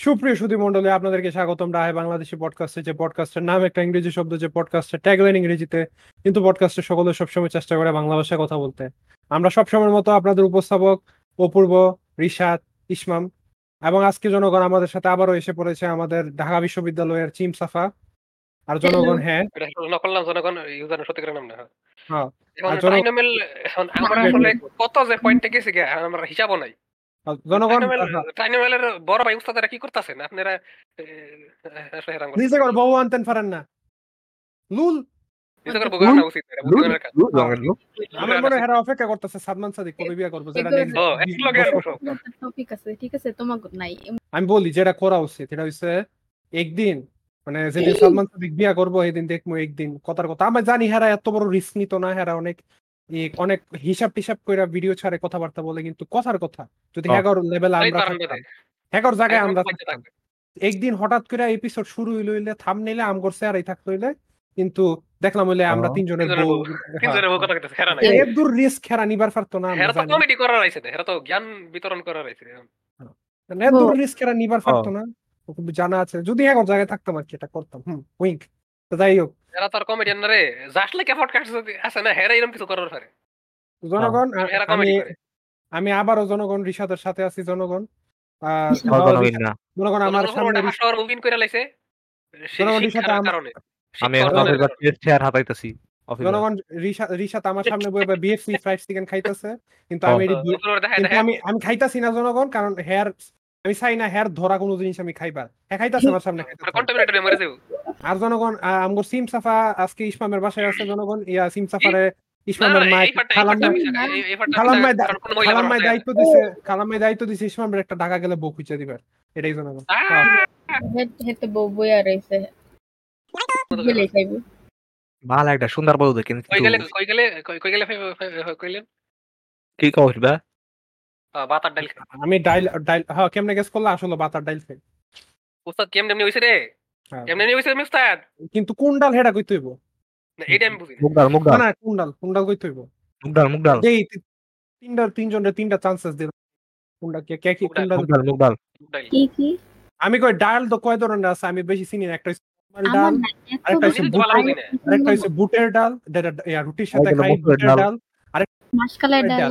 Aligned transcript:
সুপ্রিয় 0.00 0.34
সুধী 0.34 0.56
মণ্ডলী 0.56 0.88
আপনাদেরকে 0.88 1.30
স্বাগতম। 1.30 1.72
রায় 1.72 1.92
বাংলাদেশি 1.92 2.36
পডকাস্টে 2.36 2.82
যে 2.82 2.92
পডকাস্টের 2.92 3.42
নাম 3.42 3.64
একটা 3.64 3.82
ইংরেজি 3.82 4.10
শব্দ 4.10 4.32
যে 4.38 4.48
পডকাস্টের 4.48 5.00
ট্যাগলাইন 5.00 5.36
ইংরেজিতে 5.36 5.80
কিন্তু 6.22 6.44
পডকাস্টের 6.44 6.84
সকলে 6.84 7.14
সবসময় 7.14 7.48
চেষ্টা 7.48 7.76
করে 7.76 7.92
বাংলা 7.92 8.16
ভাষায় 8.16 8.40
কথা 8.40 8.56
বলতে। 8.58 8.88
আমরা 9.30 9.50
সবসময়ের 9.50 9.90
মতো 9.90 10.10
আপনাদের 10.10 10.44
উপস্থাপক 10.44 10.96
অপূর্ব 11.38 11.72
রিশাদ 12.20 12.60
ইসমাম 12.88 13.30
এবং 13.82 14.04
আজকে 14.04 14.30
জনগণ 14.30 14.62
আমাদের 14.62 14.88
সাথে 14.88 15.08
আবারও 15.08 15.34
এসে 15.34 15.52
পড়েছে 15.52 15.86
আমাদের 15.86 16.22
ঢাকা 16.36 16.60
বিশ্ববিদ্যালয়ের 16.60 17.30
চিম 17.30 17.52
সাফা 17.52 17.90
আর 18.66 18.76
জনগণ 18.78 19.18
হ্যাঁ। 19.18 19.44
নকল 19.90 20.10
নাম 20.12 20.24
জনগণ 20.24 20.54
ইউজার 20.68 21.04
সত্যিকারের 21.04 21.34
নাম 21.34 21.46
না। 21.46 21.54
হ্যাঁ। 22.08 22.28
আমরা 23.98 24.20
আসলে 24.20 24.48
কত 24.78 24.94
যে 25.08 25.16
পয়েন্টে 25.16 25.48
গেছি 25.48 25.80
আমরা 25.80 26.24
হিসাবও 26.26 26.56
নাই। 26.56 26.72
জনগণ 27.46 27.80
টাইনোমেল 28.36 28.72
হ্যাঁ, 28.74 28.96
বড় 29.06 29.20
ভাই 29.24 29.34
উস্তাদেরা 29.34 29.68
কি 29.68 29.78
করতেছেন? 29.78 30.18
আপনারা 30.20 30.52
এ, 30.98 31.04
আসলে 31.92 32.12
হেরান 32.14 32.28
করতেছেন। 32.28 32.42
নিজে 32.42 32.56
করে 32.58 32.72
বউ 32.72 32.90
আনতেন 32.94 33.22
পারেন 33.24 33.46
না। 33.46 33.60
লুল। 34.70 34.96
নিজে 35.66 35.78
করে 35.80 35.90
বুঝা 35.94 36.10
না 36.12 36.24
উচিত 36.24 36.44
এটা 36.52 36.62
বুঝানোর 36.68 37.00
কাজ। 37.00 37.12
আমার 38.22 38.38
মনে 38.44 38.56
হয় 38.56 38.80
অপেক্ষা 38.84 39.06
করতেছে 39.06 39.38
সাদমান 39.38 39.70
সাদিক 39.72 39.94
কবে 39.98 40.14
বিয়ে 40.18 40.30
করব। 40.30 40.46
টপিক 42.40 42.68
আছে 42.72 42.88
ঠিক 43.00 43.12
আছে 43.14 43.28
তোমার 43.32 43.58
নাই। 43.74 43.92
আমি 44.32 44.46
বলি 44.46 44.68
যেটা 44.72 44.92
করা 45.02 45.18
উচিত 45.18 45.46
এটা 45.52 45.64
হচ্ছে 45.64 45.90
একদিন 46.52 46.96
মানে 47.46 47.60
যেদিন 47.74 47.94
সালমান 48.00 48.26
সাদিক 48.26 48.52
বিয়া 48.58 48.72
করব 48.74 48.94
সেদিন 49.02 49.26
দেখব 49.32 49.50
একদিন 49.56 49.90
কথার 50.06 50.26
কথা। 50.30 50.42
আমি 50.46 50.60
জানি 50.62 50.84
হেরা 50.92 51.06
এত 51.08 51.26
বড় 51.34 51.44
রিস্ক 51.48 51.72
নিত 51.76 51.92
না 52.04 52.10
হেরা 52.18 52.32
অনেক 52.34 52.56
অনেক 53.38 53.60
হিসাব 53.86 54.10
টিসাব 54.16 54.38
করে 54.46 54.62
ভিডিও 54.76 54.92
ছাড়ে 55.00 55.16
কথাবার্তা 55.24 55.60
বলে 55.68 55.80
কিন্তু 55.86 56.02
কথার 56.14 56.38
কথা। 56.44 56.62
যদি 56.96 57.06
হ্যাঁ। 57.06 57.14
হ্যাকার 57.16 57.36
লেভেল 57.52 57.72
আমরা 57.74 58.00
হ্যাকার 58.92 59.14
জায়গায় 59.20 59.42
আমরা। 59.46 59.62
একদিন 60.56 60.92
হঠাৎ 61.00 61.24
করে 61.30 61.44
এপিসোড 61.48 61.86
শুরু 61.94 62.10
হইল 62.16 62.28
হইলে 62.34 62.52
থাম 62.64 62.76
নিলে 62.86 63.02
আম 63.10 63.16
করছে 63.24 63.42
আর 63.50 63.56
এই 63.60 63.66
থাকতো 63.70 63.88
হইলে 63.92 64.08
কিন্তু 64.58 64.84
দেখলাম 65.24 65.46
হইলে 65.50 65.64
আমরা 65.74 65.88
হ্যাঁ। 65.88 65.96
তিনজনের 65.96 66.28
বউ। 66.40 66.60
তিনজনের 67.02 67.28
বউ 67.32 67.38
কথা 67.44 67.54
কইতেছে, 67.56 67.76
হেরা 67.80 67.92
নাই। 67.94 68.02
এর 68.14 68.28
দূর 68.36 68.48
রিস্ক 68.60 68.82
হেরা 68.90 69.04
নিবার 69.12 69.30
পারতো 69.36 69.56
না 69.62 69.68
আমরা 69.70 69.80
হেরা 69.82 69.94
তো 69.96 70.02
কমেডি 70.12 70.34
করার 70.42 70.60
আইছে 70.64 70.78
না, 70.80 70.88
হেরা 70.94 71.04
তো 71.04 71.14
জ্ঞান 71.28 71.44
বিতরণ 71.74 72.00
করার 72.06 72.24
আইছে 72.28 72.44
মানে 73.50 73.62
এত 73.68 73.80
রিস্ক 74.00 74.16
এরা 74.24 74.34
নিবার 74.42 74.60
পারতো 74.66 74.90
না 74.96 75.02
খুব 75.48 75.66
জানা 75.78 75.96
আছে। 76.04 76.16
যদি 76.28 76.42
এখন 76.52 76.64
জায়গায় 76.70 76.90
থাকতাম 76.92 77.14
আর 77.18 77.24
কি 77.28 77.32
এটা 77.38 77.48
করতাম। 77.56 77.80
হুম 77.86 78.00
উইঙ্ক 78.22 78.40
তো 78.92 78.96
যাই 79.00 79.14
হোক। 79.20 79.30
হেরা 79.54 79.68
তো 79.68 79.78
আর 79.78 79.84
কমেডিয়ান 79.84 80.18
না 80.18 80.26
রে। 80.26 80.68
জাস্ট 80.74 80.96
লাইক 80.96 81.18
পডকাস্ট 81.18 81.52
যদি 81.52 81.78
আছে 81.78 82.02
না 82.02 82.10
হেরা 82.10 82.34
এরকম 82.34 82.52
কিছু 82.52 82.66
করার 82.66 82.88
পারে। 82.88 83.06
জনগণ 83.90 84.46
হেরা 84.46 84.64
আমি 84.68 84.76
কমেডি 84.76 85.00
করে। 85.00 85.14
আমি 85.70 85.92
আবারও 85.92 86.26
জনগণ 86.26 86.62
রিশাদের 86.62 86.96
সাথে 86.96 87.24
আছি 87.24 87.42
জনগণ। 87.42 87.86
জনগণ 89.78 90.02
আমার 90.02 90.26
সামনে 90.26 90.60
রিশাদ- 90.60 91.00
মুভিন 91.00 91.20
করে 91.20 91.36
লাইছে। 91.36 91.72
জনগণ 92.58 92.90
কারণে। 93.24 93.50
আমি 94.00 94.18
এখন 94.18 94.36
হাতাইতেছি। 95.22 95.78
জনগণ 96.18 96.56
রিশাদ 97.18 97.46
আমার 97.46 97.64
সামনে 97.64 97.90
বসে 97.90 98.06
বিএফসি 98.06 98.56
ফ্রাইড 98.56 98.80
চিকেন 98.80 99.06
খাইতেছে। 99.06 99.56
কিন্তু 99.88 100.06
আমি। 100.06 100.28
আমি 101.16 101.38
আমি 101.42 101.60
খাইতাছি 101.60 102.00
না 102.00 102.10
জনগণ 102.10 102.50
কারণ 102.50 102.74
হেয়ার 102.74 103.10
আমি 103.64 103.74
চাই 103.76 103.94
না 103.96 104.06
হেয়ার 104.08 104.28
ধরা 104.34 104.56
কোনো 104.58 104.74
জিনিস 104.80 104.96
আমি 105.00 105.12
খাইবার 105.12 105.46
হ্যাঁ 105.68 105.78
খাইতাছে 105.80 106.08
আমার 106.08 106.24
সামনে। 106.26 106.42
কন্টামিনেটরে 106.76 107.20
মরে 107.20 107.36
যাব? 107.36 107.52
আর 108.02 108.16
জনগণ 108.18 108.54
আহ, 108.60 108.78
আমগো 108.86 109.02
সিম 109.04 109.24
সাফা 109.26 109.54
আজকে 109.84 110.02
ইসমামের 110.10 110.40
বাসায় 110.44 110.66
আছে 110.70 110.82
জনগণ 110.90 111.18
ইয়া 111.26 111.44
সিম 111.54 111.66
সাফারে 111.72 112.04
ইসমামের 112.46 112.84
মা 112.84 112.98
এই 113.00 113.12
ফাটটা 113.12 113.34
খালাম 113.38 113.56
মা- 113.58 113.72
মিশা 113.74 113.90
এই- 114.08 114.24
এই 114.24 114.36
ফাটটা 114.40 114.54
খালাম 114.58 114.76
মিশা 114.76 114.84
মাই 114.86 114.94
কারণ 115.00 115.18
কোনো 115.24 115.34
মহিলা 115.36 115.50
খালাম 115.50 115.64
মাই 115.64 115.78
মানুষ 115.78 115.86
দায়িত্ব 115.88 116.08
দিছে 116.20 116.40
খালাম 116.66 116.86
মাই 116.90 116.98
দায়িত্ব 117.04 117.22
দিছে 117.30 117.44
ইসমামের 117.46 117.80
একটা 117.84 117.94
ঢাকা 118.02 118.16
গেলে 118.22 118.34
বউ 118.36 118.50
খুঁজে 118.56 118.76
দিবার 118.80 119.00
এটাই 119.36 119.54
জনগণ! 119.58 119.82
হেতে 121.26 121.46
বউ 121.54 121.66
বইয়া 121.76 121.98
রইছে 122.00 122.36
গেলে 123.80 124.02
খাইবো 124.08 124.36
ভালো 125.24 125.48
একটা 125.50 125.68
সুন্দর 125.74 125.94
বউ 125.96 126.10
দেখেন 126.18 126.36
কই 126.44 126.60
গেলে 126.66 126.76
কই 126.88 127.04
গেলে 127.10 127.22
কই- 127.46 127.60
কই 127.62 127.70
গেলে 127.74 127.84
কইলেন 128.60 128.84
কি 129.78 129.88
কইস 129.96 130.16
বা 130.18 130.32
আহ, 130.32 130.49
বাতার 131.34 131.72
ডাল 131.74 131.86
আমি 132.22 132.36
ডাইল 132.38 132.64
ডাইল 132.78 133.02
হ্যাঁ 133.08 133.28
কেমনে 133.28 133.54
গেস 133.54 133.68
করলে? 133.70 133.88
আসলে 133.88 134.16
বাতার 134.16 134.42
ডাইল 134.44 134.60
খাই। 134.60 134.78
উস্তাদ 135.66 135.88
কেমনে 135.88 136.12
এমনি 136.12 136.24
হইছে 136.24 136.40
রে? 136.40 136.54
হ্যাঁ। 137.12 137.24
কেমনে 137.26 137.42
এমনি 137.44 137.54
হইছে 137.54 137.70
আমি 137.70 137.84
কিন্তু 138.52 138.72
কোন 138.74 138.92
ডাল 138.98 139.12
হেডা 139.12 139.32
কইতে 139.32 139.52
হইব? 139.54 139.66
না, 140.38 140.44
এইটা 140.44 140.64
আমি 140.66 140.76
বুঝি 140.76 140.94
না। 140.94 140.98
মুগডাল 141.02 141.26
না 141.26 141.32
মুগডাল 141.34 141.58
না 141.58 141.68
কোন 141.72 141.96
ডাল 141.96 142.10
কোন 142.12 142.28
ডাল 142.32 142.44
কইতে 142.46 142.64
হইব? 142.68 142.80
মুগডাল 143.22 143.46
মুগডাল 143.48 143.78
যেই 143.80 143.98
তি- 144.04 144.22
তিনটা 144.82 145.04
তিনটা 145.52 145.76
চান্সেস 145.76 146.14
দিল 146.14 146.30
কোনটা 147.02 147.20
কে 147.20 147.34
কে 147.36 147.50
কি 147.54 147.64
কোন 147.66 147.88
ডাল? 147.88 147.98
ডাল। 148.38 148.54
কি 149.10 149.22
কি? 149.36 149.48
আমি 150.00 150.16
কই 150.20 150.32
ডাল 150.34 150.62
তো 150.68 150.76
কয় 150.78 150.96
ধরনের 150.96 151.30
আছে? 151.30 151.44
আমি 151.46 151.62
বেশি 151.62 151.84
চিনি 151.84 152.06
না। 152.06 152.14
একটা 152.14 152.30
ডাল 152.92 153.12
আরেকটা 153.64 153.86
বেশি 153.86 153.88
হচ্ছে 153.88 154.02
বুট- 154.02 154.22
ভালো 154.22 154.32
আরেকটা 154.86 155.10
হচ্ছে 155.10 155.28
বুটের 155.28 155.68
ডাল 155.70 155.92
যেটা 156.08 156.30
রুটির 156.62 156.86
সাথে 156.86 157.06
আরেকটা 157.06 157.22
খাই 157.22 157.36
বুটের 157.36 157.76
ডাল। 157.76 157.94
মাসকালের 158.72 159.24
ডাল 159.28 159.38
ডাল। 159.40 159.50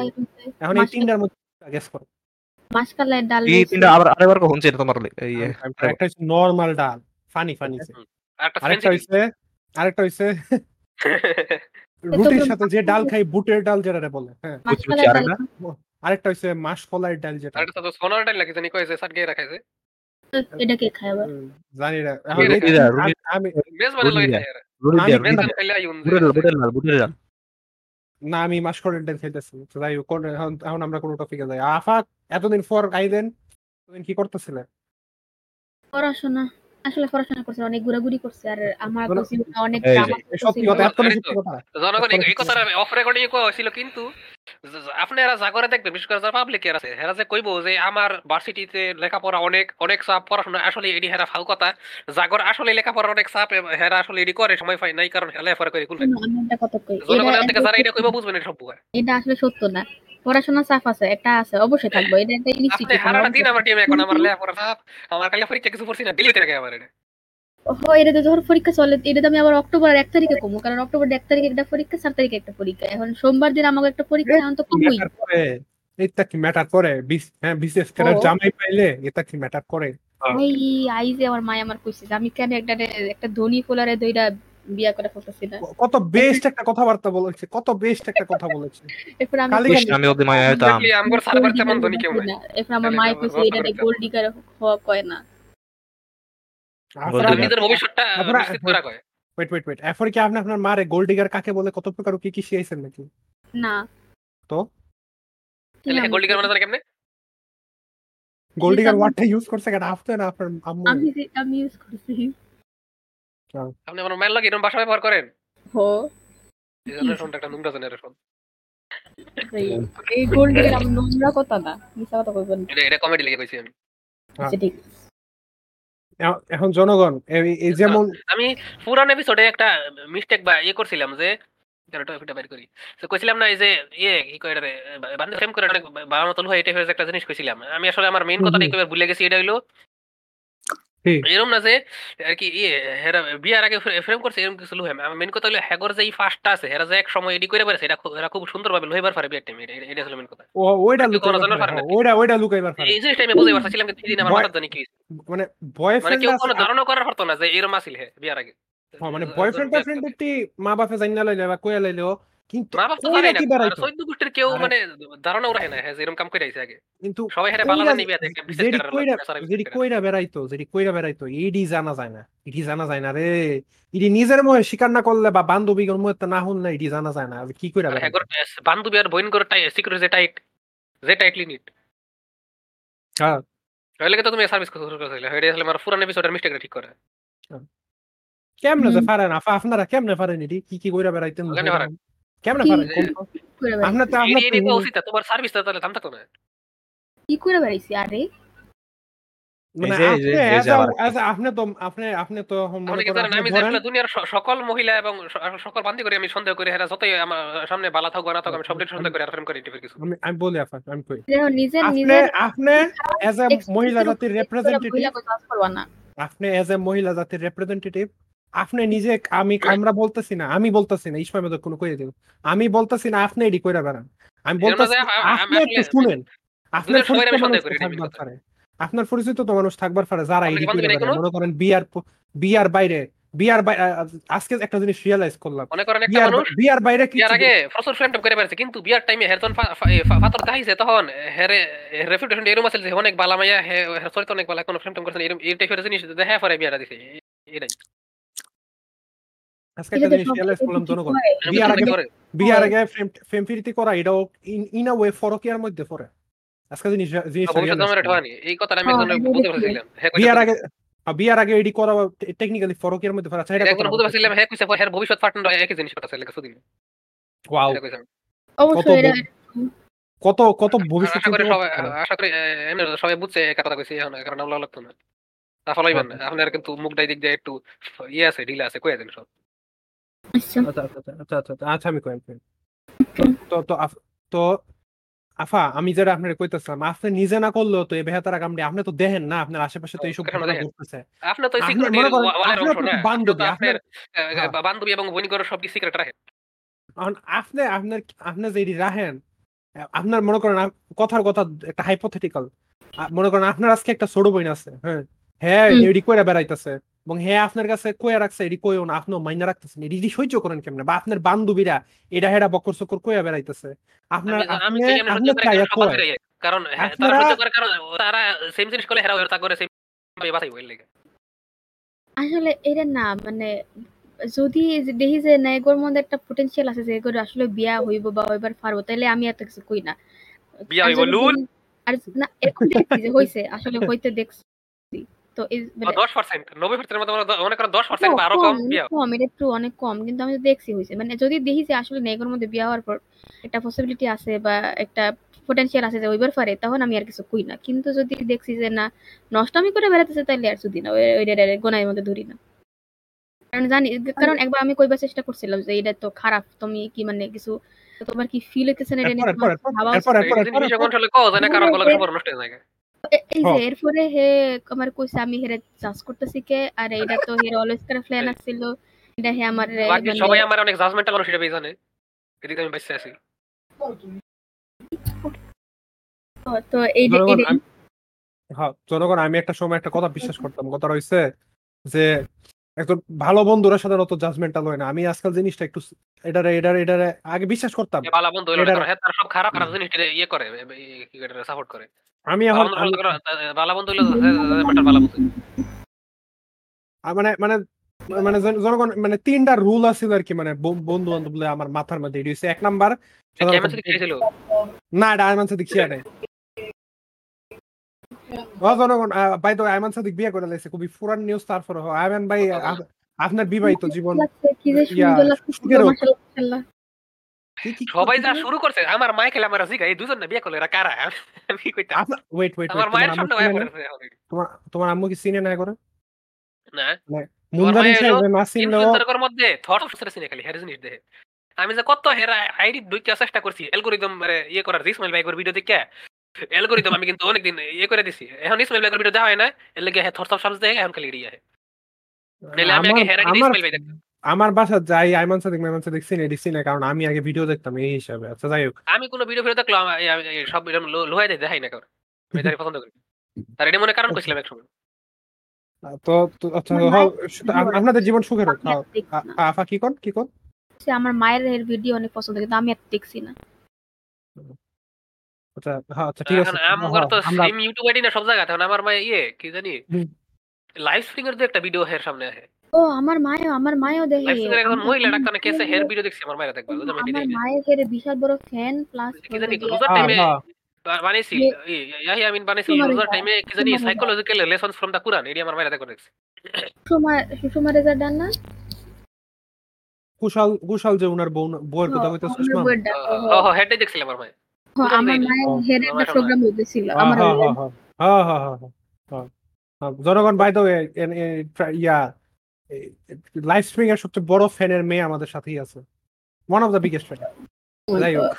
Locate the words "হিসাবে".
448.00-448.26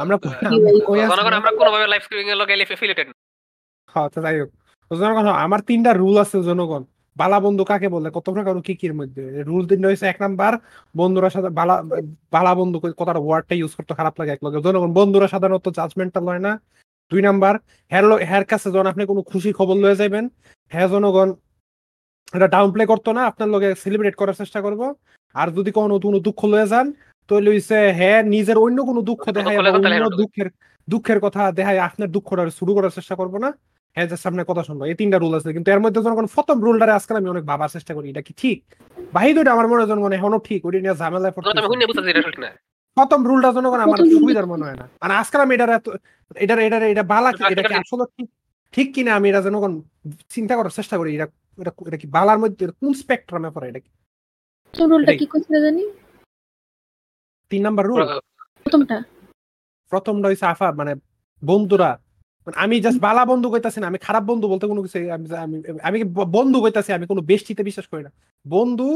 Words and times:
আমরা 0.00 0.16
আমরা 1.36 1.50
কোনোভাবে 1.52 1.86
লাইভ 1.86 2.02
স্ট্রিমিং 2.02 2.26
এর 2.28 2.36
লগে 2.36 2.54
এফিলিয়েটেড 2.70 3.08
হ্যাঁ 3.94 4.08
তো 4.08 4.20
যাই 4.22 4.40
হোক। 4.40 4.50
জনগণ 4.90 5.24
হ্যাঁ, 5.24 5.38
আমার 5.38 5.60
তিনটা 5.60 5.92
রুল 5.92 6.16
আছে 6.18 6.42
জনগণ। 6.42 6.82
বালা 7.16 7.40
বন্ধু 7.40 7.62
কাকে 7.64 7.88
বলে? 7.88 8.10
কত 8.10 8.26
প্রকার 8.30 8.62
কি 8.62 8.74
কির 8.74 8.94
মধ্যে? 8.94 9.42
রুল 9.42 9.62
তিনটা 9.66 9.88
হয়েছে 9.88 10.06
এক 10.06 10.18
নাম্বার 10.20 10.52
বন্ধুরা 10.96 11.30
সাথে 11.30 11.48
বালা 11.50 11.74
বালা 12.32 12.52
বন্ধু 12.54 12.76
কথাটা 12.96 13.18
ওয়ার্ডটা 13.18 13.54
ইউজ 13.54 13.74
করতে 13.74 13.94
খারাপ 13.94 14.20
লাগে 14.20 14.32
এক 14.32 14.44
লগে 14.44 14.62
জনগণ 14.62 14.92
বন্ধুরা 14.92 15.28
সাধারণত 15.28 15.66
জাজমেন্টাল 15.68 16.24
হয় 16.24 16.38
না। 16.38 16.52
দুই 17.10 17.22
নাম্বার 17.22 17.54
হ্যার 17.92 18.04
লো- 18.04 18.24
হ্যার 18.24 18.44
কাছে 18.44 18.68
যখন 18.70 18.86
আপনি 18.86 19.06
কোনো 19.06 19.22
খুশি 19.22 19.52
খবর 19.52 19.76
লয়ে 19.76 19.96
যাবেন 19.96 20.24
হ্যাঁ 20.72 20.88
জনগণ 20.88 21.28
এটা 22.34 22.48
ডাউন 22.54 22.68
প্লে 22.74 22.84
করতো 22.92 23.10
না 23.16 23.22
আপনার 23.30 23.48
লগে 23.54 23.68
সেলিব্রেট 23.82 24.14
করার 24.20 24.36
চেষ্টা 24.40 24.60
করব। 24.66 24.80
আর 25.34 25.48
যদি 25.56 25.70
কোনো 25.78 25.94
কোনো 26.06 26.18
দুঃখ 26.26 26.40
লয়ে 26.52 26.68
যান 26.72 26.86
তাহলে 27.28 27.48
হইছে 27.52 27.76
হ্যাঁ 27.98 28.20
নিজের 28.34 28.58
অন্য 28.64 28.78
কোনো 28.88 29.00
দুঃখ 29.08 29.20
দুঃখ 29.20 29.34
দেখায় 29.36 29.56
যান, 29.56 29.74
অন্য 29.76 30.06
দুঃখের 30.20 30.48
দুঃখের 30.88 31.18
কথা 31.24 31.42
দেখায় 31.58 31.80
আপনার 31.88 32.08
দুঃখটা 32.16 32.42
শুরু 32.58 32.72
করার 32.76 32.92
চেষ্টা 32.98 33.14
করব 33.20 33.34
না। 33.44 33.50
হ্যাঁ 33.96 34.06
যে 34.10 34.16
সামনে 34.24 34.42
কথা 34.50 34.62
শুনব 34.68 34.80
এই 34.90 34.96
তিনটা 35.00 35.18
রুল 35.18 35.34
আছে। 35.38 35.50
কিন্তু 35.56 35.68
এর 35.74 35.80
মধ্যে 35.84 36.00
যখন 36.08 36.26
প্রথম 36.34 36.56
রুলটারে 36.66 36.92
আজকাল 36.98 37.16
আমি 37.20 37.28
অনেক 37.34 37.44
ভাবার 37.50 37.70
চেষ্টা 37.76 37.92
করি 37.96 38.06
এটা 38.12 38.22
কি 38.26 38.32
ঠিক? 38.42 38.58
বাহি 39.14 39.30
দুইটা 39.36 39.50
আমার 39.54 39.66
মনে 39.70 39.80
হয় 39.82 40.00
মনে 40.04 40.14
হয় 40.14 40.20
এখনও 40.20 40.38
ঠিক 40.48 40.60
ওইটা 40.66 40.78
নিয়ে 40.84 40.96
ঝামেলায় 41.00 41.32
পড়তে 41.34 41.50
এটা 41.50 41.62
প্রথম 42.96 43.20
রুলটা 43.28 43.50
জনগণ 43.56 43.80
আমার 43.86 43.98
সুবিধার 44.16 44.46
মনে 44.52 44.64
হয় 44.66 44.76
না। 44.80 44.86
আর 45.04 45.10
আজকাল 45.20 45.40
আমি 45.46 45.52
এটার 45.56 45.70
এত 45.78 45.86
এটার 46.44 46.58
এটার 46.66 46.82
এটা 46.92 47.04
বালা 47.12 47.30
কি 47.36 47.42
এটা 47.52 47.62
কি 47.70 47.74
আসলে 47.82 48.04
ঠিক 48.16 48.28
ঠিক 48.74 48.88
কিনা 48.94 49.10
আমি 49.18 49.26
এটা 49.30 49.40
জনগণ 49.46 49.72
চিন্তা 50.34 50.54
করার 50.58 50.74
চেষ্টা 50.78 50.96
করি 51.00 51.10
এটা 51.16 51.26
এটা 51.60 51.72
এটা 51.88 51.98
কি 52.02 52.06
বালার 52.16 52.38
মধ্যে 52.42 52.64
কোন 52.80 52.92
স্পেকট্রামে 53.02 53.50
পড়ে? 53.54 53.66
এটা 53.70 53.80
কি? 53.84 53.90
রুলটা 54.90 55.12
কি 55.20 55.26
জানি? 55.66 55.84
তিন 57.50 57.60
নাম্বার 57.66 57.84
রুল। 57.90 58.00
প্রথমটা। 58.64 58.96
প্রথমটা 59.92 60.26
হইছে 60.30 60.46
আফা 60.52 60.68
মানে 60.80 60.92
বন্ধুরা। 61.42 61.90
মানে 62.44 62.56
আমি 62.64 62.74
জাস্ট 62.84 62.98
বালা 63.06 63.22
বন্ধু 63.32 63.46
কইতাছি 63.52 63.78
না 63.80 63.86
আমি 63.90 63.98
খারাপ 64.06 64.22
বন্ধু 64.30 64.46
বলতে 64.52 64.64
কোনো 64.72 64.82
কিছু 64.84 64.96
আমি 65.16 65.26
আমি 65.44 65.56
আমি 65.88 65.98
বন্ধু 66.36 66.58
কইতাছি 66.64 66.90
আমি 66.96 67.06
কোনো 67.10 67.22
বেষ্টিতে 67.30 67.62
বিশ্বাস 67.68 67.86
করি 67.92 68.02
না। 68.06 68.12
বন্ধু 68.46 68.88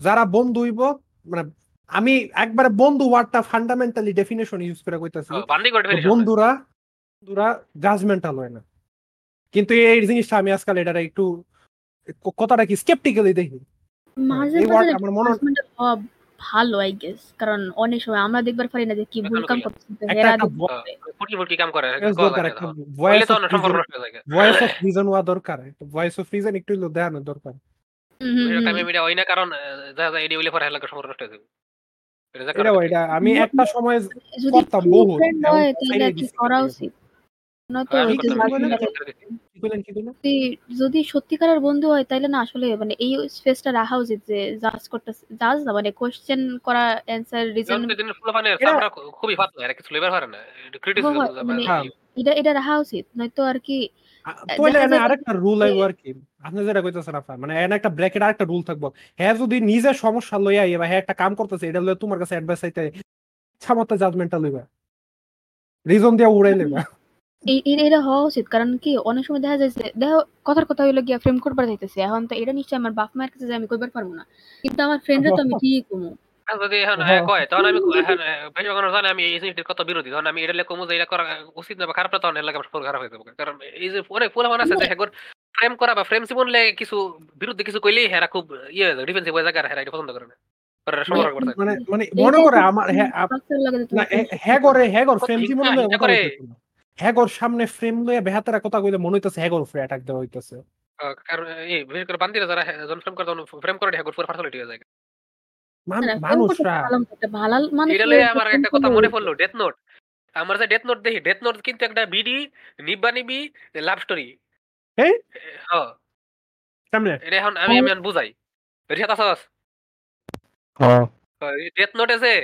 যারা 0.00 0.22
বন্ধু 0.36 0.58
হইব 0.64 0.80
মানে 1.30 1.42
আমি 1.98 2.12
একবারে 2.44 2.70
বন্ধু 2.82 3.04
ওয়ার্ডটা 3.10 3.40
ফান্ডামেন্টালি 3.50 4.12
ডেফিনেশন 4.20 4.60
ইউজ 4.66 4.78
করে 4.84 4.96
কইতাছি। 5.02 5.30
বন্ধুরা 6.10 6.48
বন্ধুরা 7.18 7.48
জাজমেন্টাল 7.84 8.34
হয় 8.42 8.52
না। 8.56 8.60
কিন্তু 9.54 9.72
এই 9.84 10.06
জিনিসটা 10.06 10.34
আমি 10.36 10.50
আজকাল 10.52 10.76
এটা 10.78 10.92
একটু 11.00 11.24
কথাটা 12.36 12.64
কি 12.64 12.74
স্কেপটিক্যালি 12.76 13.32
দেখি। 13.32 13.58
মাঝে 14.16 14.58
আমার 14.90 15.10
মনে 15.10 15.28
হয়- 15.30 16.04
ভালো 16.40 16.76
আই 16.78 16.92
গেস 16.92 17.20
কারণ 17.38 17.60
অনেক 17.76 17.98
সময় 18.02 18.18
আমরা 18.18 18.40
দেখবার 18.42 18.68
পারি 18.68 18.84
না 18.86 18.94
যে 18.94 19.04
কি 19.12 19.18
ভুল 19.22 19.40
কাম 19.42 19.58
করতেছে। 19.60 20.04
ফুটি 21.18 21.34
ফুটি 21.36 21.54
কাম 21.56 21.70
করে? 21.70 21.86
দরকার 22.16 22.44
একটা 22.46 22.64
ভয়েস 22.96 23.28
অফ 23.30 23.38
ভয়েস 24.28 24.56
রিজন 24.84 25.06
হওয়া 25.06 25.22
দরকার। 25.22 25.58
ভয়েস 25.90 26.14
অফ 26.18 26.26
রিজন 26.32 26.54
একটু 26.54 26.72
দেখানো 26.88 27.18
দরকার। 27.22 27.54
হুম, 28.20 28.32
হুম, 28.36 28.46
হুম। 28.66 28.76
মিডিয়া 28.80 29.02
হয় 29.02 29.14
না 29.14 29.24
কারণ 29.24 29.48
আহ, 29.52 29.60
যা 29.96 30.04
যা 30.10 30.18
এডি 30.20 30.34
হইলে 30.36 30.50
পরে 30.50 30.64
হেলাকে 30.64 30.86
সম্পর্ক 30.86 31.08
নষ্ট 31.08 31.22
হয়ে 31.22 31.32
যাবে। 31.32 31.46
এটা 32.86 33.00
আমি 33.16 33.30
একটা 33.38 33.64
সময় 33.66 33.98
করতাম 34.52 34.82
বহুত, 34.90 35.18
তাহলে 35.42 35.64
কি 36.12 36.24
করা 36.36 36.58
উচিত? 36.62 36.92
যদি 40.20 40.34
যদি 40.80 41.00
সত্যিকারের 41.04 41.60
বন্ধু 41.60 41.86
হয় 41.88 42.06
তাহলে 42.10 42.28
না 42.28 42.38
আসলে 42.40 42.66
মানে 42.76 42.94
এই 42.98 43.12
স্পেসটা 43.28 43.70
রাখা 43.72 43.96
উচিত 43.96 44.20
যে 44.28 44.38
জাজ 44.62 44.82
করতেছে 44.88 45.22
জাজ 45.40 45.58
না 45.66 45.70
মানে 45.72 45.88
কোশ্চেন 45.92 46.40
করা 46.58 46.84
অ্যান্সার 47.06 47.44
রিজন 47.56 47.80
খুবই 49.18 49.34
এরা 49.64 49.74
কিছু 49.78 49.90
লেবার 49.94 50.22
না 50.28 50.40
ক্রিটিসিজম 50.82 51.16
মানে 51.50 51.62
হ্যাঁ। 51.70 51.84
এটা 52.16 52.32
এটা 52.32 52.52
রাখা 52.52 52.74
উচিত 52.78 53.04
নয়তো 53.18 53.42
আর 53.44 53.58
কি 53.58 53.78
আরেকটা 54.98 55.32
রুল 55.34 55.60
আইব 55.62 55.78
আর 55.82 55.92
কি। 55.92 56.10
আপনি 56.44 56.58
যেটা 56.68 56.80
কইতেছেন 56.84 57.16
আপা 57.20 57.32
মানে 57.36 57.52
এনে 57.62 57.74
একটা 57.76 57.90
ব্র্যাকেট 57.98 58.22
আরেকটা 58.22 58.44
রুল 58.44 58.62
থাকব। 58.68 58.84
হ্যাঁ 59.18 59.34
যদি 59.42 59.56
নিজের 59.70 59.96
সমস্যা 60.04 60.36
লইয়া 60.38 60.62
আইয়ে 60.62 60.78
বা 60.78 60.86
হ্যাঁ 60.86 61.00
একটা 61.02 61.14
কাম 61.22 61.32
করতেছে 61.40 61.64
এটা 61.66 61.80
লইয়া 61.80 61.98
তোমার 62.02 62.18
কাছে 62.22 62.34
অ্যাডভাইস 62.36 62.60
চাইতে 62.64 62.82
ইচ্ছা 63.52 63.72
মতো 63.78 63.94
জাজমেন্টাল 64.02 64.40
লইবা। 64.44 64.62
রিজন 65.86 66.12
দিয়া 66.18 66.30
উড়াই 66.30 66.54
লইবা। 66.60 66.80
এই 67.46 67.62
এই- 67.64 67.86
এটা 67.86 68.00
হওয়া 68.00 68.22
উচিত। 68.22 68.46
কারণ 68.48 68.76
কি 68.76 68.96
অনেক 69.04 69.26
সময় 69.26 69.40
দেখা 69.40 69.56
যায় 69.56 69.70
যে 69.70 69.92
দেখো 69.98 70.24
কথার 70.44 70.64
কথা 70.64 70.84
হইল 70.84 71.00
গিয়া 71.00 71.18
ফ্রেম 71.18 71.38
করবার 71.38 71.66
যাইতেছে? 71.66 72.00
এখন 72.00 72.26
তো 72.26 72.34
এটা 72.34 72.52
নিশ্চয়ই 72.52 72.78
আমার 72.78 72.92
বাপ 72.92 73.10
মায়ের 73.16 73.30
কাছে 73.30 73.54
আমি 73.54 73.66
কইবার 73.66 73.90
পারব 73.90 74.14
না। 74.14 74.26
কিন্তু 74.62 74.82
আমার 74.82 74.98
ফ্রেন্ডরা 74.98 75.36
তো 75.36 75.42
আমি 75.42 75.54
ঠিকই 75.60 75.82
কমু? 75.90 76.16
যদি 76.62 76.76
এখন 76.76 77.02
হ্যাঁ। 77.02 77.26
কয় 77.26 77.46
তখন 77.46 77.64
আমি 77.66 77.78
এখন 77.78 77.88
বেশি 77.94 78.92
জানি 78.92 79.08
আমি 79.08 79.24
এই 79.24 79.40
জিনিসটির 79.40 79.64
কত 79.64 79.82
বিরোধী 79.82 80.10
তখন 80.10 80.26
আমি 80.26 80.44
এটা 80.44 80.64
কমু 80.64 80.86
যে 80.86 80.94
এটা 80.94 81.04
করা 81.04 81.24
উচিত 81.54 81.78
না 81.78 81.86
বা 81.86 81.92
খারাপ 81.92 82.12
না 82.12 82.18
তখন 82.18 82.36
এর 82.36 82.48
আমার 82.48 82.84
খারাপ 82.84 83.00
হয়ে 83.00 83.08
যাবে। 83.08 83.34
কারণ 83.36 83.58
এই 83.74 83.88
যে 83.90 84.02
অনেক 84.10 84.32
ফুলফান 84.32 84.60
আছে 84.60 84.76
যে 84.76 84.86
হেগর 84.86 85.08
ফ্রেম 85.56 85.76
করা 85.76 85.94
বা 85.94 86.04
ফ্রেম 86.04 86.24
কিছু 86.76 87.18
বিরুদ্ধে 87.36 87.64
কিছু 87.64 87.80
কইলেই 87.80 88.08
হেরা 88.08 88.26
খুব 88.26 88.54
ইয়ে 88.70 89.04
ডিফেন্সিভ 89.04 89.34
হয়ে 89.34 89.44
যায় 89.44 89.68
হেরা 89.68 89.80
এটা 89.80 89.90
পছন্দ 89.90 90.12
করে 90.12 90.26
না। 90.26 90.34
পরে 90.86 90.96
এরা 90.96 91.04
সম্পর্ক 91.04 91.34
করতে 91.34 91.54
মানে 91.58 91.76
মানে 91.88 92.04
মনে 92.22 92.42
করে 92.42 92.58
আমার 92.58 92.90
হ্যাঁ 92.90 93.10
হ্যাঁ 94.40 94.60
করে 94.60 94.88
হ্যাঁ 94.88 95.04
ফ্রেম 95.18 95.44
জীবন 95.44 95.66
হিংসা 97.00 97.12
করে। 97.12 97.12
হ্যাঁ 97.12 97.12
গর 97.12 97.28
সামনে 97.28 97.66
ফ্রেম 97.66 98.06
লইয়া 98.06 98.20
বেহাতারা 98.20 98.60
কথা 98.60 98.80
কইলে 98.80 98.96
মনে 98.96 99.14
হইতেছে 99.14 99.40
হ্যাঁ 99.40 99.50
গর 99.50 99.64
ফ্রে 99.64 99.80
অ্যাটাক 99.80 100.02
দেওয়া 100.02 100.20
হইতেছে। 100.20 100.62
কারণ 101.26 101.46
এই 101.46 101.84
বিশেষ 101.84 102.06
করে 102.06 102.16
বান্দিরা 102.16 102.46
যারা 102.46 102.64
যখন 102.64 103.00
ফ্রেম 103.00 103.14
করে 103.14 103.60
ফ্রেম 103.60 103.78
করে 103.78 104.02
পুরো 104.02 104.26
ফার্সিলিটি 104.26 104.58
হয়ে 104.58 104.66
যায়। 104.66 104.78
মান- 105.88 106.18
মানুষরা 106.18 106.88
মানে 107.72 108.24
আমার 108.24 108.46
একটা 108.46 108.68
কথা 108.72 108.88
মনে 108.88 109.08
পড়ল 109.08 109.34
ডেথ 109.34 109.56
নোট 109.56 109.74
আমার 110.34 110.58
যে 110.58 110.66
ডেথ 110.66 110.86
নোট 110.86 110.98
দেখি 110.98 111.20
ডেথ 111.20 111.42
নোট 111.42 111.56
কিন্তু 111.56 111.84
একটা 111.84 112.06
বিডি 112.06 112.50
নিব্বা 112.80 113.12
নিবি 113.12 113.52
লাভ 113.74 113.98
স্টোরি? 113.98 114.38
হ্যাঁ 114.98 115.12
এখন 117.32 117.56
আমি 117.56 117.78
আমি 117.78 117.90
এখন 117.90 118.02
বুঝাই। 118.02 118.34
রিহাত 118.90 119.10
আসাস 119.10 119.38
ডেথ 121.76 121.90
নোটে 121.96 122.16
যে 122.18 122.34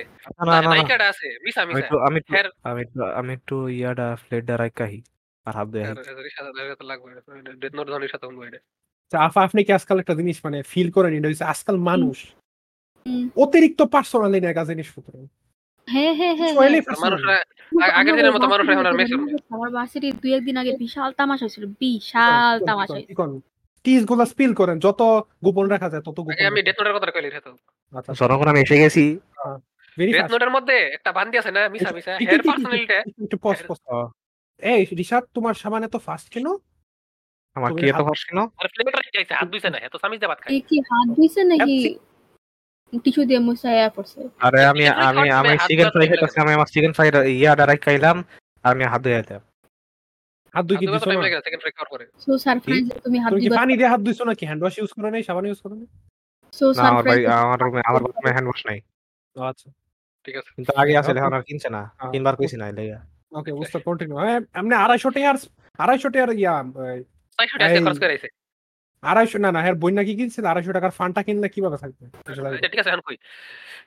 না 0.41 0.57
না 0.63 0.71
না 0.71 1.07
আছে 1.07 1.29
মিসা 1.45 1.63
মিসা 1.67 1.87
আমি 2.09 2.19
আমি 2.63 2.83
আমি 3.15 3.31
একটু 3.33 3.57
ইয়াডা 3.71 4.09
ফ্লেডা 4.23 4.55
রাইকাহি 4.57 5.01
আর 5.47 5.53
হাব 5.57 5.69
দেই 5.73 5.85
ডেথ 7.63 7.73
নোট 7.77 7.87
ধরনের 7.89 8.11
সাথে 8.13 8.27
হইবে 8.31 8.59
আফা 9.13 9.41
আপনি 9.45 9.61
কি 9.67 9.71
আজকাল 9.73 9.97
একটা 10.01 10.15
জিনিস 10.21 10.37
মানে 10.47 10.59
ফিল 10.63 10.89
করেন 10.97 11.13
এটা 11.15 11.29
হচ্ছে 11.29 11.45
আজকাল 11.45 11.77
মানুষ 11.91 12.17
অতিরিক্ত 13.37 13.81
পার্সোনালি 13.95 14.39
নেগা 14.41 14.65
জিনিসপত্র 14.65 15.13
হ্যাঁ 15.89 16.13
হ্যাঁ 16.15 16.35
হ্যাঁ 16.37 16.53
হ্যাঁ। 16.53 17.03
মানুষরা 17.05 17.37
আগের 17.99 18.15
দিনের 18.19 18.33
মতো 18.33 18.47
বাসায় 18.47 18.53
মানুষ 18.53 18.67
এখন 18.69 18.87
আর 18.87 18.95
যেটা 18.95 18.99
মেসে 18.99 19.15
আমার 19.55 19.71
বাসায় 19.71 20.01
দুই 20.23 20.33
একদিন 20.35 20.57
আগে 20.63 20.73
বিশাল 20.83 21.11
তামাশা 21.13 21.45
হয়েছিল 21.45 21.65
বিশাল 21.81 22.55
তামাশা 22.69 22.95
হয়েছিল। 22.95 23.52
টিজগুলা 23.85 24.25
স্পিল 24.27 24.53
করেন? 24.55 24.77
যত 24.79 25.01
গোপন 25.45 25.67
রাখা 25.69 25.89
যায় 25.89 26.03
তত 26.03 26.19
গোপন 26.19 26.33
আমি 26.51 26.61
ডেথ 26.63 26.77
নোটের 26.79 26.95
কথা 26.97 27.09
কইলি 27.09 27.29
রিহাত 27.29 27.47
আচ্ছা, 27.93 28.13
জনগণ 28.21 28.49
আমি 28.49 28.61
এসে 28.61 28.77
গেছি। 28.79 29.05
ডেথ 29.97 30.31
নোটের 30.33 30.53
মধ্যে 30.57 30.77
একটা 30.97 31.11
বান্দি 31.13 31.37
আছে 31.39 31.51
না 31.51 31.61
মিসা 31.75 31.91
মিসা 31.97 32.13
হের 32.23 32.41
পার্সোনালিটা 32.43 32.99
একটু 33.23 33.37
পজ 33.45 33.59
পজ 33.69 33.79
এই 34.63 34.83
রিশাদ 34.93 35.25
তোমার 35.37 35.55
সামানে 35.55 35.87
তো 35.89 35.99
ফাস্ট 35.99 36.29
কেন? 36.35 36.47
আমার 37.57 37.71
কি 37.73 37.85
এত 37.85 38.01
হাত- 38.01 38.27
কেন? 38.29 38.39
আর 38.61 38.67
চাইছে 39.15 39.35
হাত 39.35 39.49
ধুইছে 39.53 39.69
না 39.71 39.79
এত 39.79 39.95
সামিজ 40.03 40.21
খায়। 40.35 40.53
কি 40.69 40.77
হাত 40.89 41.07
ধুইছে 41.17 41.41
নাকি? 41.45 41.77
টিস্যু 43.05 43.23
দিয়ে 43.25 43.41
মুছায়া 43.41 43.87
পড়ছে। 43.89 44.21
আরে 44.39 44.61
আমি 44.65 44.83
আমি 45.09 45.29
আমি 45.39 45.53
চিকেন 45.67 45.89
ফ্রাই 45.93 46.07
খাইতেছি 46.11 46.39
আমি 46.45 46.53
আমার 46.53 46.69
চিকেন 46.75 46.93
ফ্রাই 46.93 47.09
ইয়াটা 47.35 47.65
রাখ 47.65 47.79
খাইলাম 47.81 48.17
আর 48.65 48.71
আমি 48.73 48.83
হাত 48.85 49.01
ধুয়ে 49.05 49.21
দিলাম 49.21 49.43
হাত 50.55 50.65
দুই 50.69 50.77
কি 50.81 50.85
দিছো 50.87 51.09
না? 51.11 51.15
সেকেন্ড 51.47 51.61
ফ্রাই 51.63 51.73
পরে 51.93 52.05
সো 52.25 52.31
সারপ্রাইজ 52.45 52.85
তুমি 53.05 53.19
হাত 53.25 53.31
তুমি 53.33 53.43
দিবা 53.45 53.57
পানি 53.61 53.73
দিয়ে 53.79 53.91
হাত 53.93 54.01
ধুইছো 54.07 54.25
নাকি? 54.31 54.45
হ্যান্ড 54.49 54.61
ওয়াশ 54.63 54.75
ইউজ 54.81 54.91
করো 54.97 55.09
নাই? 55.15 55.23
সাবান 55.29 55.45
ইউজ 55.49 55.61
করো 55.65 55.75
নাই? 55.81 55.89
সো 56.53 56.65
সারপ্রাইজ 56.77 57.23
আমার 57.43 57.59
রুমে 57.63 57.81
আমার 57.89 58.01
রুমে 58.07 58.31
হ্যান্ড 58.35 58.49
ওয়াশ 58.49 58.61
নাই। 58.69 58.79
আচ্ছা। 59.37 59.69
ঠিক 60.27 60.35
আছে। 60.41 60.51
কিন্তু 60.57 60.71
আগে 60.81 60.93
আছে 61.01 61.11
এখন 61.21 61.35
আর 61.39 61.45
কিনছে 61.49 61.69
না। 61.77 61.83
তিনবার 62.13 62.35
কইছি 62.39 62.57
না 62.61 62.67
লেগা। 62.79 62.99
ওকে 63.33 63.51
বুঝতে 63.59 63.79
কন্টিনিউ 63.87 64.17
এমনি 64.59 64.75
আড়াইশো 64.85 65.09
টাকার 65.17 65.37
আড়াইশো 65.79 66.09
টাকার 66.15 66.31
ইয়া 66.43 66.55
এই, 66.93 67.01
600 67.39 67.57
টাকা 67.61 67.81
খরচ 67.87 67.99
করে 68.03 68.13
আইছে। 68.17 68.29
আড়াইশো 69.03 69.37
না 69.45 69.51
না 69.55 69.61
হ্যাঁ 69.65 69.77
বন্যা 69.83 70.03
কি 70.09 70.13
কিনছিল 70.19 70.45
আড়াইশো 70.47 70.73
টাকার 70.77 70.93
ফান্টা 70.99 71.21
কিনলে 71.27 71.49
কীভাবে 71.55 71.79
থাকবে। 71.83 72.05
আচ্ছা, 72.21 72.33
ঠিক 72.73 72.81
আছে 72.83 72.91
এখন 72.93 73.03
কই? 73.09 73.17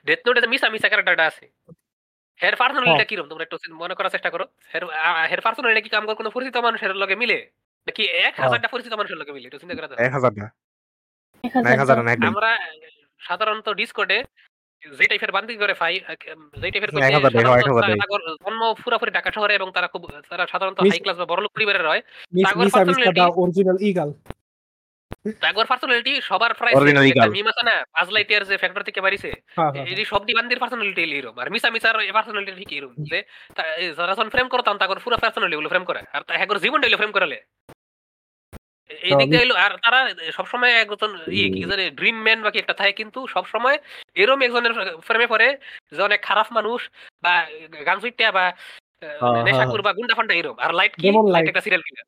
ডেথ 0.06 0.20
নোটে 0.26 0.40
মিসা 0.52 0.66
মিসা 0.74 0.88
ক্যারেক্টারটা 0.90 1.24
আছে। 1.30 1.44
হের 2.40 2.54
পার্সোনালিটা 2.56 2.96
হ্যাঁ। 2.96 3.08
কীরকম 3.10 3.28
তোমরা 3.28 3.44
একটু 3.44 3.56
মনে 3.74 3.94
করার 3.94 4.12
চেষ্টা 4.12 4.30
করো। 4.30 4.44
হের 5.30 5.40
পার্সোনালিটা 5.40 5.82
কি 5.82 5.90
কাম 5.90 6.02
করে 6.06 6.16
কোনো 6.16 6.30
পরিচিত 6.30 6.56
মানুষের 6.58 6.92
লগে 6.96 7.16
মিলে? 7.16 7.38
নাকি 7.86 8.02
এক 8.18 8.32
হ্যাঁ। 8.34 8.44
হাজারটা 8.44 8.68
পরিচিত 8.68 8.92
মানুষের 8.92 9.18
লগে 9.18 9.32
মিলে? 9.32 9.46
একটু 9.48 9.58
চিন্তা 9.58 9.74
করে 9.76 9.86
দেখো। 9.88 10.02
এক 10.02 10.12
হাজার 10.12 10.32
না 10.36 10.46
এক 11.70 11.78
হাজার 11.78 11.96
না 11.98 12.10
আমরা 12.30 12.50
সাধারণত 13.20 13.66
ডিসকর্ডে 13.72 14.18
যে 14.82 15.04
টাইপের 15.06 15.32
বান্দি 15.32 15.54
করে 15.56 15.74
ফাই 15.74 15.94
যে 16.54 16.68
টাইপের। 16.70 16.90
জন্ম 18.44 18.62
পুরাপুরি 18.84 19.10
ঢাকা 19.10 19.30
শহরে 19.32 19.54
এবং 19.54 19.68
তারা 19.70 19.88
খুব 19.88 20.02
তারা 20.30 20.44
সাধারণত 20.46 20.78
হাই 20.82 21.00
ক্লাস 21.00 21.16
বা 21.18 21.26
বড়লোক 21.26 21.50
পরিবারের 21.52 21.86
হয়। 21.86 22.02
অরিজিনাল 23.42 23.78
ইগাল 23.82 24.10
তাগর 25.40 25.66
পার্সোনালিটি 25.66 26.20
সবার 26.20 26.54
প্রায়. 26.54 26.74
মিম 27.30 27.46
আছে 27.46 27.62
না? 27.62 27.84
পাঁচ 27.92 28.08
লাইটের 28.10 28.44
যে 28.44 28.56
ফ্যাক্টর 28.56 28.82
থেকে 28.82 29.00
বাড়িছে 29.00 29.30
হ্যাঁ 29.56 29.70
হ্যাঁ 29.72 29.86
এই 29.86 30.04
সব 30.04 30.26
দিবান্দির 30.26 30.58
পার্সোনালিটি 30.58 31.02
এরকম 31.02 31.38
আর 31.38 31.50
মিসা 31.50 31.70
মিসার 31.70 32.12
পার্সোনালিটি 32.12 32.52
ঠিক 32.52 32.72
এরকম 32.72 33.04
যে 33.04 33.18
তা- 33.54 33.66
যারা 33.96 34.12
যখন 34.12 34.28
ফ্রেম 34.30 34.48
করো 34.48 34.62
তখন 34.62 34.98
পুরো 35.04 35.16
পার্সোনালিটি 35.16 35.56
গুলো 35.56 35.68
ফ্রেম 35.68 35.84
করে। 35.84 36.00
আর 36.12 36.22
হ্যাগর 36.36 36.58
জীবন 36.58 36.96
ফ্রেম 36.96 37.12
করালে। 37.12 37.38
এই 38.90 39.10
তো 39.10 39.18
দিক 39.18 39.30
দিয়ে 39.30 39.58
আর 39.58 39.76
তারা 39.82 40.00
সবসময় 40.32 40.72
একজন 40.72 41.10
ইয়ে 41.26 41.48
কি 41.48 41.64
জানে 41.64 41.90
ড্রিম 41.90 42.22
ম্যান 42.22 42.42
বা 42.42 42.50
কি 42.50 42.58
একটা 42.58 42.72
থাকে 42.72 42.92
কিন্তু 42.92 43.26
সবসময় 43.26 43.78
এরম 44.14 44.42
একজনের 44.42 44.72
ফ্রেমে 45.00 45.26
পড়ে 45.26 45.48
যে 45.90 46.02
অনেক 46.02 46.22
খারাপ 46.22 46.52
মানুষ 46.52 46.80
বা 47.22 47.32
গান 47.86 47.98
বা 48.30 48.44
হ্যাঁ, 49.02 49.44
নেশাকুর 49.44 49.82
বা 49.82 49.92
গুন্ডা 49.92 50.14
ফান্ডা 50.14 50.34
এরম 50.34 50.56
আর 50.58 50.74
লাইট 50.74 50.94
কি? 50.94 51.06
লাইট। 51.32 51.48
একটা 51.48 51.60
সিরিয়াল 51.60 51.82
কিলার 51.82 52.06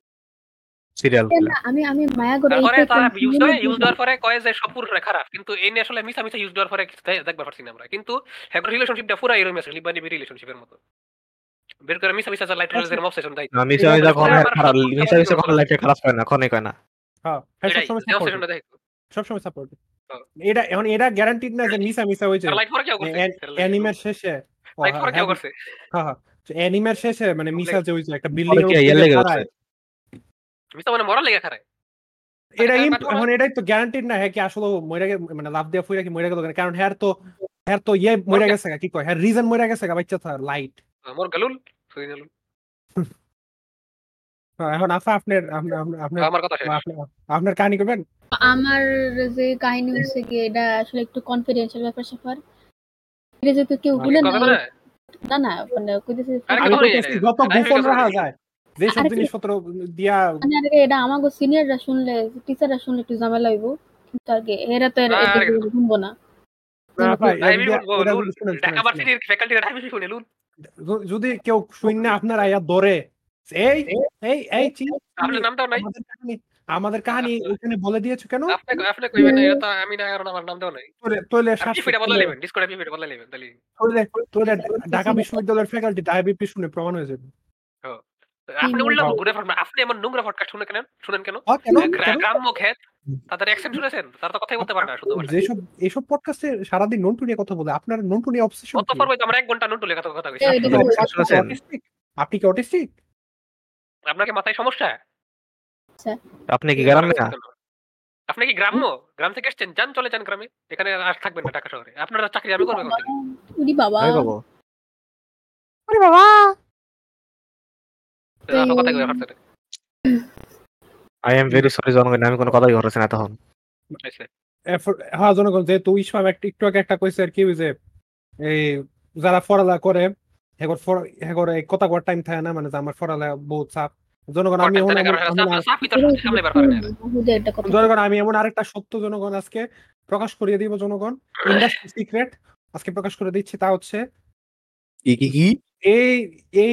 সিরিয়াল 0.98 1.26
আমি 1.64 1.80
আমি 1.84 2.02
মায়া 2.18 2.36
করে 2.38 2.52
তারপরে 2.54 2.78
তারা 2.92 3.06
ইউজ 3.16 3.34
হয় 3.42 3.56
ইউজ 3.58 3.76
দেওয়ার 3.78 3.96
পরে 4.00 4.12
কয় 4.18 4.38
যে 4.40 4.50
সব 4.52 4.70
পুরো 4.74 4.86
খারাপ 5.00 5.24
কিন্তু 5.34 5.50
এই 5.56 5.70
নিয়ে 5.70 5.84
আসলে 5.84 6.00
মিসা 6.02 6.20
মিসা 6.22 6.38
ইউজ 6.38 6.52
দেওয়ার 6.52 6.70
পরে 6.72 6.82
দে- 7.06 7.22
দেখতে 7.26 7.44
পারছি 7.44 7.60
না 7.62 7.70
আমরা। 7.70 7.84
কিন্তু 7.86 8.12
হ্যাঁ 8.50 8.62
রিলেশনশিপটা 8.66 9.16
পুরো 9.16 9.32
এরকম 9.34 9.56
আছে 9.60 9.70
লিবানি 9.72 9.98
রিলেশনশিপের 10.06 10.58
মতো। 10.58 10.74
বের 11.86 11.98
করে 11.98 12.12
মিসা 12.12 12.30
মিসা 12.32 12.44
লাইট 12.52 12.70
রোলের 12.72 13.00
অবসেশন 13.02 13.32
দাই 13.34 13.46
না 13.50 13.62
মিশা 13.64 13.88
মিশা 13.94 14.12
কোন 14.12 14.26
খারাপ 14.50 14.74
সব- 14.74 14.90
মিশা 14.92 15.16
মিশা 15.20 15.34
কোন 15.38 15.50
লাইফে 15.58 15.76
খারাপ 15.76 15.98
হয় 16.02 16.14
না 16.14 16.24
কোনে 16.24 16.46
কয় 16.48 16.64
না 16.68 16.72
হ্যাঁ 17.24 17.40
হ্যাঁ 17.60 17.70
দেখ। 18.48 18.62
সবসময় 19.12 19.42
সাপোর্ট 19.42 19.68
হ্যাঁ। 20.10 20.22
এটা 20.44 20.62
এখন 20.72 20.84
এটা 20.94 21.06
গ্যারান্টিড 21.10 21.52
না 21.54 21.64
যে 21.66 21.78
মিসা 21.78 22.02
মিসা 22.04 22.26
হয়েছে 22.30 22.46
লাইট 22.50 22.70
পরে 22.70 22.84
কেউ 22.84 22.96
করছে? 22.98 23.18
অ্যানিমের 23.58 23.96
শেষে। 24.02 24.32
লাইট 24.78 24.94
পরে 24.94 25.02
হ্যাঁ, 25.04 25.14
কেউ 25.16 25.26
করছে? 25.26 25.48
হ্যাঁ 25.92 26.04
হ্যাঁ। 26.06 26.16
অ্যানিমের 26.50 26.96
শেষে 26.96 27.26
মানে 27.34 27.50
মিসা 27.50 27.78
যে 27.80 27.90
হয়েছে 27.92 28.10
একটা 28.14 28.30
বিল্ডিং 28.36 28.62
কি 28.62 28.74
মিসা 28.74 29.32
মানে 30.86 31.04
মরা 31.04 31.22
লেগে 31.22 31.40
খারাপ 31.40 31.60
এটা 32.56 32.74
এটাই 33.34 33.50
তো 33.50 33.60
গ্যারান্টিড 33.62 34.04
না 34.06 34.14
হ্যাঁ 34.14 34.30
কি 34.30 34.40
আসলে 34.40 34.66
গে 35.02 35.16
মানে 35.32 35.50
লাভ 35.50 35.66
দেওয়া 35.70 35.84
ফুইরা 35.86 36.02
কি 36.02 36.10
মরে 36.10 36.28
গেল 36.30 36.40
কারণ 36.52 36.74
হ্যার 36.74 36.94
তো 36.94 37.08
হ্যার 37.66 37.80
তো 37.80 37.92
ইয়ে 37.94 38.12
মরে 38.30 38.44
ওর- 38.44 38.50
গেছে 38.52 38.66
কি 38.82 38.88
কয়? 38.88 39.04
হ্যার 39.04 39.18
রিজন 39.20 39.46
মরে 39.46 39.66
গেছে 39.68 39.84
বাচ্চা 39.90 40.16
লাইট 40.42 40.74
মোর 41.06 41.26
গালুল 41.28 41.54
গালুল। 42.06 42.28
এখন 44.58 44.90
আফা 44.90 45.10
আপনার 45.14 45.42
আপনার 46.00 46.20
আমার 46.24 46.40
কথা 46.44 46.54
আপনার- 46.70 47.08
আপনার 47.28 47.54
কাহিনী 47.54 47.76
করবেন? 47.78 48.00
আমার 48.52 48.82
যে 49.36 49.46
কাহিনী 49.56 49.90
হচ্ছে 49.96 50.20
কি 50.22 50.36
এটা 50.46 50.64
আসলে 50.78 51.00
একটু 51.02 51.18
কনফিডেন্সিয়াল 51.20 51.82
ব্যাপার 51.84 52.04
স্যাপার। 52.04 52.36
এটা 53.42 53.52
যেহেতু 53.52 53.74
কেউ 53.76 53.94
বলে 53.98 54.18
না 54.20 54.30
বলে? 54.34 54.56
না 55.30 55.36
না 55.38 55.52
মানে 55.74 55.92
কইতেছে। 56.06 56.32
যত 57.18 57.38
গোপন 57.46 57.80
রাখা 57.82 58.06
যায়। 58.10 58.32
যেসব 58.78 59.00
আরে 59.00 59.08
কি- 59.08 59.16
জিনিসপত্র 59.16 59.60
দিয়া 59.96 60.32
মানে 60.32 60.82
এটা 60.84 60.98
আমাকে 60.98 61.30
সিনিয়ররা 61.30 61.78
শুনলে 61.78 62.30
টিচাররা 62.46 62.78
শুনলে 62.78 63.00
একটু 63.00 63.16
ঝামেলা 63.16 63.48
হইব। 63.48 63.74
কিন্তু 64.14 64.32
আর 64.32 64.48
এরা 64.48 64.90
তো 64.90 65.00
শুনব 65.70 65.96
না। 65.96 66.16
না 66.98 67.16
ভাই 67.16 67.40
ভাই, 67.40 67.58
যদি- 71.06 71.38
কেউ 71.44 71.66
শূন্য 71.72 72.08
আপনার 72.08 72.38
আয়া 72.38 72.60
ধরে 72.60 73.08
এই 73.52 73.84
এই 74.22 74.38
এই 74.40 74.70
আপনার 75.16 75.42
নামটাও 75.42 75.66
নাই? 75.66 75.80
আমাদের 76.66 77.02
কাহিনী 77.02 77.50
ওখানে 77.50 77.76
বলে 77.76 78.00
দিয়েছ 78.00 78.26
কেন? 78.26 78.48
আপনি 78.48 78.86
আপনি 78.86 79.08
কইবেন 79.08 79.34
না, 79.34 79.40
এটা 79.42 79.66
আমি 79.66 79.96
না 79.96 80.04
কারণ 80.04 80.26
আমার 80.26 80.44
নামটাও 80.44 80.70
নাই। 80.70 80.88
তোলে 81.30 81.50
আর 81.50 81.74
পিপিটা 81.74 81.98
বদলা 81.98 82.16
নেবেন 82.16 82.40
ডিসকর্ডে 82.40 82.66
পিপিটা 82.66 82.90
বদলা 82.90 83.06
নেবেন 83.06 83.26
তাহলে 83.30 84.06
তোলে 84.32 84.56
ঢাকা 84.90 85.12
বিশ্ববিদ্যালয়ের 85.12 85.66
ফ্যাকাল্টি 85.66 86.02
ডায়াবিপি 86.02 86.46
শুনে 86.46 86.68
প্রমাণ 86.68 86.96
হয়ে 86.96 87.06
যাবে। 87.06 87.47
আপনি 88.56 89.00
হ্যাঁ। 89.00 89.12
ঘুরে 89.12 89.32
ফেলবেন। 89.32 89.56
আপনি 89.56 89.82
এমন 89.82 89.98
নোংরা 90.00 90.22
পডকাস্ট 90.22 90.50
শুনে 90.50 90.64
কেন 90.64 90.82
শুনেন 91.02 91.22
কেন? 91.22 91.36
হ্যাঁ, 91.36 91.58
কেন? 91.58 91.90
গ্রা- 91.90 92.04
কেন? 92.04 92.18
গ্রাম্য 92.18 92.52
খেত 92.54 92.76
তাদের 93.28 93.48
অ্যাকসেন্ট 93.48 93.76
শুনেছেন? 93.76 94.10
তারা 94.20 94.32
তো 94.32 94.38
কথাই 94.38 94.58
বলতে 94.58 94.74
পারে 94.74 94.86
না 94.86 94.96
শুধু 94.96 95.26
যেসব 95.26 95.54
এইসব 95.78 96.02
পডকাস্টে 96.08 96.64
সারাদিন 96.64 97.06
নন্টু 97.06 97.24
নিয়ে 97.24 97.36
কথা 97.38 97.54
বলে 97.54 97.72
আপনার 97.72 98.04
নন্টু 98.04 98.30
নিয়ে 98.30 98.44
অবসেশন 98.44 98.78
কত 98.78 98.98
পর্বে 98.98 99.16
আমরা 99.22 99.38
এক 99.38 99.48
ঘণ্টা 99.48 99.68
নোট 99.68 99.84
কথা 99.84 100.10
কথা 100.10 100.30
কইছি। 100.30 100.60
দেখো, 100.60 101.06
শুনেছেন? 101.06 101.50
আপনি 102.16 102.38
কি 102.38 102.46
অটিস্টিক 102.46 102.90
আপনাকে 104.04 104.32
মাথায় 104.32 104.54
সমস্যা? 104.54 104.98
আপনি 106.48 106.74
কি 106.74 106.84
গ্রামে? 106.84 107.08
না 107.08 107.30
আপনি 108.28 108.46
কি 108.46 108.54
গ্রাম্য? 108.54 109.06
গ্রাম 109.16 109.32
থেকে 109.32 109.48
এসেছেন? 109.48 109.72
যান 109.72 109.92
চলে 109.92 110.10
যান 110.10 110.22
গ্রামে। 110.22 110.46
এখানে 110.70 110.94
আর 110.94 111.14
থাকবেন 111.22 111.44
না 111.44 111.50
ঢাকা 111.50 111.68
শহরে। 111.68 111.96
আপনারা 111.96 112.28
চাকরি 112.28 112.54
আমি 112.54 112.66
করব 112.66 112.82
কোথা 112.82 112.96
থেকে? 112.96 113.74
বাবা। 113.74 114.00
আমি 114.00 114.12
বাবু। 114.12 114.42
আপনার 115.88 116.67
কথা 118.78 118.90
কই 118.94 119.02
আই 121.24 121.34
এম 121.40 121.48
ভেরি 121.54 121.70
সরি 121.76 121.90
জনগণ 121.96 122.22
আমি 122.28 122.36
কোনো 122.36 122.50
কথাই 122.54 122.72
করতেছি 122.76 122.98
না 123.02 123.08
তখন। 123.14 123.30
আচ্ছা। 123.90 124.24
হ্যাঁ 125.18 125.32
জনগণ 125.38 125.62
যেহেতু 125.68 125.90
ইসমাম 126.02 126.24
একটা 126.26 126.44
একটু 126.52 126.62
আগে 126.68 126.78
একটা 126.80 126.96
কইছে 127.02 127.20
আর 127.26 127.30
কি 127.36 127.42
যে 127.60 127.68
এই 128.34 128.62
যারা 129.16 129.40
ফরালা 129.48 129.76
করে 129.86 130.04
হেগর 130.60 130.78
ফর 130.84 130.96
হেগর 131.28 131.46
এই 131.56 131.62
কথা 131.72 131.86
কর 131.90 132.00
টাইম 132.08 132.18
থাকে 132.26 132.42
না 132.46 132.50
মানে 132.56 132.68
আমার 132.82 132.94
ফরালা 133.00 133.28
বহুত 133.50 133.68
চাপ। 133.74 133.90
জনগণ 134.28 134.60
আমি 134.60 134.76
এমন 134.82 134.96
জনগণ 137.74 137.98
আমি 138.06 138.16
এমন 138.18 138.34
আরেকটা 138.40 138.62
সত্য 138.72 138.92
জনগণ 139.04 139.32
আজকে 139.40 139.60
প্রকাশ 140.08 140.30
করিয়ে 140.40 140.58
দিব 140.62 140.72
জনগণ। 140.84 141.12
ইন্ডাস্ট্রি 141.52 141.88
সিক্রেট 141.96 142.30
আজকে 142.74 142.90
প্রকাশ 142.96 143.12
করে 143.18 143.30
দিচ্ছি 143.36 143.54
তা 143.62 143.68
হচ্ছে 143.74 143.98
কি 145.06 145.46
এই 145.96 146.14
এই 146.62 146.72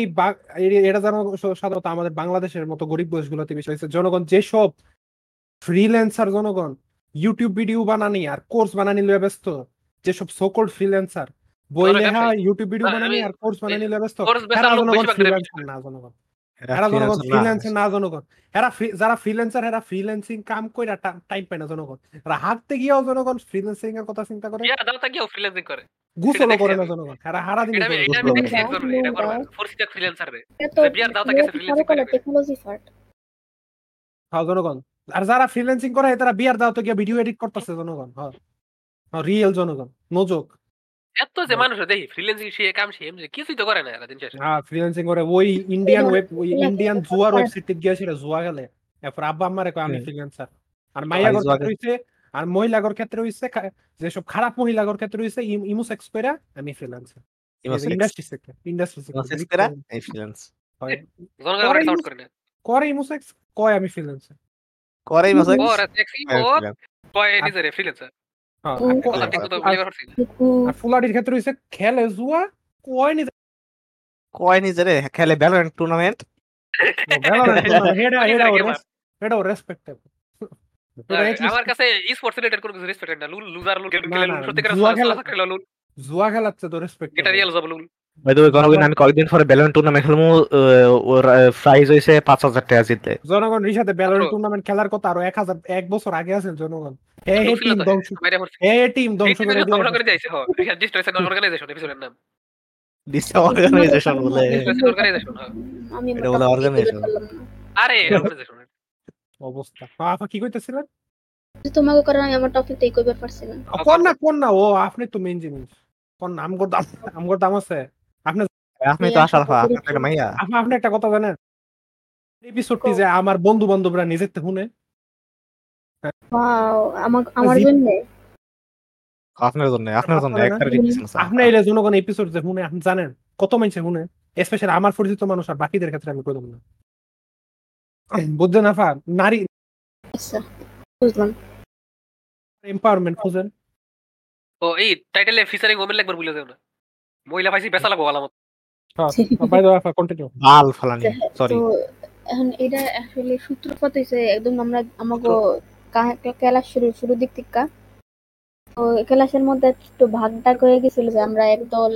এটা 0.89 0.99
যেন 1.05 1.15
সাধারণত 1.61 1.87
আমাদের 1.95 2.13
বাংলাদেশের 2.21 2.65
মতো 2.71 2.83
গরিব 2.91 3.07
দেশগুলোতে 3.15 3.53
বেশি 3.57 3.69
হয়েছে। 3.69 3.87
জনগণ 3.95 4.21
যেসব 4.33 4.69
ফ্রিল্যান্সার 5.63 6.29
জনগণ 6.37 6.71
ইউটিউব 7.15 7.51
ভিডিও 7.59 7.81
বানানি 7.91 8.21
আর 8.33 8.39
কোর্স 8.53 8.71
বানানি 8.79 9.01
লয়ে 9.07 9.23
ব্যস্ত 9.23 9.45
যেসব 10.05 10.27
সোকল্ড 10.39 10.69
ফ্রিল্যান্সার 10.77 11.27
বই 11.71 11.89
লেখা 11.95 12.23
ইউটিউব 12.45 12.69
ভিডিও 12.73 12.87
বানানি 12.95 13.17
আর 13.27 13.33
কোর্স 13.41 13.57
বানানি 13.63 13.85
লয়ে 13.91 14.03
ব্যস্ত 14.03 14.19
জনগণ 14.79 15.05
ফ্রিল্যান্সার 15.17 15.61
না 15.69 15.75
জনগণ। 15.85 16.13
এরা 16.61 16.87
জনগণ 16.93 17.17
ফ্রিল্যান্সার 17.29 17.73
না। 17.77 17.83
জনগণ। 17.95 18.23
এরা 18.55 18.69
যারা 19.01 19.15
ফ্রিল্যান্সার 19.23 19.63
এরা 19.69 19.79
ফ্রিল্যান্সিং 19.89 20.37
কাম 20.51 20.63
করে 20.75 20.87
টাইম 21.29 21.43
পায় 21.49 21.59
না 21.61 21.67
জনগণ। 21.71 21.97
এরা 22.25 22.37
হাঁটতে 22.43 22.73
গিয়েও 22.81 23.01
জনগণ 23.09 23.37
ফ্রিল্যান্সিং 23.49 23.91
এর 23.99 24.05
কথা 24.09 24.23
চিন্তা 24.29 24.47
করে। 24.51 24.61
তাকিও 25.03 25.25
ফ্রিল্যান্সিং 25.33 25.63
করে। 25.71 25.83
গুছলও 26.17 26.57
করে 26.63 26.75
না 26.79 26.85
জনগণ। 26.91 27.15
এরা 27.29 27.39
হারা 27.47 27.63
দিন 27.67 27.75
এটা 27.77 27.85
আমি 27.89 27.97
এটা 28.05 28.17
আমি 28.21 28.31
বুঝলাম। 28.31 28.37
দেখছি 28.37 28.55
একজন 28.63 28.81
এটা 28.99 29.11
করবে 29.17 29.35
ফোর্সিটার 29.55 29.89
ফ্রিল্যান্সার 29.93 30.29
রে। 30.33 30.41
বিয়ার 30.95 31.11
দাওতা 31.15 31.31
গেছে 31.37 31.51
freelancing 31.55 31.87
করে। 31.89 32.01
টেকনোলজি 32.13 32.55
ফার্ট 32.63 32.83
হ্যাঁ 34.33 34.45
জনগণ। 34.49 34.77
আর 35.17 35.23
যারা 35.29 35.45
ফ্রিল্যান্সিং 35.53 35.89
করে 35.97 36.09
তারা 36.21 36.33
বিয়ার 36.39 36.55
দাও 36.61 36.71
গিয়ে 36.85 36.99
ভিডিও 37.01 37.17
এডিট 37.21 37.37
করতেছে 37.43 37.71
জনগণ। 37.79 38.09
হ্যাঁ। 38.17 38.31
রিয়েল 39.13 39.51
জনগণ। 39.59 39.89
নোজক। 40.15 40.45
এত 41.15 41.37
যে 41.49 41.55
মানুষ 41.63 41.77
দেখি 41.91 42.05
ফ্রিল্যান্সিং 42.13 42.47
সে 42.57 42.63
কাম 42.79 42.89
সে 42.95 43.01
এমনি 43.07 43.21
কিছুই 43.35 43.57
তো 43.59 43.63
করে 43.69 43.81
না 43.85 43.89
এরা 43.91 44.07
দিন 44.11 44.17
শেষে। 44.21 44.37
হ্যাঁ 44.43 44.59
ফ্রিল্যান্সিং 44.67 45.03
করে 45.11 45.21
ওই 45.35 45.47
ইন্ডিয়ান 45.77 46.05
ওয়েব 46.11 46.25
ওই 46.41 46.47
ইন্ডিয়ান 46.67 46.97
জুয়ার 47.09 47.31
ওয়েবসাইট 47.35 47.67
গিয়েছিল 47.83 48.09
জুয়া 48.23 48.39
গেলে 48.47 48.63
এরপর 49.03 49.21
আব্বা 49.23 49.45
আম্মারে 49.49 49.71
কয় 49.71 49.85
আমি 49.89 49.97
ফ্রিল্যান্সার 50.05 50.49
আর 50.95 51.03
মাইয়া 51.11 51.29
কথা 51.37 51.55
কইছে 51.67 51.91
আর 52.33 52.43
মহিলাগর 52.55 52.93
ক্ষেত্রে 52.97 53.19
হইছে 53.23 53.45
যেসব 54.01 54.23
খারাপ 54.33 54.53
মহিলাগর 54.61 54.97
ক্ষেত্রে 54.97 55.19
হইছে 55.23 55.41
ইমোসেক্স 55.73 56.05
কইরা 56.13 56.31
আমি 56.59 56.71
freelancer 56.79 57.21
industry 57.87 58.23
sector 58.31 58.53
industry 58.71 59.01
sector 59.03 59.25
এই 59.95 60.01
ফ্রিল্যান্স 60.05 60.37
করে 62.65 62.85
ইমোসেক্স 62.93 63.27
কয় 63.57 63.73
আমি 63.79 63.87
ফ্রিল্যান্সার 63.95 64.35
করে 65.07 65.27
মাসে 65.37 65.53
ও 65.63 65.67
সেক্সি 65.95 66.21
কয় 67.15 67.31
নিজেরে 67.47 67.69
ফ্রিল্যান্সার 67.77 68.11
হ্যাঁ, 68.65 68.77
ফুলাডির 70.73 71.11
ক্ষেত্রে 71.11 71.33
হইছে 71.35 71.51
খেলে 71.71 72.03
জুয়া 72.09 72.41
কয় 72.87 73.13
নিজে 73.13 73.31
কয় 74.35 74.59
নিজেরে 74.61 74.95
খেলে 75.13 75.33
ভ্যালোরেন্ট 75.35 75.71
টুর্নামেন্ট। 75.75 76.19
হেডা 79.21 79.35
রেসপেক্টেবল 79.43 80.03
আমার 81.47 81.63
কাছে 81.65 81.85
স্পোর্টস 82.11 82.37
রিলেটেড 82.37 82.61
কোনো 82.61 82.73
কিছু 82.75 82.85
রেসপেক্ট 82.85 83.19
না 83.21 83.27
লুল 83.27 83.45
লুজার 83.55 83.77
লুল 83.81 83.89
গেম 83.89 84.03
খেলে 84.05 84.27
লুল 84.27 84.41
সত্যিকার 84.47 84.71
জুয়া 84.77 84.91
খেলা- 84.93 85.17
খেলাচ্ছে 86.33 86.65
তো 86.69 86.77
রেসপেক্ট 86.79 87.13
এটা 87.19 87.31
রিয়েল 87.31 87.51
জব 87.51 87.65
লুল। 87.65 87.83
আমি 88.23 88.95
কয়েকদিন 89.01 89.25
পরে 89.31 89.43
ভ্যালোরেন্ট 89.49 89.73
টুর্নামেন্ট 89.77 90.03
খেলব 90.05 90.21
প্রাইজ 91.61 91.85
হইছে 91.93 92.13
পাঁচ 92.29 92.39
হাজার 92.47 92.63
টাকা 92.69 92.83
জিতলে। 92.89 93.13
জনগণ 93.31 93.61
রিসাতে 93.69 93.93
ব্যালন 93.99 94.21
টুর্নামেন্ট 94.33 94.63
খেলার 94.67 94.89
কথা 94.93 95.07
আরও 95.11 95.21
এক 95.29 95.35
হাজার 95.41 95.57
এক 95.79 95.85
বছর 95.93 96.11
আগে 96.21 96.33
আছেন 96.39 96.53
জনগণ। 96.61 96.93
হে 97.27 97.35
হে 97.45 97.53
টিম 97.63 97.77
ধ্বংস 97.87 98.07
বাইরে 98.23 98.37
পড়ছে 98.41 98.57
হে 98.65 98.73
টিম 98.95 99.11
ধ্বংস 99.19 99.37
করে 99.47 99.61
ধ্বংস 99.71 99.85
দিয়ে 99.85 99.95
করে 99.95 100.05
দিয়েছে 100.09 100.27
হ। 100.33 100.35
ডিস্ট্রেস 100.81 101.07
অর্গানাইজেশন 101.29 101.67
এপিসোডের 101.73 101.99
নাম 102.03 102.13
দিচ্ছে 103.07 103.35
বলে। 103.43 103.61
ডিস্ট্রেস 103.81 104.07
অর্গানাইজেশন 104.89 105.33
আমি 105.97 106.09
এটা 106.17 106.29
বলে 106.33 106.45
মোটামুটি 106.45 106.53
organization। 106.55 106.99
করলাম 107.05 107.23
না। 107.37 107.41
আরে 107.83 107.99
অবস্থা। 109.41 109.83
আপা 110.13 110.25
কি 110.31 110.37
কইতেছিলেন 110.43 110.85
তোমাকে 111.77 112.01
কারণ 112.07 112.21
আমি 112.27 112.33
আমার 112.39 112.51
টপিকটাই 112.57 112.91
কইবার 112.95 113.17
পারছি 113.21 113.41
কোন 113.87 113.99
না। 114.05 114.11
কোন 114.23 114.35
না 114.43 114.47
ও 114.59 114.63
আপনি 114.87 115.03
তো 115.13 115.17
মেইন 115.25 115.37
জিনিস। 115.45 115.69
কোন 116.21 116.29
না 116.35 116.41
আমগর 116.47 116.67
দাম 116.73 116.83
আমগর 117.19 117.37
দাম 117.43 117.53
আছে। 117.61 117.79
আপনি 118.81 119.07
তো 119.15 119.19
আশরাফা 119.19 119.55
আপনার 119.61 119.81
একটা 119.89 120.01
মাইয়া। 120.05 120.27
আপনি 120.61 120.73
একটা 120.75 120.89
কথা 120.95 121.07
জানেন? 121.09 121.35
এপিসোডটি 122.45 122.89
যে 122.99 123.05
আমার 123.19 123.35
বন্ধু 123.37 123.65
বান্ধবরা 123.71 124.03
নিজের 124.05 124.29
থেকে 124.33 124.45
শুনে। 124.47 124.63
ওয়াও 126.31 126.79
আমার 127.05 127.21
আমার 127.39 127.55
জন্য? 127.65 127.87
আপনার 129.37 129.67
জন্য 129.73 129.87
আপনার 130.01 130.19
জন্য 130.23 130.35
একটা 130.39 130.65
আপনি 131.25 131.39
এলে 131.43 131.59
জনগণ 131.63 131.93
এপিসোড 131.93 132.27
যে 132.35 132.39
শুনে 132.41 132.61
আপনি 132.67 132.79
জানেন 132.87 133.09
কত 133.41 133.51
মানুষে 133.59 133.81
শুনে 133.87 134.01
স্পেশালি 134.37 134.73
আমার 134.79 134.93
পরিচিত 134.97 135.21
মানুষ 135.31 135.45
আর 135.51 135.57
বাকিদের 135.63 135.89
ক্ষেত্রে 135.91 136.13
আমি 136.13 136.21
কইলাম 136.25 136.45
না। 136.53 136.57
বুঝছেন 138.39 138.65
আফা? 138.71 138.87
নারী 139.21 139.39
আচ্ছা 140.13 140.39
বুঝলাম। 141.01 141.29
এম্পাওয়ারমেন্ট 142.65 143.17
খুঁজেন। 143.23 143.47
ও 144.61 144.67
এই 144.83 144.91
টাইটেলে 145.13 145.41
ফিচারিং 145.51 145.77
ওমেন 145.79 145.95
লাগবে 145.99 146.13
ভুলে 146.19 146.33
যাও 146.35 146.45
না। 146.51 146.55
মহিলা 147.27 147.49
পাইছি 147.53 147.67
বেসা 147.75 147.89
লাগবো 147.91 148.05
আলামত 148.11 148.31
বাই 149.51 149.61
দ্য 149.63 149.71
আফা 149.79 149.91
কন্টিনিউ 149.99 150.27
বাল 150.45 150.67
ফালানি 150.79 151.03
সরি 151.39 151.55
এখন 152.31 152.47
এটা 152.65 152.81
আসলে 153.01 153.33
সূত্রপাত 153.45 153.91
হয়েছে 153.97 154.17
একদম 154.35 154.53
আমরা 154.63 154.79
ক্লাস 156.41 156.65
শুরু 156.73 156.87
শুরু 156.99 157.13
দিক 157.21 157.31
থেকে 157.37 157.63
তো 158.77 158.81
ক্লাসের 159.09 159.43
মধ্যে 159.49 159.67
একটু 159.73 160.03
ভাগটা 160.17 160.51
হয়ে 160.61 160.77
গেছিল 160.83 161.05
যে 161.15 161.19
আমরা 161.27 161.43
একদল 161.55 161.93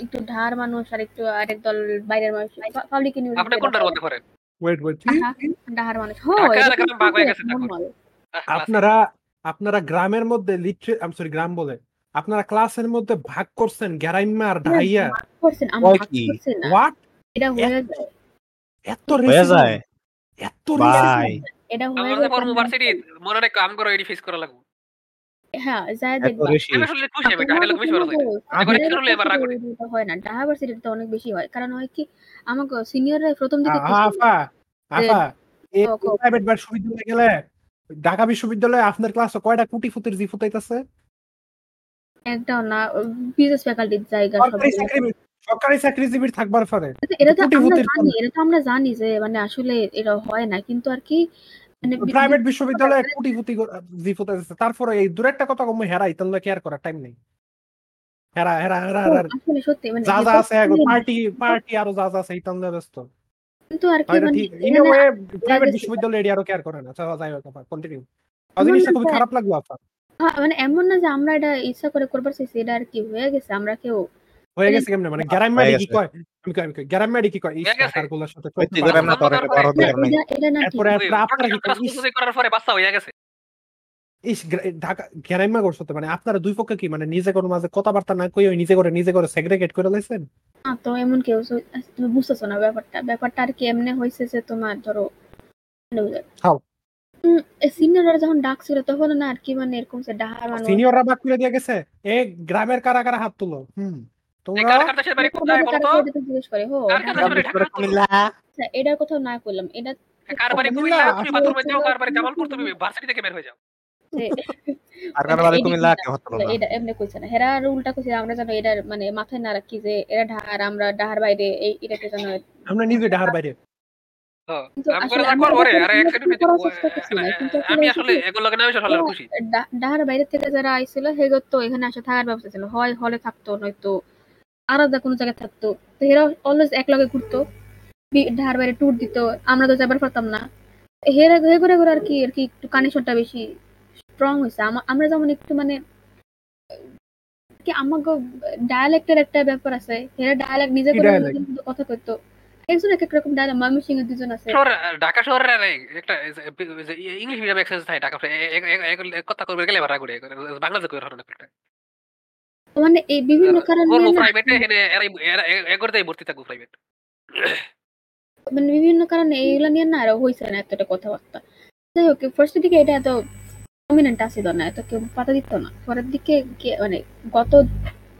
একটু 0.00 0.18
ধার 0.32 0.52
মানুষ 0.62 0.84
আর 0.94 1.00
একটু 1.06 1.22
আরেক 1.40 1.58
দল 1.66 1.76
বাইরের 2.10 2.32
মানুষ। 2.36 2.50
পাবলিক 2.92 3.12
আপনি 3.42 3.54
কোনটার 3.62 3.84
মধ্যে 3.86 4.02
পড়েন? 4.04 4.22
ওয়েট 4.60 4.78
ওয়েট 4.84 4.96
ডাহার 5.78 5.96
মানুষ। 6.02 6.16
হ্যাঁ 6.26 6.44
হয়ে 7.12 7.28
আপনারা 8.56 8.94
আপনারা 9.44 9.78
গ্রামের 9.90 10.24
মধ্যে 10.32 10.54
লিটারে 10.64 10.92
আম 11.04 11.10
সরি 11.16 11.30
গ্রাম 11.34 11.50
বলে 11.60 11.74
আপনারা 12.14 12.42
ক্লাসের 12.50 12.88
মধ্যে 12.94 13.14
ভাগ 13.30 13.46
করছেন 13.60 13.90
গ্যারাইমা 14.02 14.46
আর 14.52 14.58
ঢাইয়া। 14.68 15.06
করছেন 15.44 15.68
আমরা 15.70 15.88
ওই 15.88 15.98
ভাগ 15.98 16.08
কি? 16.08 16.22
করছি 16.28 16.50
না। 16.54 16.66
হোয়াট 16.68 16.94
এটা 17.36 17.48
হয়ে 17.52 17.68
যায়। 17.82 18.08
এত 18.86 19.08
হয়ে 19.22 19.44
যায়। 19.46 19.74
এত। 20.40 20.66
ভাই 20.82 21.30
এটা 21.68 21.86
হয়ে 21.92 22.14
যায় 22.16 22.30
পর 22.30 22.40
ইউনিভার্সিটি 22.42 22.86
মনে 23.20 23.36
অনেক 23.38 23.52
কাম 23.52 23.70
করে 23.76 23.88
এডি 23.90 24.04
ফেস 24.04 24.20
করা 24.20 24.38
লাগবে। 24.38 24.60
হ্যাঁ 25.54 25.94
যাই 25.94 26.16
দেখবা। 26.20 26.44
আমি 26.46 26.56
আসলে 26.84 27.06
খুশি 27.08 27.32
আমি 27.34 27.44
ঢাকা 27.44 27.66
লোক 27.66 27.76
বেশি 27.78 27.92
ভালো 27.92 28.06
থাকে। 28.06 28.24
আমি- 28.50 28.74
একবার 28.74 28.92
শুনলে 28.92 29.10
এবার 29.12 29.26
রাগ 29.28 29.40
হয়। 29.92 30.04
না। 30.04 30.14
ঢাকা 30.18 30.42
ভার্সিটিতে 30.46 30.88
অনেক 30.88 31.08
বেশি 31.10 31.30
হয়। 31.32 31.48
কারণ 31.48 31.70
হয় 31.72 31.88
কি 31.94 32.02
আমাকে 32.44 32.74
সিনিয়ররা 32.84 33.28
প্রথম 33.34 33.58
দিকে 33.62 33.78
আফা 33.78 34.32
আফা 34.90 35.20
এই 35.74 35.84
প্রাইভেট 36.18 36.42
বিশ্ববিদ্যালয়ে 36.48 37.06
গেলে 37.10 37.28
ঢাকা 37.90 38.24
বিশ্ববিদ্যালয়ে 38.26 38.82
আপনার 38.82 39.10
ক্লাসে 39.12 39.38
কয়টা 39.40 39.64
কুটি 39.66 39.88
ফুটের 39.90 40.14
জি 40.16 40.24
ফুটাইতেছে? 40.26 40.76
একটাও 42.26 42.60
না 42.62 42.78
বিজনেস 43.36 43.62
ফ্যাকাল্টির 43.62 44.02
জায়গা 44.10 44.36
সব 44.40 44.60
সরকারি 45.48 45.76
চাকরি 45.76 45.84
চাকরিজীবীর 45.84 46.32
থাকবার 46.38 46.64
পরে 46.72 46.88
এটা 47.22 47.32
তো 47.36 47.42
আমরা 47.58 47.76
জানি 47.82 48.10
এটা 48.18 48.30
তো 48.34 48.40
আমরা 48.40 48.58
জানি 48.70 48.90
যে 49.00 49.08
মানে 49.24 49.38
আসলে 49.46 49.74
এটা 50.00 50.12
হয় 50.26 50.46
না 50.52 50.56
কিন্তু 50.68 50.86
আর 50.90 51.00
কি 51.08 51.18
মানে 51.82 51.94
প্রাইভেট 52.14 52.40
বিশ্ববিদ্যালয়ে 52.48 53.02
কোটি 53.10 53.30
ফুটি 53.36 53.54
জি 54.04 54.12
ফুটাইতেছে 54.18 54.54
তারপরে 54.62 54.92
এই 55.02 55.08
দূর 55.16 55.26
একটা 55.32 55.44
কথা 55.50 55.62
কম 55.68 55.80
হেরা 55.92 56.06
ইতানলে 56.12 56.38
কেয়ার 56.44 56.60
করার? 56.64 56.80
টাইম 56.86 56.96
নেই। 57.06 57.14
হেরা 58.36 58.52
হেরা 58.62 58.78
হেরা 58.82 59.00
হেরা 59.06 59.20
মানে 59.86 60.04
যা 60.10 60.16
যা 60.26 60.32
আছে 60.42 60.54
পার্টি 60.88 61.14
পার্টি 61.42 61.72
আরও 61.80 61.92
যা 61.98 62.06
যা 62.12 62.18
আছে 62.22 62.32
ইতানলে 62.40 62.68
ব্যস্ত। 62.74 62.96
কিন্তু 63.70 63.86
আর 63.94 64.00
কি 64.04 64.16
মানে 64.16 64.32
ঠিক 64.36 64.50
ইন 64.68 64.74
ওয়ে 64.82 65.02
প্রাইভেট। 65.42 65.68
বিশ্ববিদ্যালয় 65.76 66.18
এরিয়া 66.20 66.34
আরও 66.36 66.44
কেয়ার 66.48 66.62
করে 66.66 66.78
না 66.84 66.88
আচ্ছা 66.92 67.04
যাই 67.20 67.30
হোক 67.34 67.42
কন্টিনিউ 67.72 68.00
জিনিসটা 68.56 68.90
খুবই 68.94 69.08
খারাপ 69.14 69.30
লাগল 69.36 69.52
আপনার 69.60 69.78
হ্যাঁ, 70.20 70.34
মানে 70.42 70.54
এমন 70.66 70.84
না 70.90 70.96
যে 71.02 71.08
আমরা 71.16 71.32
এটা 71.38 71.50
ইচ্ছা 71.70 71.88
করে 71.94 72.06
করবার 72.12 72.32
চাইছি 72.38 72.56
এটা 72.62 72.72
আর 72.78 72.84
কি 72.92 72.98
হয়ে 73.10 73.28
গেছে 73.34 73.50
আমরা 73.58 73.74
কেউ 73.84 73.96
হয়ে 74.56 74.70
গেছে 74.74 74.88
কেমনে? 74.90 75.08
মানে 75.14 75.24
গ্যারাম 75.32 75.52
কি 75.82 75.86
কয়? 75.96 76.08
আমি 76.44 76.54
কই 76.56 76.62
আমি 76.66 76.72
গ্যারাম 76.92 77.10
কি 77.34 77.38
কয়। 77.44 77.54
সাথে 78.34 78.48
পারে 78.54 78.96
না। 79.08 79.14
তোর 79.22 79.32
বড় 79.54 79.68
না 80.54 80.60
এরপরে 80.66 80.90
আপনারা 81.24 81.48
কি 81.52 82.10
করার 82.16 82.32
পরে 82.36 82.48
বাচ্চা 82.54 82.72
হয়ে 82.76 82.94
গেছে। 82.96 83.10
ইস 84.24 84.40
ঢাকা 84.84 85.04
গ্যারাইমা 85.28 85.60
করছ 85.66 85.78
মানে 85.98 86.06
আপনারা 86.16 86.38
দুই 86.44 86.54
পক্ষে 86.58 86.76
কি? 86.80 86.86
মানে 86.94 87.04
নিজে 87.14 87.30
কোনো 87.36 87.48
মাঝে 87.54 87.68
কথাবার্তা 87.76 88.12
না 88.20 88.24
কই 88.36 88.44
ওই 88.50 88.56
নিজে 88.62 88.74
করে 88.78 88.90
নিজে 88.98 89.10
করে 89.16 89.26
সেগ্রেগেট 89.34 89.72
করে 89.76 89.88
লাইছেন? 89.94 90.22
না 90.64 90.72
তো 90.84 90.90
এমন 91.04 91.18
কেউ 91.26 91.38
তুমি 91.94 92.08
বুঝতেছো 92.16 92.44
না 92.50 92.56
ব্যাপারটা। 92.64 92.96
ব্যাপারটা 93.10 93.40
আর 93.46 93.50
কি 93.58 93.64
এমনি 93.72 93.90
হয়েছে 94.00 94.22
যে 94.32 94.38
তোমার 94.50 94.74
ধরো 94.86 95.04
হাও? 96.44 96.56
সিনিয়ররা 97.76 98.18
যখন 98.24 98.38
ডাকছিল 98.46 98.78
তখন 98.90 99.10
না 99.20 99.26
আর 99.32 99.38
কি 99.44 99.52
মানে 99.60 99.72
এরকম 99.80 99.98
যে 100.06 100.12
ডাহার 100.22 100.48
মানুষ 100.52 100.66
সিনিয়ররা 100.70 101.02
বাক 101.08 101.18
করে 101.22 101.36
দিয়ে 101.40 101.54
গেছে? 101.56 101.74
এ 102.14 102.16
গ্রামের 102.50 102.80
কারা 102.86 103.00
কারা 103.06 103.18
হাত 103.22 103.32
তুলো? 103.40 103.58
হুম। 103.78 103.96
আচ্ছা, 108.46 108.64
এটার 108.72 108.96
কথা 109.00 109.14
না 109.28 109.34
করলাম 109.38 109.66
এটা 109.74 109.92
কার 110.28 110.50
কুমিল্লা, 110.68 110.74
কুমিল্লা? 110.76 111.04
তুমি 111.18 111.30
বাথরুমে 111.34 111.62
যাও 111.70 111.80
কার 111.86 112.10
জামালপুর 112.16 112.46
তুমি 112.52 112.64
ভার্সিটি 112.82 113.06
থেকে 113.06 113.22
বের 113.24 113.34
হয়ে 113.36 113.46
যাও। 113.48 113.56
আর 115.18 115.24
কার 115.28 115.38
কুমিল্লা? 115.56 115.90
কে 115.98 116.06
হতো 116.12 116.26
না 116.30 116.44
এটা 116.54 116.66
এমনি 116.76 116.92
কইছে 117.00 117.16
না। 117.18 117.26
হেরা 117.32 117.48
আর 117.56 117.62
উল্টা 117.66 117.90
কইছে 117.92 118.10
আমরা 118.14 118.34
জানো 118.34 118.52
এটার 118.52 118.78
মানে 118.82 119.04
মাথায় 119.10 119.40
না 119.40 119.50
রাখি 119.52 119.76
যে 119.80 119.94
এরা 120.12 120.24
ঢাহার 120.32 120.60
আমরা 120.60 120.86
ডাহার 120.92 121.18
বাইরে 121.20 121.46
এই 121.66 121.74
এটাকে 121.84 122.06
জানো 122.12 122.28
আমরা 122.66 122.84
নিজে 122.92 123.06
ডাহার 123.08 123.30
ডাহার 129.74 130.00
থেকে 130.32 130.46
যারা 130.50 130.70
আইছিল 130.72 131.04
সেগুলো 131.18 131.40
তো 131.52 131.56
এখানে 131.60 131.84
আসে 131.86 132.00
থাকার 132.08 132.26
ব্যবস্থা 132.26 132.50
ছিল। 132.50 132.64
হয় 132.74 132.92
হলে 132.94 133.18
থাকতো 133.18 133.50
নয়তো 133.56 133.92
আলাদা 134.68 134.98
কোনো 135.04 135.14
জায়গায় 135.20 135.38
থাকতো। 135.42 135.68
তো 135.98 136.02
এরা 136.12 136.22
অলওয়েজ 136.48 136.70
এক 136.80 136.86
লগে 136.92 137.06
ঘুরতো 137.12 137.38
ডাহার 138.38 138.56
বাইরে 138.60 138.74
ট্যুর 138.80 138.94
দিত 139.02 139.16
আমরা 139.52 139.66
তো 139.70 139.74
যাবার 139.80 139.98
পারতাম 140.04 140.26
না। 140.34 140.40
হেরা 141.02 141.36
হে 141.52 141.56
করে 141.62 141.74
করে 141.80 141.90
আর 141.96 142.00
কি 142.08 142.14
আর 142.24 142.30
কি 142.36 142.42
একটু 142.48 142.66
কানেকশনটা 142.74 143.12
বেশি 143.20 143.40
স্ট্রং 144.00 144.34
হয়েছে 144.42 144.60
আমরা 144.92 145.06
যেমন 145.12 145.28
একটু 145.36 145.52
মানে 145.60 145.74
কি 147.64 147.70
আমাকে 147.82 148.10
ডায়ালেক্টের 148.70 149.18
একটা 149.24 149.38
ব্যাপার 149.50 149.72
আছে 149.78 149.96
হেরা 150.18 150.34
ডায়ালেক্ট 150.42 150.72
নিজে 150.78 150.90
করে 150.96 151.08
কথা 151.68 151.84
কইতো। 151.88 152.14
একজন 152.68 152.90
এক 152.96 153.02
এক 153.06 153.12
রকম 153.16 153.30
ডায়ালেক্ট 153.36 153.60
ময়মনসিংহ 153.62 154.00
দুজন 154.10 154.30
আছে। 154.36 154.48
ঢাকা 155.04 155.20
শহরের 155.28 155.50
একটা 156.00 156.14
ইংলিশ 157.24 157.38
মিডিয়াম 157.40 157.60
এক্সেস 157.60 157.82
থাকে 157.88 158.00
ঢাকা 158.04 158.16
কথা 159.30 159.42
করবে 159.48 159.62
গেলে 159.68 159.78
বাংলাদেশে 160.64 160.88
কই 160.90 161.00
হরণ 161.04 161.20
একটা। 161.24 161.46
মানে 162.76 162.98
এই 163.14 163.20
বিভিন্ন 163.30 163.56
কারণে 163.68 163.92
প্রাইভেটে 164.18 164.52
ভর্তি 166.08 166.24
থাকব 166.28 166.40
প্রাইভেট 166.48 166.70
মানে 168.46 168.68
বিভিন্ন 168.76 169.00
কারণে 169.12 169.34
এইগুলো 169.44 169.68
নিয়ে 169.74 169.86
না 169.92 169.98
আরও 170.04 170.14
হয়েছে 170.22 170.44
না 170.52 170.56
এতটা 170.62 170.84
কথাবার্তা। 170.92 171.38
যাই 171.96 172.04
হোক 172.08 172.20
ফার্স্টের 172.36 172.62
দিকে 172.64 172.76
এটা 172.82 172.92
এত 173.00 173.08
প্রমিনেন্ট 173.86 174.20
আসিল 174.26 174.46
না 174.58 174.62
এত 174.70 174.78
কেউ 174.88 174.98
পাতা 175.16 175.32
দিত 175.36 175.50
না। 175.64 175.68
পরের 175.86 176.06
দিকে 176.14 176.34
মানে 176.82 176.98
গত 177.36 177.52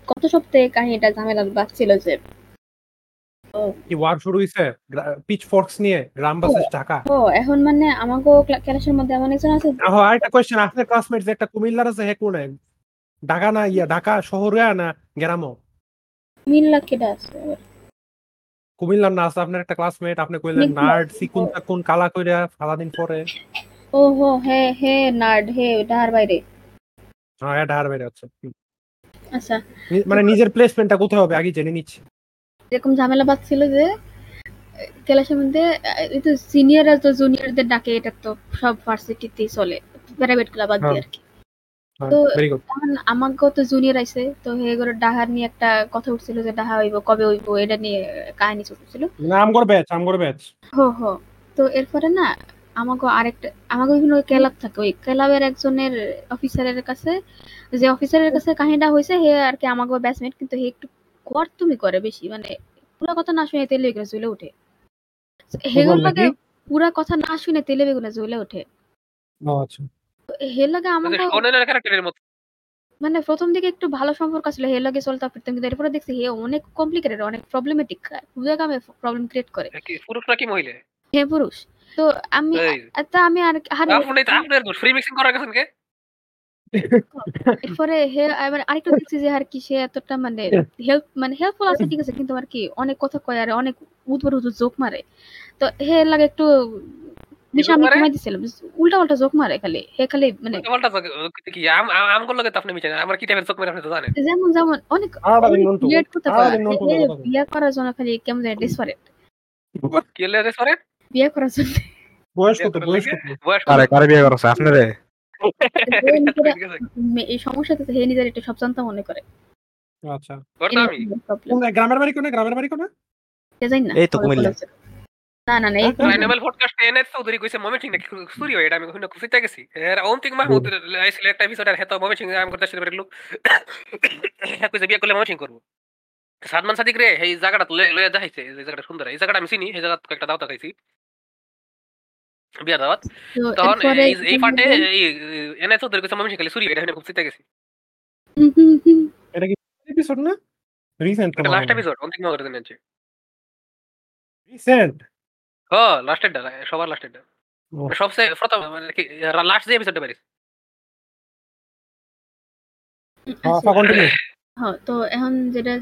গত 0.09 0.23
সপ্তাহে 0.35 0.67
কাহিনীটা 0.77 1.09
ঝামেলা 1.17 1.43
বাঁচছিল 1.59 1.90
যে। 2.07 2.14
কি 3.87 3.95
ওয়ার 4.01 4.17
শুরু 4.25 4.37
হইছে? 4.40 4.64
পিচ 5.29 5.43
ফোর্কস 5.51 5.75
নিয়ে 5.85 5.99
গ্রাম 6.19 6.37
ভার্সেস 6.43 6.67
ঢাকা 6.77 6.97
ও 7.12 7.17
এখন 7.40 7.59
মানে 7.69 7.87
আমাকে 8.05 8.31
ক্লাসের 8.64 8.95
মধ্যে 8.99 9.12
এমন 9.14 9.31
একজন 9.37 9.51
আছে 9.57 9.69
আহ 9.87 9.97
আরেকটা 10.09 10.29
কোয়েশ্চেন 10.35 10.59
আপনার 10.67 10.85
ক্লাসমেট 10.90 11.21
যে 11.27 11.31
একটা 11.35 11.47
কুমিল্লার 11.53 11.87
আছে 11.93 12.03
হে 12.09 12.14
কোনে? 12.23 12.43
ঢাকা 13.31 13.51
না 13.57 13.63
ইয়া 13.75 13.87
ঢাকা 13.95 14.15
শহরে 14.31 14.61
না 14.81 14.89
গ্রামও? 15.21 15.53
মিল্লা 16.47 16.79
কেডা 16.89 17.09
আছে? 17.15 17.39
কুমিল্লার 18.81 19.13
না 19.19 19.23
আছে 19.29 19.39
আপনার 19.45 19.61
একটা 19.65 19.77
ক্লাসমেট 19.79 20.17
আপনি 20.25 20.37
কইলেন 20.45 20.71
নার্ড 20.81 21.09
সিকুন 21.19 21.45
তাকুন 21.55 21.79
কালা 21.89 22.07
কইরা 22.15 22.39
সারাদিন 22.57 22.91
পরে? 22.99 23.19
ও 23.99 24.01
হো 24.19 24.31
হে 24.47 24.61
হে 24.81 24.95
নার্ড 25.23 25.47
হে 25.57 25.69
ডাহার 25.91 26.11
বাইরে। 26.17 26.37
হ্যাঁ 27.41 27.57
এটা 27.63 27.75
হার 27.79 27.87
বেড়ে 27.93 28.05
আছে 28.11 28.25
আচ্ছা। 29.37 29.57
মানে 30.11 30.23
নিজের 30.31 30.49
প্লেসমেন্টটা 30.55 30.97
কোথায় 31.03 31.23
হবে? 31.23 31.35
আগে 31.41 31.51
জেনে 31.57 31.73
নিচ্ছি। 31.77 31.99
এরকম 32.73 32.93
ঝামেলা 32.99 33.25
বাঁধছিল 33.31 33.61
যে 33.75 33.85
ক্লাসের 35.07 35.37
মধ্যে 35.41 35.63
এই 36.15 36.21
তো 36.27 36.31
সিনিয়ররা 36.51 36.95
তো 37.05 37.09
জুনিয়রদের 37.21 37.67
ডাকে 37.73 37.91
এটা 37.99 38.13
তো 38.25 38.31
সব 38.61 38.75
ভার্সিটিতেই 38.87 39.49
চলে 39.57 39.77
প্রাইভেট 40.21 40.49
ক্লাব 40.55 40.69
বাদ 40.71 40.81
দিয়ে 40.87 41.01
আর 41.03 41.09
কি। 41.13 41.21
তো 42.00 42.16
ভেরি 42.30 42.48
গুড 42.50 42.61
এখন 42.64 42.90
আমাকেও 43.12 43.50
তো 43.57 43.62
জুনিয়র 43.72 43.96
আইছে 43.96 44.22
তো 44.44 44.48
ডাহার 45.02 45.28
নিয়ে 45.35 45.46
একটা 45.50 45.68
কথা 45.94 46.09
উঠছিল 46.14 46.37
যে 46.46 46.52
ডাহা 46.59 46.74
হইব 46.80 46.94
কবে 47.09 47.24
হইব 47.30 47.46
এটা 47.64 47.76
নিয়ে 47.85 48.00
কাহিনী 48.40 48.62
চলছিল। 48.70 49.02
করে 49.54 49.66
ব্যাচ 49.70 49.87
আম 49.90 50.02
করে 50.09 50.18
ব্যাচ 50.24 50.38
হো 50.72 50.87
হো। 50.98 51.11
তো 51.57 51.62
এরপরে 51.78 52.09
না 52.18 52.26
আমাকে 52.76 53.07
আরেকটা 53.18 53.48
আমাকে 53.74 53.92
বিভিন্ন 53.94 54.14
ওই 54.14 54.24
ক্লাব 54.30 54.54
থাকে 54.62 54.78
ওই 54.80 54.92
ক্লাবের 55.04 55.42
একজনের 55.42 55.94
অফিসারের 56.30 56.78
কাছে 56.83 57.12
যে 57.72 57.87
অফিসারের 57.88 58.30
কাছে 58.37 58.50
কাহিনীটা 58.61 58.88
হয়েছে 58.94 59.14
হে 59.22 59.33
আর 59.48 59.54
কি 59.61 59.66
আমাকে 59.74 59.92
ব্যাচমেট 60.04 60.33
কিন্তু 60.40 60.54
হে 60.61 60.66
একটু 60.72 60.87
কর 61.26 61.46
তুমি 61.61 61.74
করে 61.76 61.98
বেশি 62.07 62.24
মানে 62.28 62.50
পুরা 63.00 63.12
কথা 63.18 63.33
না 63.38 63.44
শুনে 63.50 63.64
তেলে 63.70 63.87
বেগুনে 63.87 64.07
জ্বলে 64.12 64.26
ওঠে 64.33 64.48
লাগে 66.07 66.24
পুরা 66.68 66.88
কথা 66.98 67.14
না 67.22 67.33
শুনে 67.44 67.61
তেলে 67.68 67.83
বেগুনে 67.88 68.11
জ্বলে 68.16 68.37
ওঠে 68.37 68.61
আচ্ছা। 69.59 69.80
তো 70.29 70.33
হে 70.55 70.65
লাগে 70.73 70.89
ক্যারেক্টারের 71.69 72.05
মতো। 72.07 72.19
মানে 73.01 73.19
প্রথম 73.29 73.49
দিকে 73.55 73.69
একটু 73.69 73.87
ভালো 73.99 74.13
সম্পর্ক 74.21 74.47
ছিল 74.57 74.65
হে 74.73 74.79
লাগে 74.87 75.01
চলতে 75.09 75.25
পারতাম 75.25 75.53
কিন্তু 75.55 75.69
এরপরে 75.71 75.89
দেখছি 75.97 76.13
হে 76.19 76.27
অনেক 76.47 76.63
কমপ্লিকেটেড 76.79 77.21
অনেক 77.31 77.43
প্রবলেমেটিক 77.53 78.01
খুবই 78.33 78.57
কামে 78.61 78.77
প্রবলেম 79.03 79.25
ক্রিয়েট 79.31 79.49
করে। 79.57 79.69
পুরুষ 80.09 80.25
নাকি 80.31 80.45
মহিলা? 80.53 80.73
হে 81.13 81.23
পুরুষ। 81.33 81.57
তো 81.93 82.05
আমি 82.39 82.55
তা 83.13 83.19
আমি 83.29 83.41
আর 83.49 83.55
আপনি 83.75 84.21
আপনার 84.41 84.63
ফ্রি 84.81 84.91
মিক্সিং 84.97 85.15
করা 85.19 85.33
গেছেন 85.35 85.53
কে 85.59 85.65
এরপরে 87.65 87.97
হে 88.15 88.25
এবার 88.47 88.61
আরেকটু 88.71 88.91
দেখছি 88.99 89.17
যে 89.23 89.29
আর 89.37 89.45
কি 89.53 89.59
সে 89.67 89.75
এতটা 89.87 90.15
মানে 90.25 90.43
হেল্প 90.89 91.05
মানে 91.23 91.35
হেল্পফুল 91.41 91.67
আছে 91.73 91.85
ঠিক 91.91 92.01
আছে 92.03 92.13
কিন্তু 92.19 92.33
আর 92.41 92.47
কি 92.53 92.61
অনেক 92.83 92.97
কথা 93.05 93.19
কয় 93.27 93.41
আর 93.45 93.49
অনেক 93.63 93.75
উদ্ভট 94.07 94.33
উদ্ভট 94.39 94.55
জোক 94.61 94.75
মারে। 94.83 95.01
তো 95.61 95.65
হে 95.87 95.97
লাগে 96.13 96.25
একটু 96.31 96.47
আমি 97.55 97.85
কমাই 97.88 98.11
দিছিলাম। 98.11 98.40
উল্টা 98.77 98.97
উল্টা 98.99 99.17
জোক 99.17 99.33
মারে 99.35 99.57
খালি। 99.59 99.81
হে 99.97 100.05
খালি 100.07 100.27
মানে 100.40 100.57
উল্টা 100.67 100.88
পাল্টা 100.88 101.09
কি 101.53 101.61
আম 101.71 101.87
আম- 101.90 102.11
আমগুলো 102.14 102.37
লাগে 102.38 102.51
তো 102.51 102.59
আপনি 102.59 102.71
মিছেন 102.73 102.93
আমার 102.99 103.17
কি 103.17 103.25
টাইপের 103.27 103.45
চোখ 103.45 103.57
মেরে 103.59 103.71
আপনি 103.71 103.83
তো 103.83 103.90
জানেন? 103.90 104.11
যেমন 104.21 104.49
যেমন 104.53 104.77
অনেক 104.90 105.11
আলাদা 105.27 105.49
দিন 105.53 105.62
নন্টু 105.69 105.85
weird 105.87 106.09
কথা 106.14 106.29
আলাদা 106.31 106.45
কয় 106.45 106.53
দিন 106.53 106.62
নন্টু 106.67 106.85
হে 106.85 106.97
কথা 106.97 107.09
বলে। 107.09 107.23
বিয়া 107.25 107.43
করার 107.45 107.73
জন্য 107.73 107.88
খালি 107.93 108.12
কেমন 108.19 108.40
জানি 108.43 108.57
ডেসপারেট 108.57 108.99
কি 110.14 110.23
লেগে 110.27 110.53
সরে 110.53 110.73
বিয়া 111.11 111.29
করার 111.29 111.51
জন্য। 111.51 111.73
বয়স 112.37 112.57
কত 112.64 112.75
বয়স 112.87 113.05
কত 113.07 113.21
কারে 113.67 113.85
কারে 113.87 114.05
বিয়ে 114.07 114.23
করছে? 114.25 114.47
আপনারে 114.49 114.83
হে 116.03 116.11
নিজেরা- 116.19 116.79
মে- 117.14 117.27
এই 117.27 117.38
সমস্যাতে 117.38 117.83
হে 117.93 118.03
নিজের 118.07 118.27
একটু 118.27 118.40
সব 118.40 118.57
জানতা 118.57 118.81
মনে 118.83 119.03
করে। 119.03 119.21
আচ্ছা। 120.05 120.35
গ্রামের 121.73 121.99
বাড়ি 121.99 122.12
কোনে 122.12 122.29
গ্রামের 122.31 122.55
বাড়ি 122.55 122.69
কোনে? 122.69 122.87
এই 123.97 124.07
তো 124.07 124.17
কুমিল্লা। 124.19 124.51
না 125.48 125.57
না 125.59 125.68
না 125.70 125.78
এই 125.80 125.90
রাইনাবেল 126.11 126.40
পডকাস্ট 126.46 126.76
এনে 126.88 127.02
চৌধুরী 127.14 127.37
কইছে 127.42 127.59
মমিটিং 127.64 127.88
নাকি 127.94 128.07
সুরি 128.37 128.52
হয় 128.57 128.66
এটা 128.66 128.76
আমি 128.78 128.87
কখনো 128.88 129.07
খুশিতে 129.14 129.37
গেছি। 129.44 129.61
এর 129.83 129.98
অন্তিক 130.11 130.33
মাহমুদ 130.38 130.64
আইছিল 131.04 131.24
একটা 131.28 131.44
এপিসোড 131.46 131.66
আর 131.70 131.76
হেতো 131.80 131.94
মমিটিং 132.04 132.26
আমি 132.42 132.50
করতে 132.52 132.66
শুরু 132.70 132.83
করল 132.85 133.00
হ্যাঁ 134.59 134.70
কইছে 134.72 134.87
বিয়ে 134.88 135.00
করলে 135.02 135.14
মমিটিং 135.16 135.37
করব। 135.42 135.54
সাদমান 136.42 136.74
সাদিক 136.78 136.96
রে 137.02 137.09
এই 137.24 137.33
জায়গাটা 137.42 137.66
তুলে 137.70 137.85
লয়ে 137.96 138.11
যাইছে 138.16 138.40
এই 138.48 138.54
জায়গাটা 138.59 138.85
সুন্দর। 138.88 139.04
এই 139.12 139.18
জায়গাটা 139.20 139.38
আমি 139.40 139.48
চিনি 139.52 139.66
এই 139.76 139.83
জায়গা 139.85 139.96
একটা 140.16 140.26
দাওতা 140.30 140.46
খাইছি 140.50 140.68
বিয়া 142.54 142.78
দাওয়াত। 142.83 143.00
তো 143.35 143.48
তখন 143.59 143.76
এই 144.30 144.38
পার্টে 144.42 144.64
এই 144.90 145.00
এনে 145.64 145.76
চৌধুরী 145.83 146.00
কইছে 146.02 146.16
মমিটিং 146.18 146.37
খালি 146.40 146.50
সুরি 146.54 146.64
এটা 146.72 146.80
আমি 146.83 146.94
খুশিতে 146.98 147.20
গেছি। 147.26 147.40
হুম, 148.37 148.50
হুম। 148.85 149.00
এপিসোড 149.88 150.18
না? 150.26 150.33
রিসেন্ট 151.00 151.33
এটা 151.38 151.50
লাস্ট 151.54 151.70
এপিসোড 151.74 151.96
অন্তিক 152.04 152.20
মাহমুদ 152.22 152.40
দিন 152.46 152.54
আছে। 152.62 152.74
রিসেন্ট 154.52 154.96
হ 155.70 155.74
লাস্টের 156.09 156.31
ডা 156.35 156.40
সবার 156.70 156.88
লাস্টের 156.92 157.11
ডা 157.14 157.20
সবচেয়ে 157.96 158.29
প্রথম 158.40 158.59
মানে 158.74 158.87
কি 158.96 159.03
লাস্ট 159.50 159.64
যে 159.68 159.74
এপিসোডটা 159.77 160.03
পারিস 160.05 160.18
আচ্ছা, 163.27 163.70
হ্যাঁ 164.57 164.74
তো 164.87 164.94
এখন 165.16 165.33
যেটা 165.55 165.72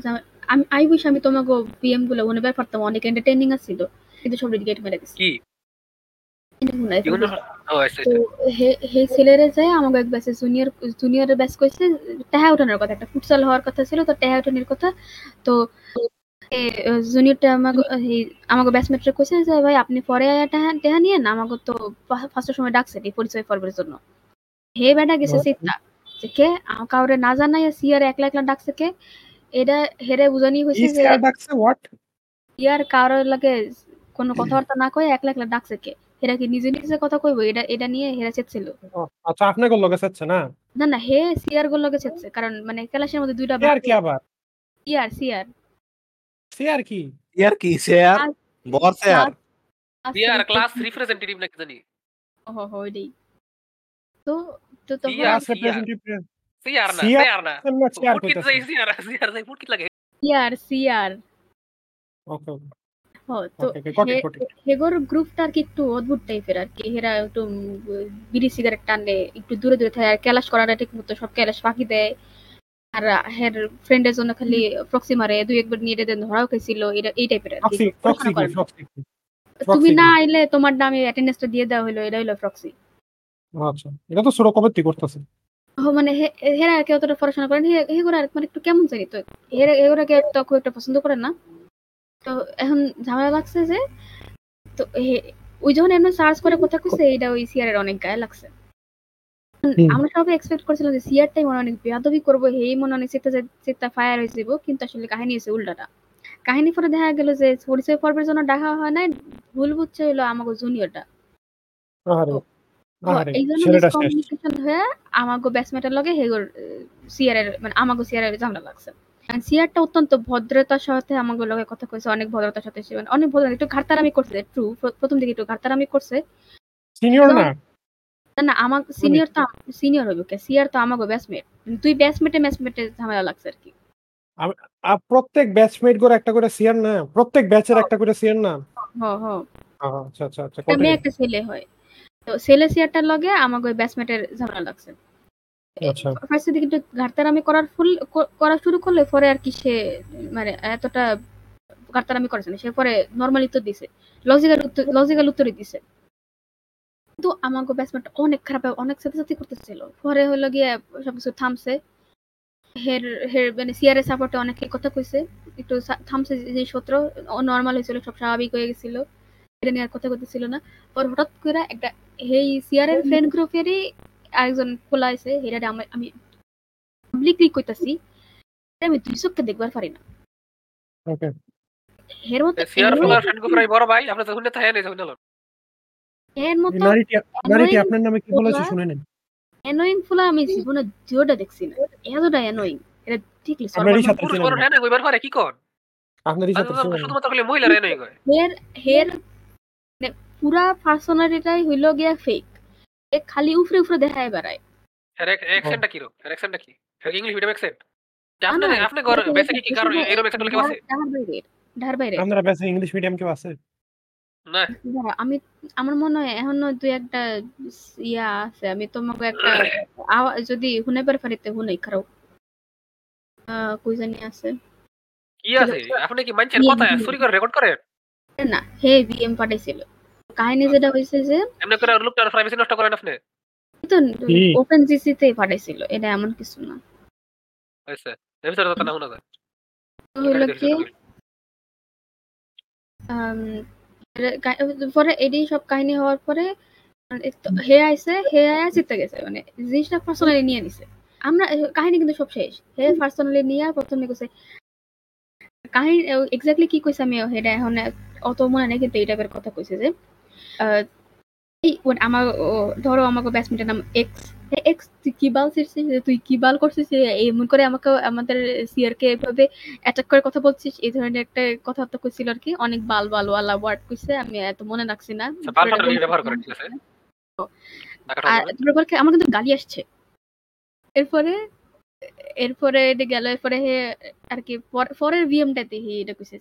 আমি 0.48 0.62
আই 0.76 0.82
উইশ 0.86 1.02
আমি 1.10 1.20
তোমাকে 1.26 1.52
পিএমগুলো 1.80 2.20
মনে 2.30 2.40
পারতাম 2.58 2.80
অনেক 2.88 3.02
এন্টারটেইনিং 3.08 3.48
আছিল 3.58 3.80
কিন্তু 4.22 4.36
সব 4.42 4.48
রিগেট 4.54 4.78
মেরে 4.84 4.98
দিছি 5.02 5.14
কি? 5.20 5.30
ও 7.68 7.76
আচ্ছা 7.78 8.02
তো 8.06 8.12
হে 8.58 8.68
হে 8.92 9.00
ছেলেরে 9.14 9.46
যায় 9.56 9.70
আমাকে 9.78 9.96
এক 9.98 10.08
ব্যাচে 10.12 10.30
জুনিয়র 10.40 10.68
জুনিয়রের 11.02 11.36
ব্যাচ 11.40 11.52
কইছে 11.60 11.84
টেহা 12.32 12.48
উঠানোর 12.54 12.78
কথা 12.80 12.92
একটা 12.96 13.08
ফুটসাল 13.12 13.40
হওয়ার 13.46 13.62
কথা 13.66 13.82
ছিল 13.88 13.98
তো 14.08 14.12
টেহা 14.22 14.36
উঠানোর 14.40 14.66
কথা 14.72 14.88
তো 15.46 15.52
জুনিয়রটা 17.12 17.48
আমাকে 17.58 17.82
এই 18.12 18.20
আমাকে 18.52 18.70
ব্যাচমেটরে 18.76 19.12
কইছে 19.18 19.34
যে 19.48 19.54
ভাই 19.66 19.74
আপনি 19.84 19.98
পরে 20.10 20.26
আয়া 20.34 20.46
টেহা 20.52 20.70
টেহা 20.82 20.98
নিয়েন 21.04 21.22
আমাকে 21.34 21.54
তো 21.68 21.72
ফার্স্টের 22.32 22.54
সময় 22.58 22.72
ডাকছে 22.76 22.96
এই 23.08 23.12
পরিচয় 23.18 23.44
পর্বের 23.50 23.72
জন্য। 23.78 23.92
হে 24.76 24.88
বেটা 24.98 25.14
গেছে 25.20 25.38
যে 25.44 25.52
কে? 26.38 26.48
কাউরে 26.92 27.16
না 27.26 27.30
জানাই 27.38 27.62
সিয়ার 27.78 28.02
একলা 28.10 28.26
একলা 28.28 28.42
ডাকছে 28.50 28.72
কে? 28.80 28.88
এটা 29.54 29.76
হেরে 30.06 30.24
বুঝানি 30.34 30.58
হয়েছে 30.66 30.86
যে 30.96 31.02
ডাকছে 31.26 31.50
হোয়াট 31.58 31.80
ইয়ার 32.58 32.82
কারোর 32.94 33.24
লাগে 33.32 33.52
কোনো 34.18 34.32
কথাবার্তা 34.40 34.74
না 34.82 34.88
কয়ে 34.94 35.08
একলা 35.16 35.30
একলা 35.32 35.46
ডাকছে 35.54 35.76
কে? 35.84 35.92
হেরা 36.20 36.34
কি 36.40 36.46
নিজে 36.54 36.68
নিজে 36.76 36.96
কথা 37.04 37.16
কইবো? 37.22 37.42
এটা 37.50 37.62
এটা 37.74 37.86
নিয়ে 37.94 38.08
হেরা 38.18 38.32
চেতছিল 38.36 38.66
আচ্ছা 39.30 39.44
আপনি 39.50 39.62
লগে 39.84 39.98
না? 40.32 40.38
না 40.78 40.84
না 40.92 40.98
হে 41.06 41.18
সিয়ারগুলো 41.42 41.80
লগে 41.86 41.98
চেতছে 42.04 42.26
কারণ 42.36 42.52
মানে 42.68 42.80
ক্লাসের 42.92 43.18
মধ্যে 43.20 43.36
দুইটা 43.40 43.54
সিআর 43.62 43.80
কি 43.86 43.90
আবার? 44.00 44.18
সিয়ার 44.86 45.10
সিয়ার। 45.18 45.46
কি? 46.90 47.00
ইয়ার 47.38 47.54
কি? 47.62 47.70
শেয়ার 47.86 48.18
বর 48.66 48.92
শেয়ার 49.02 50.40
ক্লাস 50.50 50.72
রিপ্রেজেন্টেটিভ 50.86 51.36
নাকি 51.42 51.56
জানি? 51.62 51.76
ওহো 52.46 52.64
হো 52.72 52.78
এটাই 52.88 53.08
তো 54.26 54.34
তো 54.88 54.94
সিয়ার। 55.02 55.16
ক্লাস 55.18 55.42
রিপ্রেজেন্টেটিভ 55.52 55.98
সিয়ার 56.66 56.90
না 56.96 57.02
না। 57.48 57.54
যাই 58.44 58.58
যাই 59.34 59.44
ফুটকিট 59.48 59.68
লাগে 59.72 59.84
সিয়ার 60.22 60.52
সিয়ার 60.68 61.10
ওকে 62.26 62.52
তো 63.60 63.66
হেগোর 64.66 64.94
গ্রুপটা 65.10 65.40
আর 65.46 65.50
কি 65.54 65.60
একটু 65.66 65.82
অদ্ভুত 65.98 66.20
টাইপের 66.28 66.56
আর 66.62 66.68
কি। 66.76 66.84
হেরা 66.94 67.12
একটু 67.24 67.40
বিড়ি 68.32 68.48
সিগারেট 68.56 68.82
টানে 68.88 69.16
একটু 69.38 69.52
দূরে 69.62 69.76
দূরে 69.80 69.92
থাকে 69.96 70.08
আর 70.12 70.18
ক্যালাস 70.24 70.46
করাটা 70.52 70.74
ঠিক 70.80 70.90
মতো 70.98 71.12
সব 71.20 71.30
ক্যালাস 71.36 71.58
ফাঁকি 71.64 71.84
দেয়। 71.92 72.10
আর 72.94 73.04
হের 73.36 73.54
ফ্রেন্ডের 73.86 74.14
জন্য 74.18 74.30
খালি 74.40 74.60
প্রক্সি 74.90 75.14
মারে 75.20 75.36
দুই 75.48 75.56
একবার 75.62 75.78
নিয়ে 75.86 75.96
ধরাও 76.24 76.46
খেয়েছিল 76.50 76.80
এটা 76.98 77.10
এই 77.20 77.26
টাইপের 77.30 77.52
করে 78.26 78.46
তুমি 79.60 79.90
না? 80.00 80.06
আইলে 80.18 80.40
তোমার 80.54 80.72
নামে 80.82 80.98
অ্যাটেন্ডেন্সটা 81.06 81.46
দিয়ে 81.54 81.66
দেওয়া 81.70 81.84
হলো 81.86 82.00
এটা 82.08 82.18
হলো 82.22 82.34
প্রক্সি 82.42 82.70
আচ্ছা 83.54 83.88
এটা 84.12 84.22
তো 84.26 84.30
সুরো 84.36 84.50
কবে 84.56 84.68
তুই 84.76 84.84
করতেছে। 84.88 85.18
ও 85.78 85.82
মানে 85.98 86.10
হেরা 86.58 86.72
আর 86.78 86.84
কি 86.86 86.92
অতটা 86.96 87.16
পড়াশোনা 87.20 87.46
করেন 87.50 87.64
হে 87.68 87.76
আর 88.10 88.24
মানে 88.34 88.44
একটু 88.48 88.60
কেমন 88.66 88.84
জানি 88.92 89.04
তো 89.12 89.18
হেরা 89.52 89.72
এগুলোকে 89.82 90.16
তো 90.34 90.38
খুব 90.48 90.56
একটা 90.60 90.70
পছন্দ 90.76 90.96
করেন 91.04 91.20
না। 91.26 91.30
তো 92.24 92.30
এখন 92.62 92.78
ঝামেলা 93.06 93.30
লাগছে 93.36 93.58
যে 93.70 93.78
তো 94.66 94.82
ওই 95.62 95.72
যখন 95.76 95.90
এমন 95.98 96.12
সার্চ 96.20 96.38
করে 96.44 96.56
কথা 96.64 96.78
কইছে 96.82 97.02
এইটা 97.12 97.26
ওই 97.34 97.42
সিআর 97.50 97.68
এর 97.72 97.76
অনেক 97.84 97.96
গায়ে 98.04 98.20
লাগছে। 98.24 98.46
আমরা 99.94 100.08
সবাই 100.16 100.34
এক্সপেক্ট 100.36 100.62
করছিলাম 100.68 100.92
যে 100.96 101.02
সিআরটাই 101.08 101.44
মনে 101.48 101.58
অনেক 101.64 101.74
বেয়াদবি 101.84 102.20
করব 102.28 102.42
হেই 102.56 102.72
মনে 102.82 102.92
অনেক 102.98 103.08
চেতা 103.14 103.30
চেতা 103.66 103.88
ফায়ার 103.96 104.16
হয়ে 104.20 104.32
যাব 104.36 104.50
কিন্তু 104.66 104.82
আসলে 104.88 105.06
কাহিনী 105.12 105.32
হয়েছে 105.34 105.50
উল্টাটা। 105.56 105.84
কাহিনী 106.48 106.70
পরে 106.76 106.88
দেখা 106.94 107.08
গেল 107.18 107.28
যে 107.40 107.48
পরিচয় 107.70 107.98
পর্বের 108.02 108.24
জন্য 108.28 108.40
ডাকা 108.50 108.68
হয় 108.80 108.92
নাই 108.96 109.06
ভুল 109.54 109.70
বুঝছে 109.78 110.02
হলো 110.08 110.22
আমাকে 110.32 110.52
জুনিয়রটা 110.62 111.02
এই 113.38 113.44
জন্য 113.48 113.62
ছেলেটা 113.64 113.88
শেষ। 113.88 113.94
মিসকমিউনিকেশন 113.96 114.52
হয়ে 114.64 114.82
আমাগো 115.20 115.48
ব্যাটসম্যানের 115.54 115.94
লগে 115.98 116.12
হেগোর 116.20 116.42
সিআর 117.08 117.36
মানে 117.62 117.74
ঝামেলা 118.42 118.62
লাগছে। 118.68 118.90
সিআরটা 119.48 119.78
অত্যন্ত 119.86 120.12
ভদ্রতার 120.28 120.82
সাথে 120.86 121.12
লগে 121.52 121.64
কথা 121.72 121.84
কইছে 121.90 122.08
অনেক 122.16 122.26
ভদ্রতার 122.34 122.64
সাথে 122.66 122.80
সে 122.86 122.92
মানে 122.98 123.08
অনেক 123.16 123.28
ভদ্র 123.32 123.46
একটু 123.56 123.68
ঘাটতারামি 123.74 124.12
করছে 124.18 124.36
ট্রু 124.52 124.64
প্রথম 125.00 125.16
দিকে 125.20 125.32
একটু 125.34 125.44
ঘাটতারামি 125.50 125.86
করছে। 125.94 126.16
সিনিয়র 127.02 127.28
না? 127.38 127.46
না 128.36 128.42
না 128.42 128.52
আমার 128.56 128.80
সিনিয়র 128.92 129.28
তো 129.34 129.42
সিনিয়র 129.72 130.04
হইব 130.08 130.20
কে 130.22 130.36
সিআর 130.38 130.66
তো 130.66 130.78
আমাগো 130.78 131.04
ব্যাটসম্যাটে 131.06 132.38
ম্যাচমেটে 132.38 132.90
ঝামেলা 132.98 133.22
লাগছে 133.22 133.48
আর 133.48 133.56
কি। 133.62 133.70
আর 134.84 134.98
প্রত্যেক 135.08 135.54
ব্যাচমেট 135.54 135.96
করে 136.00 136.14
একটা 136.14 136.32
করে 136.32 136.48
সিয়ার 136.48 136.76
না 136.76 137.04
প্রত্যেক 137.14 137.44
ব্যাচের 137.48 137.76
একটা 137.78 137.96
করে 137.98 138.14
সিয়ার 138.14 138.36
না? 138.36 138.52
হ 139.00 139.04
হ। 139.22 139.26
আহ, 139.80 139.94
আচ্ছা 140.06 140.24
আচ্ছা 140.24 140.42
আচ্ছা 140.44 140.60
মেয়ে 140.76 140.98
ছেলে 141.10 141.40
হয়। 141.42 141.64
তো 142.26 142.38
ছেলে 142.38 142.68
সিয়ারটার 142.68 143.04
লগে 143.04 143.30
আমাকে 143.36 143.66
ওই 143.68 143.74
ব্যাচমেটের 143.74 144.20
ঝামেলা 144.36 144.60
লাগছে। 144.60 144.90
আচ্ছা। 145.76 146.08
ফার্স্ট 146.28 146.50
দিকে 146.50 146.66
একটু 146.66 146.78
ঘাটতারামি 146.96 147.40
করার 147.42 147.66
ফুল 147.66 147.98
ক- 148.10 148.30
করা 148.38 148.56
শুরু 148.64 148.78
করলে 148.78 149.04
পরে 149.04 149.26
আর 149.30 149.38
কি 149.38 149.50
সে 149.52 149.74
মানে 150.32 150.50
এতটা 150.74 151.02
ঘাটতারামি 151.92 152.28
করেছে 152.28 152.50
না 152.50 152.56
সে 152.56 152.70
পরে 152.70 152.92
নর্মালি 153.16 153.46
উত্তর 153.46 153.60
দিছে। 153.60 153.86
লজিক্যাল 154.26 154.60
উত্তর 154.64 154.82
লজিক্যাল 154.94 155.28
উত্তরই 155.28 155.52
দিছে। 155.52 155.78
কিন্তু 157.22 157.40
আমাকে 157.48 157.72
ব্যাটসম্যানটা 157.78 158.10
অনেক 158.24 158.40
খারাপ 158.48 158.64
অনেক 158.84 158.96
সাথে 159.02 159.16
সাথে 159.20 159.34
করতেছিল। 159.40 159.80
পরে 160.04 160.22
হলো 160.30 160.46
গিয়ে 160.54 160.68
সবকিছু 161.04 161.30
থামছে। 161.40 161.72
হের 162.76 163.04
হের 163.32 163.46
মানে 163.58 163.72
সিআরএ 163.78 164.02
সাপোর্টে 164.10 164.36
অনেকে 164.44 164.64
কথা 164.74 164.88
কইছে। 164.94 165.18
একটু 165.60 165.74
থামছে 166.08 166.34
যে 166.56 166.62
সত্র 166.72 166.92
নর্মাল 167.50 167.74
হয়েছিল 167.76 167.96
সব 168.06 168.14
স্বাভাবিক 168.20 168.50
হয়ে 168.54 168.66
গেছিল। 168.70 168.94
এটা 169.62 169.70
নিয়ে 169.74 169.84
আর 169.86 169.90
কথা 169.96 170.06
করতেছিল 170.12 170.42
না। 170.54 170.58
পর 170.96 171.04
হঠাৎ 171.10 171.30
করে 171.44 171.60
একটা 171.74 171.88
এই 172.38 172.48
সিআরএর 172.68 173.00
ফ্রেন্ড 173.08 173.26
গ্রুপেরই 173.34 173.80
আরেকজন 174.32 174.68
খোলা 174.86 175.08
আছে 175.14 175.30
হেরারে 175.42 175.66
আমি 175.72 175.82
আমি 175.94 176.06
পাবলিকলি 177.14 177.48
কইতাছি 177.56 177.90
আমি 178.82 178.96
দুই 179.04 179.16
চোখকে 179.22 179.42
দেখবার 179.48 179.70
পারি 179.76 179.88
না। 179.94 180.00
ওকে। 181.06 181.28
এর 182.34 182.42
মতো 182.46 182.58
সিআর 182.72 182.92
ফ্রেন্ড 183.24 183.40
গ্রুপের 183.42 183.70
বড় 183.74 183.84
ভাই 183.92 184.02
আপনি 184.12 184.22
তো 184.26 184.32
শুনতে 184.36 184.50
থাকে 184.56 184.70
নাই 184.76 184.84
যখন 184.88 185.00
হলো 185.04 185.16
এর 186.36 186.56
মতো 186.62 186.76
নারীটি 186.86 187.14
নারীটি 187.52 187.76
আপনার 187.82 188.00
নামে 188.06 188.18
কি 188.24 188.30
বলেছে 188.38 188.62
শুনে 188.70 188.84
নেন। 188.90 189.00
অ্যানোয়িং 189.64 189.96
ফুলা 190.06 190.24
আমি 190.30 190.42
জীবনে 190.54 190.82
জিওটা 191.08 191.34
দেখছি 191.42 191.62
না। 191.70 191.74
এতটা 192.12 192.38
অ্যানোয়িং 192.44 192.76
এটা 193.06 193.18
ঠিক 193.44 193.56
ছিলেন 193.72 193.86
হ্যাঁ 194.62 194.70
কি 195.24 195.30
কোন 195.36 195.52
সাথে 196.58 196.72
শুধুমাত্র 197.02 197.28
খালি 197.30 197.42
মহিলারা 197.50 197.74
হের 198.28 198.50
হের 198.84 199.08
মানে 200.00 200.08
পুরা 200.40 200.64
পার্সোনালিটাই 200.84 201.60
হইল 201.68 201.84
গিয়া 201.98 202.12
ফেক 202.26 202.44
এ 203.12 203.18
খালি 203.32 203.52
উফরে 203.60 203.78
উফরে 203.82 203.98
দেখায় 204.04 204.30
বেড়ায়। 204.34 204.60
এর 205.18 205.28
অ্যাকসেন্টটা 205.52 205.88
কি 205.92 205.98
রো? 206.02 206.08
এর 206.24 206.30
অ্যাকসেন্টটা 206.32 206.60
কি? 206.64 206.72
ইংলিশ 207.02 207.34
মিডিয়াম 207.36 207.52
অ্যাকসেন্ট 207.52 207.78
আপনি 208.42 208.64
আপনি 208.88 209.00
ঘর 209.08 209.18
বেসিক 209.36 209.54
কি 209.66 209.70
কারণ 209.78 209.92
এরকম 210.12 210.24
অ্যাকসেন্ট 210.26 210.50
কেউ 210.52 210.60
আছে? 210.64 210.76
বাইরে 212.00 212.14
আপনারা 212.22 212.42
বেশি 212.48 212.64
ইংলিশ 212.72 212.90
মিডিয়াম 212.96 213.14
কেউ 213.20 213.28
আছে? 213.36 213.50
না। 214.46 214.66
দাঁড়া, 214.66 215.14
আমি 215.18 215.38
আমার 215.76 215.94
মনে 215.94 216.18
হয় 216.18 216.28
এখনও 216.28 216.72
দুই 216.72 216.90
একটা 216.90 217.42
ইয়া 217.98 218.42
আছে। 218.42 218.68
আমি 218.68 218.86
তোমাকে 218.86 219.26
একটা 219.26 219.84
আওয়া- 220.08 220.42
যদি 220.42 220.82
শুনে 220.82 221.02
পারে 221.02 221.18
কই 223.84 223.96
জানি 223.96 224.24
আছে। 224.24 224.52
কি 225.42 225.58
আছে? 225.58 225.94
আপনি 225.94 226.24
কি 226.24 226.32
মানুষের 226.32 226.60
কথা 226.72 227.04
চুরি 227.04 227.18
করে 227.18 227.32
রেকর্ড 227.32 227.52
করেন? 227.52 227.76
না 228.48 228.60
হে 228.84 229.04
বিএম 229.04 229.34
পাঠাইছিল। 229.34 229.82
কাহিনী 230.36 230.68
যেটা 230.68 230.90
হয়েছে 230.90 231.24
যে 231.24 231.34
এমনি 231.34 231.76
করে 231.76 231.98
লোকটার 231.98 232.30
প্রাইভেসি 232.30 232.56
নষ্ট 232.56 232.72
করেন 232.72 232.92
আপনি? 232.92 233.18
তো? 233.88 233.96
ওপেন 234.60 234.84
জিসিতে 234.84 235.34
পাঠাইছিল 235.34 235.82
এটা 235.82 236.08
এমন 236.08 236.32
কিছু 236.32 236.60
না। 236.60 236.80
হইছে 237.90 238.10
এর 238.42 238.50
ভিতরে 238.50 238.74
তো 238.74 238.82
না 238.82 238.92
শোনা 238.92 239.08
যায়। 239.08 239.20
তো 240.60 240.76
আম, 243.08 243.62
কা- 243.62 243.81
পরে 244.96 245.12
এডি 245.24 245.38
সব 245.52 245.62
কাহিনী 245.70 245.92
হওয়ার 246.00 246.18
পরে 246.26 246.44
মানে 247.10 247.28
হে 247.68 247.76
আইছে, 247.88 248.12
হে 248.32 248.40
আয়া 248.54 248.68
জিতে 248.76 248.94
গেছে 249.00 249.16
মানে 249.26 249.40
জিনিসটা 249.70 249.96
পার্সোনালি 250.06 250.42
নিয়ে 250.48 250.60
নিছে। 250.66 250.84
আমরা 251.28 251.44
কাহিনী 251.78 251.96
কিন্তু 252.00 252.14
সব 252.20 252.28
শেষ। 252.36 252.52
হে 252.78 252.84
পার্সোনালি 253.02 253.40
নিয়ে 253.50 253.64
প্রথমে 253.78 254.04
কইছে 254.10 254.26
কাহিনী 255.74 255.96
এক্স্যাক্টলি 256.36 256.66
কি 256.72 256.78
কইছে 256.84 257.00
আমি 257.06 257.16
হেটা 257.34 257.50
এখন 257.58 257.72
অত 258.30 258.40
মনে 258.52 258.66
নেই, 258.70 258.78
কিন্তু 258.82 258.96
এই 259.00 259.06
টাইপের 259.08 259.30
কথা 259.36 259.50
কইছে 259.56 259.74
যে 259.82 259.88
আমার 262.06 262.24
ধরো, 262.86 263.02
আমাকে 263.10 263.28
ব্যাটসম্যানের 263.34 263.68
নাম 263.70 263.80
এক্স 264.02 264.20
এক্স 264.62 264.86
তুই 265.02 265.12
কি 265.20 265.28
বাল 265.30 265.46
ছিড়ছিস 265.50 265.74
তুই 266.06 266.16
কি 266.26 266.34
বাল 266.38 266.54
করছিস 266.58 266.88
এমন 267.22 267.44
করে 267.46 267.62
আমাকে 267.64 267.88
আমাদের 268.10 268.38
সিআর 268.72 268.94
কে 268.94 269.06
এভাবে 269.12 269.44
অ্যাটাক 269.82 270.06
করে 270.10 270.20
কথা 270.24 270.40
বলছিস 270.40 270.74
এই 270.78 270.90
ধরনের 270.94 271.20
একটা 271.26 271.42
কথাবার্তা 271.66 271.98
কইছিল 271.98 272.26
আর 272.28 272.38
কি। 272.38 272.50
অনেক 272.58 272.80
বাল 272.86 273.04
বাল 273.08 273.26
ওয়ালা 273.28 273.54
ওয়ার্ড 273.56 273.80
কইছে 273.88 274.12
আমি 274.22 274.36
এত 274.44 274.60
মনে 274.70 274.84
রাখছি 274.84 275.12
না। 275.14 275.26
কি- 278.82 279.00
আমার 279.00 279.12
কিন্তু 279.14 279.28
গালি 279.36 279.50
আসছে। 279.58 279.80
এরপরে 280.96 281.32
এরপরে 282.36 282.80
এটা 282.92 283.04
গেল 283.06 283.24
এরপরে 283.26 283.56
হে 283.64 283.74
আর 284.32 284.40
কি 284.46 284.54
পর- 284.72 284.94
পরের 285.00 285.24
ভিএমটাতে 285.26 285.76
হে 285.84 285.92
এটা 286.02 286.14
কইছে 286.18 286.36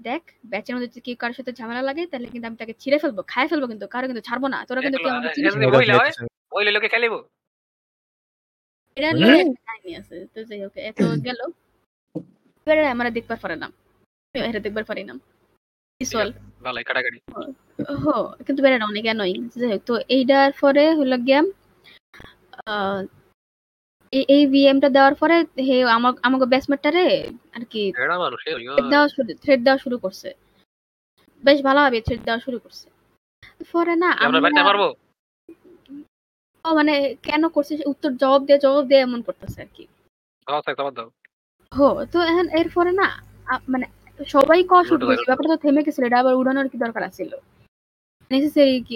দেখ 0.00 0.22
ব্যাচের 0.50 0.72
মধ্যে 0.74 0.88
যদি 0.88 1.00
কেউ 1.00 1.16
কারোর 1.16 1.36
সাথে 1.38 1.52
ঝামেলা 1.52 1.82
লাগে 1.88 2.02
তাহলে 2.06 2.26
কিন্তু 2.32 2.46
আমি 2.48 2.56
তাকে 2.56 2.74
ছিঁড়ে 2.82 2.98
ফেলব 3.02 3.18
খাই 3.28 3.46
ফেলব 3.48 3.64
কিন্তু 3.68 3.86
কারও 3.86 4.06
কিন্তু 4.06 4.22
ছাড়বো 4.28 4.46
না। 4.48 4.58
তোরা 4.68 4.80
কিন্তু 4.80 4.98
কেউ 5.00 5.10
আমাকে 5.14 5.28
চিনিস? 5.36 5.52
হয় 5.96 6.10
মহিলা 6.52 6.72
লোকে 6.76 6.88
খেলিব। 6.88 7.14
এটা। 9.02 9.18
নিয়ে 9.18 9.40
একটা 9.44 9.62
কাহিনী 9.68 9.92
আছে 10.00 10.16
তো 10.32 10.38
যাই 10.48 10.60
হোক 10.64 10.74
এত 10.82 10.98
গেল 11.26 11.40
এবারে 12.66 12.82
আমরা 12.94 13.08
দেখবার 13.16 13.38
পারে 13.42 13.56
না 13.56 13.68
এটা 14.34 14.60
দেখবার 14.66 14.84
পারি 14.86 15.02
না 15.04 15.14
ইসওয়াল 16.00 16.28
ভালো 16.60 16.78
কাটাকাটি 16.88 17.18
হো 18.02 18.14
কিন্তু 18.46 18.60
বেড়া 18.64 18.76
অনেক 18.84 19.04
অ্যানোয়িং 19.06 19.38
যাই 19.52 19.70
হোক 19.72 19.82
তো 19.88 19.94
এইটার 20.14 20.50
পরে 20.60 20.84
হলো 20.98 21.16
আহ, 22.66 23.00
এই 24.12 24.24
এই 24.34 24.42
ভিএমটা 24.46 24.88
দেওয়ার 24.96 25.14
পরে 25.20 25.36
হে 25.66 25.76
আমার 25.96 26.12
আমাকে 26.22 26.44
ব্যাটসম্যানটারে 26.46 27.06
আর 27.52 27.62
কি 27.72 27.82
দেওয়া 28.90 29.06
শুরু 29.14 29.30
থ্রেড 29.42 29.60
দেওয়া 29.66 29.78
শুরু 29.84 29.96
করছে 30.04 30.28
বেশ 31.42 31.58
ভালোভাবে 31.66 31.98
থ্রেড 32.06 32.20
দেওয়া 32.26 32.40
শুরু 32.46 32.58
করছে 32.64 32.86
পরে 33.72 33.94
না 33.96 34.10
আমরা 34.20 34.38
পারব 34.68 34.82
মানে 36.64 36.92
কেন 37.24 37.42
করছে? 37.48 37.72
উত্তর 37.92 38.10
জবাব 38.22 38.40
দিয়ে 38.46 38.58
জবাব 38.64 38.84
দিয়ে 38.86 39.00
এমন 39.02 39.20
করতেছে 39.22 39.58
আর 39.60 39.70
কি। 39.76 39.84
দাও 40.46 40.60
থাক 40.66 40.74
তোমার 40.78 40.94
দাও। 40.94 41.08
হো 41.72 41.84
তো 42.12 42.18
এখন 42.30 42.46
এরপরে 42.58 42.90
না 42.92 43.06
মানে 43.68 43.86
সবাই 44.28 44.60
কওয়া 44.70 44.82
শুরু 44.90 45.02
করছে 45.08 45.24
ব্যাপারটা 45.28 45.50
তো 45.52 45.62
থেমে 45.64 45.84
গেছিল 45.86 46.02
এটা 46.04 46.18
আবার 46.22 46.34
উড়ানোর 46.34 46.66
কি 46.72 46.76
দরকার 46.84 47.02
আছিল? 47.04 47.30
নেসেসারি 48.30 48.74
কি? 48.88 48.94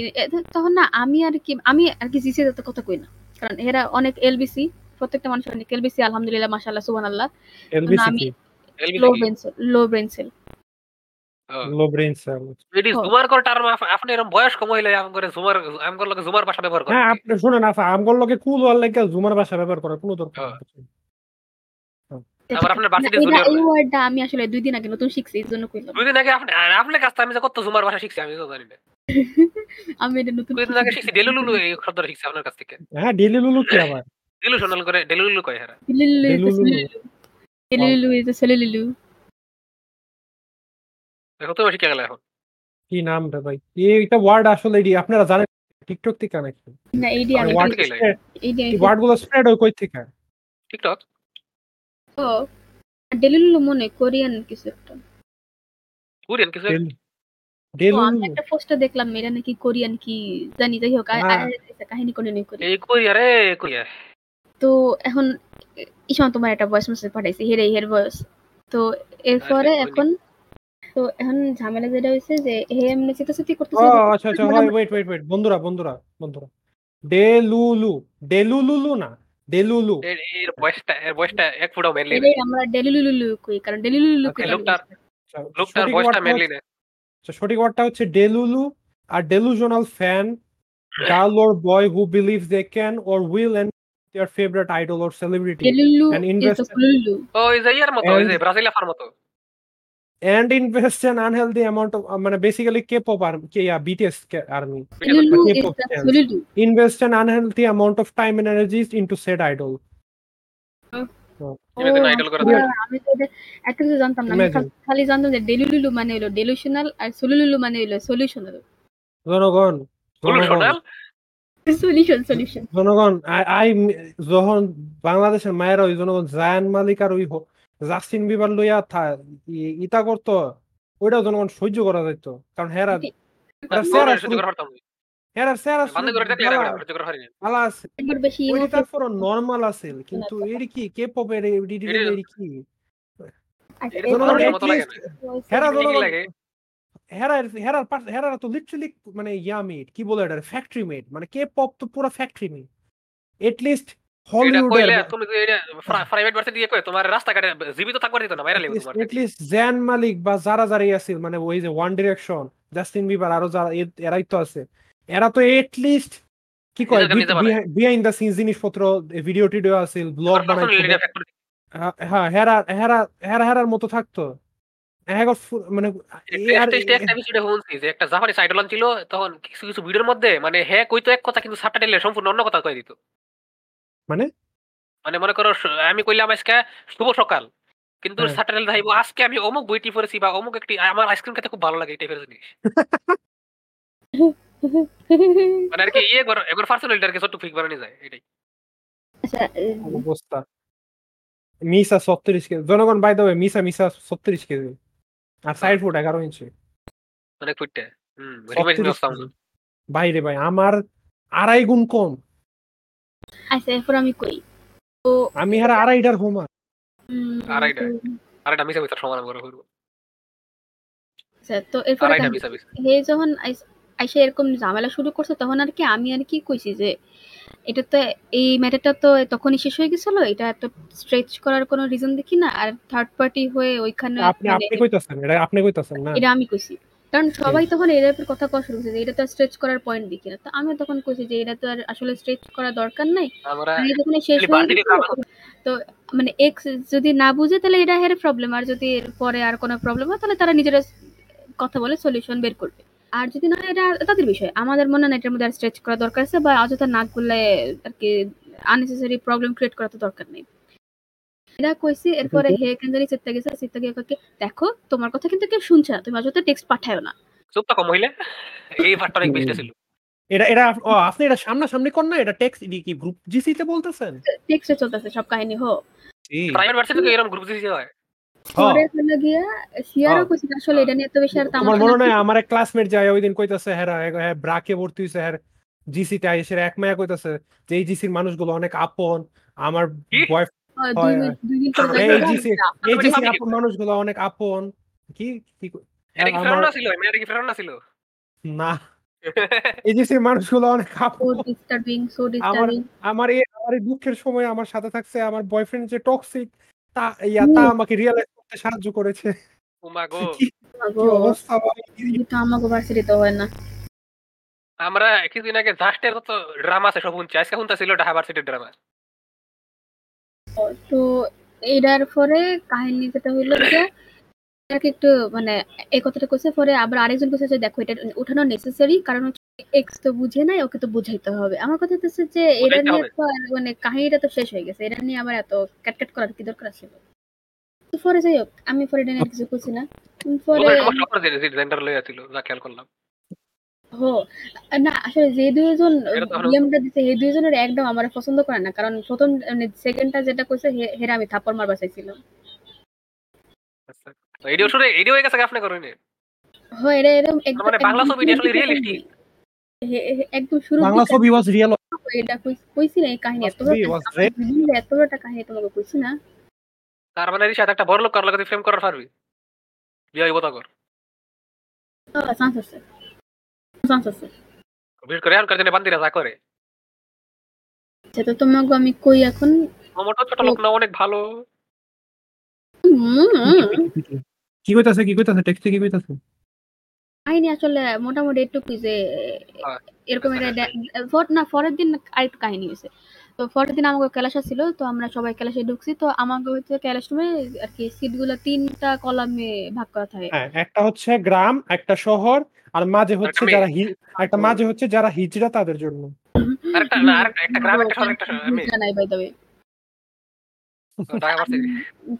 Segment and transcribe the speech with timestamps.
[0.55, 3.09] তখন না আমি আর কি আমি আর কি জিসি তো কথা কই না।
[3.43, 4.65] কারণ এরা অনেক এলবিসি
[4.99, 7.27] প্রত্যেকটা মানুষের অনেক এলবিসি আলহামদুলিল্লাহ মাশাআল্লাহ সুবহানাল্লাহ।
[7.73, 8.29] এলবিসি আমি- কি?
[8.99, 10.29] Low brain cell low brain cell
[11.73, 12.43] low brain cell
[12.75, 13.65] এটি জুমার করে টার্ম
[13.97, 17.09] আপনি এরকম বয়স্ক মহিলা আম করে জুমার আম করে লোকে জুমার ভাষা ব্যবহার করে হ্যাঁ
[17.15, 20.85] আপনি শুনেন আফা আমগর লগে কুল ওয়ার লাগে জুমার ভাষা ব্যবহার করার কোনো দরকার। নেই।
[22.51, 22.89] আবার আপনার
[23.51, 26.31] এই ওয়ার্ডটা আমি আসলে দুই দিন আগে নতুন শিখছি এই জন্য কইলাম। দুই দিন আগে
[26.31, 28.77] আপনি আপনার কাছ থেকে আমি যে কত জুমার ভাষা শিখছি আমি তো জানি না।
[30.05, 33.13] আমি এটা নতুন দুই দিন আগে শিখছি ডেলুলুলু এই শব্দটা শিখছি আপনার কাছ থেকে। হ্যাঁ
[33.13, 33.39] ডেলি
[33.71, 34.03] কি আবার?
[34.43, 35.59] ডিলুশনাল করে ডেলুলুলু কয়
[41.85, 42.21] গেলে এখন।
[42.93, 43.57] কি নাম রে ভাই?
[43.95, 45.47] এইটা ওয়ার্ড আসলে এডি আপনারা জানেন
[45.89, 46.61] টিকটক থেকে কানেক্ট
[46.95, 47.53] না এইডি আমি
[48.83, 50.01] ওয়ার্ডগুলো স্প্রেড হয় কই থেকে?
[50.71, 50.99] টিকটক
[52.19, 52.29] ও
[53.13, 54.93] ডেলিলু মনে কোরিয়ান কিছু একটা।
[56.29, 56.67] কোরিয়ান কিছু
[58.09, 60.17] আমি একটা পোস্টে দেখলাম এটা নাকি কোরিয়ান কি
[60.59, 61.41] জানি যাই হোক হ্যাঁ।
[61.91, 63.29] কাহিনী করে নিয়ে এই কোরিয়া রে
[63.63, 63.83] কোরিয়া।
[64.61, 65.25] তো এখন
[66.09, 68.17] ইসমান তোমার একটা ভয়েস মেসেজ পাঠাইছি হেরে হের ভয়েস
[68.73, 68.81] তো
[69.25, 70.07] এরপরে আচ্ছা, এখন
[70.97, 73.63] তো এখন ঝামেলা যেটা হয়েছে যে হে এমনি চিতাচিতি ও
[74.15, 76.47] আচ্ছা আচ্ছা ওয়েট ওয়েট ওয়েট বন্ধুরা বন্ধুরা বন্ধুরা।
[77.05, 77.93] ডেলুলু
[78.33, 79.11] ডেলুলুলু না
[79.49, 84.29] ডেলুলু। এর এর বয়সটা এর বয়সটা এক ফুটাও মেনলি এটাই আমরা ডেলিলুলু কই কারণ ডেলিলুলু
[84.29, 84.81] কই লোকটার
[85.59, 86.59] লোকটার বয়সটা মেনলি না।
[87.19, 88.63] আচ্ছা, সঠিক ওয়ার্ডটা হচ্ছে delulu
[89.11, 90.27] R delusional fan
[90.93, 93.71] girl or boy who believes they can or will end
[94.15, 95.65] their favorite idol or celebrity
[96.17, 96.61] and invest
[97.77, 99.05] ইয়ার মতো ওই যে And- ব্রাজিল আফার মতো।
[100.23, 104.17] And invest unhealthy amount of মানে বেসিক্যালি কে পপ আর কে ইয়া BTS
[104.57, 104.81] army
[106.65, 107.01] invest
[108.03, 108.81] of time and energy
[109.25, 109.73] set idol
[114.87, 117.11] খালি জানতাম যে ডেলুলুলু মানে হলো ডেলুশনাল আর
[117.59, 118.57] মানে হলো সলিউশনাল
[119.27, 119.75] জনগণ
[121.67, 123.13] সলিউশন জনগণ
[123.59, 123.69] আই
[124.33, 124.59] যখন
[125.05, 127.25] বাংলাদেশের মায়েরা ওই জনগণ জায়ান মালিক আর ওই
[127.89, 129.19] জাস্টিন বিবার লইয়া থা-
[129.55, 130.55] ইতা করতো
[131.01, 133.01] ওইটাও জনগণ সহ্য করা যাইতো। কারণ হেরা
[139.09, 140.45] নর্মাল আছে কিন্তু
[140.75, 142.63] কি কে পপের কি?
[143.93, 146.27] এটা জনগণ মানুষের at মতো লাগে। least না। হেরা কি জনগণ লাগে।
[147.13, 151.47] হেরা হেরা হেরা তো লিটারালি মানে ইয়া মেড কি বলে এটা ফ্যাক্টরি মেড মানে কে
[151.47, 152.67] পপ তো পুরো ফ্যাক্টরি মেড
[153.41, 153.97] এট লিস্ট
[159.81, 160.67] মালিক বা যারা
[161.19, 164.67] মানে ওই যে ওয়ান ডিরেকশন জাস্টিন বিবার আরও যারা এরাই তো আছে
[165.07, 166.13] এরা তো এট লিস্ট
[166.75, 171.25] কি কয় নিজেকে নিজে বানায়। বিহাইন্ড দ্য সিন জিনিসপত্র ভিডিও টিডিও ব্লগ factory।
[171.99, 174.39] হ্যাঁ হেরা হেরা হেরা হেরার মতো থাকতো
[175.07, 175.27] হ্যাঁ
[175.71, 175.89] মানে
[176.55, 182.01] একটা- আইডল ছিল তখন কিছু কিছু ভিডিওর মধ্যে মানে হ্যাঁ কইতো এক কথা কিন্তু সাবটাইটেলে
[182.01, 182.93] সম্পূর্ণ অন্য কথা কই দিত
[184.09, 184.25] মানে?
[185.05, 185.51] মানে মনে করো
[185.91, 186.55] আমি কইলাম আজকে
[186.89, 187.45] শুভ সকাল।
[188.03, 191.49] কিন্তু হ্যাঁ। সাবটাইটেল দেখাইবো আজকে আমি অমুক বইটি পড়েছি বা অমুক একটি আমার আইসক্রিম খেতে
[191.49, 192.45] খুব ভালো লাগে এই টাইপের জিনিস।
[195.71, 198.23] মানে আর কি ইয়ে করো এবার পার্সোনালিটি আর কি ছোট্ট ফিক বানানো যায় এটাই।
[199.25, 199.43] আচ্ছা
[200.01, 200.39] অবস্থা।
[201.63, 204.71] মিসা ছত্রিশ কেজি জনগণ বাই দেবে মিসা মিসা ছত্রিশ কেজি
[205.45, 206.47] আর সাইড ফুট এগারো ইঞ্চি।
[207.41, 207.85] অনেক ফুটে।
[208.19, 209.21] হুম রিমাইন্ড মি অফ 36 সাউন্ড
[209.89, 210.75] বাইরে ভাই আমার
[211.33, 212.13] আড়াই গুণ কম।
[213.55, 214.37] আচ্ছা এরপর আমি কই?
[215.05, 215.11] তো
[215.43, 216.45] আমি হারা আড়াইটার হোমা
[217.49, 217.83] আড়াইটা।
[218.65, 219.59] মিশা মিশা সমান করে করব
[221.37, 222.13] আচ্ছা তো এরপরে
[222.85, 223.29] হে যখন
[223.99, 226.91] আইসা এরকম ঝামেলা শুরু করছে তখন আর কি আমি আর কি কইছি যে
[227.71, 227.99] এটা তো
[228.39, 230.63] এই ম্যাটারটা তো তখনই শেষ হয়ে গেছিল এটা এত
[231.01, 235.17] স্ট্রেচ করার কোনো রিজন দেখি না আর থার্ড পার্টি হয়ে ওইখানে আপনি মানে আপনি কইতাছেন
[235.25, 236.11] এটা আপনি কইতাছেন না?
[236.19, 236.75] এটা আমি কইছি।
[237.15, 240.37] কারণ সবাই তখন এই টাইপের কথা করছে যে এটা তো স্ট্রেচ করার পয়েন্ট দেখি না।
[240.45, 243.29] তো আমি তখন কইছি যে এটা তো আর আসলে স্ট্রেচ করা দরকার নাই।
[243.91, 244.65] যখন শেষ হয়ে
[245.67, 245.71] তো
[246.19, 249.75] মানে এক্স যদি না বুঝে তাহলে এটা হের প্রবলেম আর যদি এর পরে আর কোনো
[249.85, 250.81] প্রবলেম হয় তাহলে তারা নিজেরা
[251.63, 252.81] কথা বলে সলিউশন বের করবে।
[253.13, 256.23] আর যদি না এটা তাদের বিষয়। আমাদের মনে না এটার মধ্যে আর স্ট্রেচ করা দরকার
[256.27, 257.41] আছে বা অযথা নাক গুলে
[257.87, 258.09] আর কি
[258.73, 260.45] আননেসেসারি প্রবলেম ক্রিয়েট করা তো দরকার নেই।
[261.59, 265.27] এটা কইছি এরপরে হে কেন জানি চিত্তা গেছে চিত্তা গিয়ে কয় কি, দেখো তোমার কথা
[265.33, 267.13] কিন্তু কেউ শুনছে না তুমি অযথা টেক্সট পাঠায়ও না।
[267.55, 268.09] চুপ থাকো মহিলা
[268.87, 269.69] এই পার্টটা অনেক বেস্ট ছিল।
[270.31, 270.65] এটা এটা
[271.11, 274.13] আপনি এটা সামনাসামনি কর না এটা টেক্সট কি গ্রুপ জিসি তে বলতেছেন?
[274.49, 275.71] টেক্সটে চলতেছে সব কাহিনী হো
[276.57, 277.89] প্রাইভেট ভার্সিটি এরকম গ্রুপ দিতে হয়।
[278.57, 279.43] পরে হলো গিয়া
[279.91, 283.21] সিয়ারও। কইছিল আসলে এটা নিয়ে এত বেশি আর তোমার নাই আমার এক ক্লাসমেট যায় ওই
[283.25, 285.35] দিন কইতাছে হ্যাঁ হ্যাঁ ব্রাকে ভর্তি হইছে হ্যাঁ
[285.87, 286.27] জিসি তে
[286.69, 287.33] এক মায়া কইতাছে
[287.69, 289.19] যে এই জিসির মানুষগুলো অনেক আপন
[289.59, 290.21] আমার কি?
[290.93, 291.17] হয়,
[293.51, 294.61] মানুষগুলো অনেক আপন।
[295.09, 295.29] কি?
[296.75, 296.89] ছিল
[297.53, 297.71] ছিল
[298.45, 298.73] না।
[300.21, 301.35] মানুষগুলো অনেক আপন।
[302.43, 302.69] আমার
[303.03, 303.29] আমার
[303.59, 306.49] আমার দুঃখের সময় আমার সাথে থাকছে আমার বয়ফ্রেন্ড যে টক্সিক
[306.97, 309.29] তা ইয়া তা আমাকে রিয়েলাইজ করতে সাহায্য করেছে।
[311.19, 311.55] অবস্থা
[312.65, 313.47] ভার্সিটিতে হয় না।
[314.81, 316.29] আমরা কিছুদিন আগে জাস্টের কত
[316.63, 318.69] ড্রামা আছে সব শুনছি। আজকে শুনতে ছিল ঢাকা ভার্সিটির ড্রামা
[320.91, 320.99] তো
[321.63, 322.39] এইটার পরে
[322.73, 323.81] কাহিনী যেটা হইল যে
[324.71, 325.53] এটাকে একটু মানে
[325.97, 329.25] এই কথাটা কইছে পরে আবার আরেকজন কইছে যে দেখো এটা উঠানো নেসেসারি কারণ
[329.81, 333.23] এক্স তো বুঝে নাই ওকে তো বুঝাইতে হবে। আমার কথা হচ্ছে যে এটা নিয়ে তো
[333.57, 335.53] মানে কাহিনীটা তো শেষ হয়ে গেছে। এটা নিয়ে আবার এত
[335.85, 336.91] ক্যাটক্যাট করার কি দরকার ছিল
[337.93, 339.83] তো পরে যাই হোক আমি পরে এটা নিয়ে কিছু কইছি না।
[340.47, 340.61] পরে
[341.87, 342.85] লইয়া ছিল যা খেয়াল করলাম।
[343.95, 344.11] হো
[344.79, 348.59] না আসলে যে দুইজন এটা তো হলো- ডিএমটা দিছে এই দুইজনের একদম আমার পছন্দ করে
[348.59, 352.17] না। কারণ প্রথম মানে সেকেন্ডটা যেটা কইছে হে- হেরা আমি থাপ্পড় মারবা চাইছিলাম
[353.89, 354.09] আচ্ছা।
[354.45, 355.83] এডিও শুনে এডিও হয়ে গেছে আপনি করেন
[356.73, 358.51] হো এটা এরকম মানে বাংলা ছবি আসলে
[359.83, 361.73] হে- হে- একদম শুরু বাংলা ছবি ওয়াজ রিয়েল
[362.15, 364.05] এটা কই- কইছি না এই কাহিনী এত বড় was।
[364.77, 366.11] এত বড় একটা কাহিনী তোমাকে কইছি না।
[367.17, 369.07] তার মানে একটা বড় লোক কার লাগে ফ্রেম করার পারবি?
[370.15, 370.65] বিয়ে হইব তখন।
[372.09, 372.77] চান্স আছে চান্স আছে।
[373.75, 376.33] বিশেষ করে এখনকার দিনে বান্দিরা যা করে।
[378.15, 379.51] সেটা তোমাকে আমি কই এখন?
[379.99, 381.19] মোটো ছোট লোক না অনেক ভালো।
[382.85, 383.03] উম,
[383.43, 383.63] উম,
[384.67, 386.13] কি কইতাছে কি কইতাছে টেক্সটে কি কইতাছে?
[387.27, 388.95] কাহিনী আসলে মোটামুটি একটুকুই যে
[389.59, 390.51] হ্যাঁ। এরকম একটা
[391.31, 392.89] না পরের দিন আরেকটু কাহিনী হয়েছে
[393.39, 397.07] তো পরের দিন আমাকে ক্লাস ছিল তো আমরা সবাই ক্লাসে ঢুকছি। তো আমাকে হচ্ছে ক্লাস
[397.11, 397.29] রুমে
[397.65, 402.39] আর কি সিটগুলো তিনটা কলামে ভাগ করা থাকে। হ্যাঁ একটা হচ্ছে গ্রাম একটা শহর
[402.77, 403.69] আর মাঝে হচ্ছে যারা
[404.25, 406.03] একটা মাঝে হচ্ছে যারা হিজড়া তাদের জন্য।
[406.77, 408.43] আরেকটা না আরেকটা একটা গ্রাম একটা শহর একটা শহর,
[408.83, 409.27] নাই বাই তবে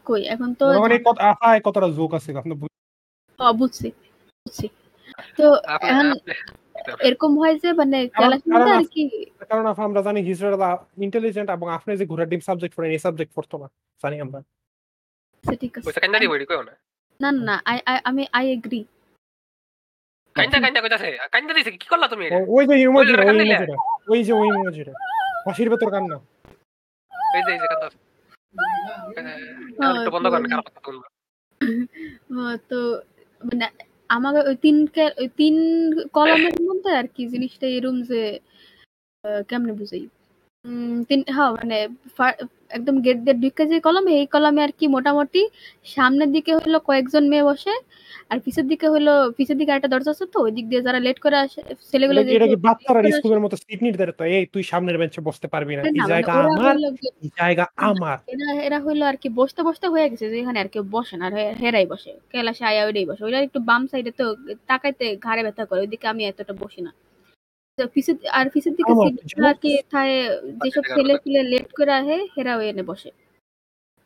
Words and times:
কই 0.09 0.23
এখন 0.35 0.49
তো 0.61 0.65
মানে 0.85 0.97
কত 1.09 1.17
আহায় 1.31 1.61
কতটা 1.67 1.89
জোক 1.99 2.11
আছে 2.19 2.31
আপনি 2.41 2.55
বুঝছি 3.61 3.89
বুঝছি। 4.47 4.67
তো 5.39 5.47
এখন 5.77 6.07
এরকম 7.07 7.33
হয় 7.41 7.57
যে 7.63 7.71
মানে 7.81 7.99
আর 8.79 8.85
কি। 8.95 9.03
কারণ 9.51 9.65
আমরা 9.87 10.01
জানি 10.07 10.21
হিজড়া 10.29 10.71
ইন্টেলিজেন্ট 11.07 11.49
এবং 11.57 11.67
আপনি 11.77 11.91
যে 12.01 12.05
ঘোড়ার 12.11 12.29
ডিম 12.33 12.43
সাবজেক্ট 12.49 12.73
পড়েন 12.77 12.91
এই 12.97 13.03
সাবজেক্ট 13.07 13.31
পড়তো 13.37 13.55
না 13.63 13.69
জানি 14.03 14.17
আমরা। 14.25 14.41
ঠিক 15.63 15.73
আছে। 15.79 15.91
দিব 16.23 16.33
না? 16.69 16.75
না 17.21 17.31
না 17.49 17.55
আই 17.71 17.77
আমি 18.11 18.23
আই 18.39 18.47
এগ্রি 18.57 18.81
কান্দা 20.37 20.59
কান্দা 20.65 20.81
কইতাছে 20.85 21.11
কান্দা 21.35 21.53
দিছে 21.57 21.71
কি 21.81 21.87
করলা 21.93 22.07
তুমি 22.13 22.25
ওই 22.57 22.65
যে 22.69 22.75
ইমোজিটা 22.87 23.23
ওই 23.31 23.37
ইমোজিটা 23.45 23.77
ওই 24.13 24.21
যে 24.27 24.33
ওই 24.41 24.49
ইমোজিটা 24.53 24.93
হাসির 25.47 25.69
ভেতর 25.73 25.89
কান্না। 25.95 26.17
এই 27.39 27.43
যে 27.47 27.51
এই 27.55 27.59
যে 27.63 27.67
কান্দা 27.73 27.89
বন্ধ 30.15 30.27
করেন 30.33 30.47
খারাপ 30.53 30.67
তো 32.71 32.79
মানে 33.49 33.67
আমাকে 34.15 34.41
ওই 34.49 34.57
তিন 34.57 34.77
কে- 34.95 35.15
ওই 35.19 35.29
তিন 35.39 35.55
কলামের 36.15 36.57
মধ্যে 36.69 36.91
আর 36.95 37.07
কি 37.15 37.23
জিনিসটা 37.33 37.67
এরম 37.71 37.97
যে 38.03 38.21
কেমনে 39.49 39.73
বুঝাই? 39.73 40.05
উম, 40.65 40.77
তিন 41.09 41.21
হ্যাঁ 41.29 41.51
মানে 41.55 41.77
ফা- 42.17 42.37
একদম 42.71 42.97
গেট 43.05 43.19
দিয়ে 43.25 43.37
ঢুকে 43.43 43.65
যে 43.71 43.79
কলম 43.87 44.05
এই 44.15 44.27
কলমে 44.27 44.61
আর 44.67 44.73
কি 44.79 44.87
মোটামুটি 44.95 45.41
সামনের 45.95 46.31
দিকে 46.35 46.53
হলো 46.59 46.79
কয়েকজন 46.89 47.25
মেয়ে 47.33 47.45
বসে 47.51 47.73
আর 48.31 48.39
পিছের 48.45 48.67
দিকে 48.69 48.87
হলো 48.89 49.13
পিছের 49.37 49.57
দিকে 49.61 49.73
একটা 49.73 49.91
দরজা 49.93 50.11
আছে 50.15 50.25
তো 50.29 50.41
ওই 50.45 50.53
দিক 50.57 50.67
দিয়ে 50.71 50.83
যারা 50.87 51.01
লেট 51.07 51.19
করে 51.21 51.37
আসে 51.45 51.61
ছেলেগুলো 51.91 52.19
এটা 52.21 52.27
কি- 52.27 52.37
এটা 52.37 52.47
কি 52.47 52.55
যে- 52.55 52.63
বাচ্চারা 52.67 53.01
স্কুলের 53.17 53.41
মতো 53.45 53.57
সিট 53.63 53.81
নির্ধারিত? 53.87 54.21
এই 54.31 54.45
তুই 54.55 54.63
সামনের 54.71 54.97
বেঞ্চে 55.01 55.21
বসতে 55.29 55.47
পারবি 55.49 55.73
না। 55.73 55.81
আসে- 55.83 55.91
এই 55.91 55.95
না, 55.95 56.03
মানে 56.03 56.13
জায়গা 56.13 56.33
ওরা 56.35 56.49
আমার 56.55 56.75
গিয়ে- 56.95 57.15
এই 57.23 57.31
জায়গা 57.41 57.65
আমার। 57.89 58.17
এরা 58.33 58.49
এরা 58.69 58.79
হইল 58.81 59.01
আর 59.05 59.17
কি 59.17 59.29
বসতে 59.41 59.61
বসতে 59.63 59.87
হয়ে 59.89 60.11
গেছে 60.11 60.27
যে 60.31 60.41
এখানে 60.41 60.59
আর 60.61 60.69
কেউ 60.69 60.85
বসে 60.91 61.15
না 61.17 61.27
আর 61.27 61.35
হে- 61.39 61.55
হেরাই 61.61 61.87
বসে। 61.87 62.11
কেলাসে 62.33 62.65
আয়া 62.65 62.83
ওইটাই 62.85 63.07
বসে। 63.07 63.23
ওইটা 63.25 63.39
একটু 63.41 63.59
বাম 63.61 63.83
সাইডে 63.87 64.11
তো 64.13 64.25
তাকাইতে 64.67 65.07
ঘাড়ে 65.23 65.43
ব্যথা 65.43 65.65
করে 65.65 65.81
ওইদিকে 65.81 66.07
আমি 66.09 66.23
এতটা 66.27 66.55
বসি 66.59 66.81
না। 66.83 66.93
আর 67.79 68.47
দিকে 68.77 68.93
থায় 69.93 70.15
যেসব 70.63 70.83
আচ্ছা, 70.83 70.95
ছেলে 70.95 71.15
পেলে 71.23 71.41
লেট 71.53 71.69
করে 71.79 71.93
আহে 72.01 72.19
হেরা 72.35 72.53
ওই 72.57 72.67
এনে 72.73 72.85
বসে। 72.91 73.11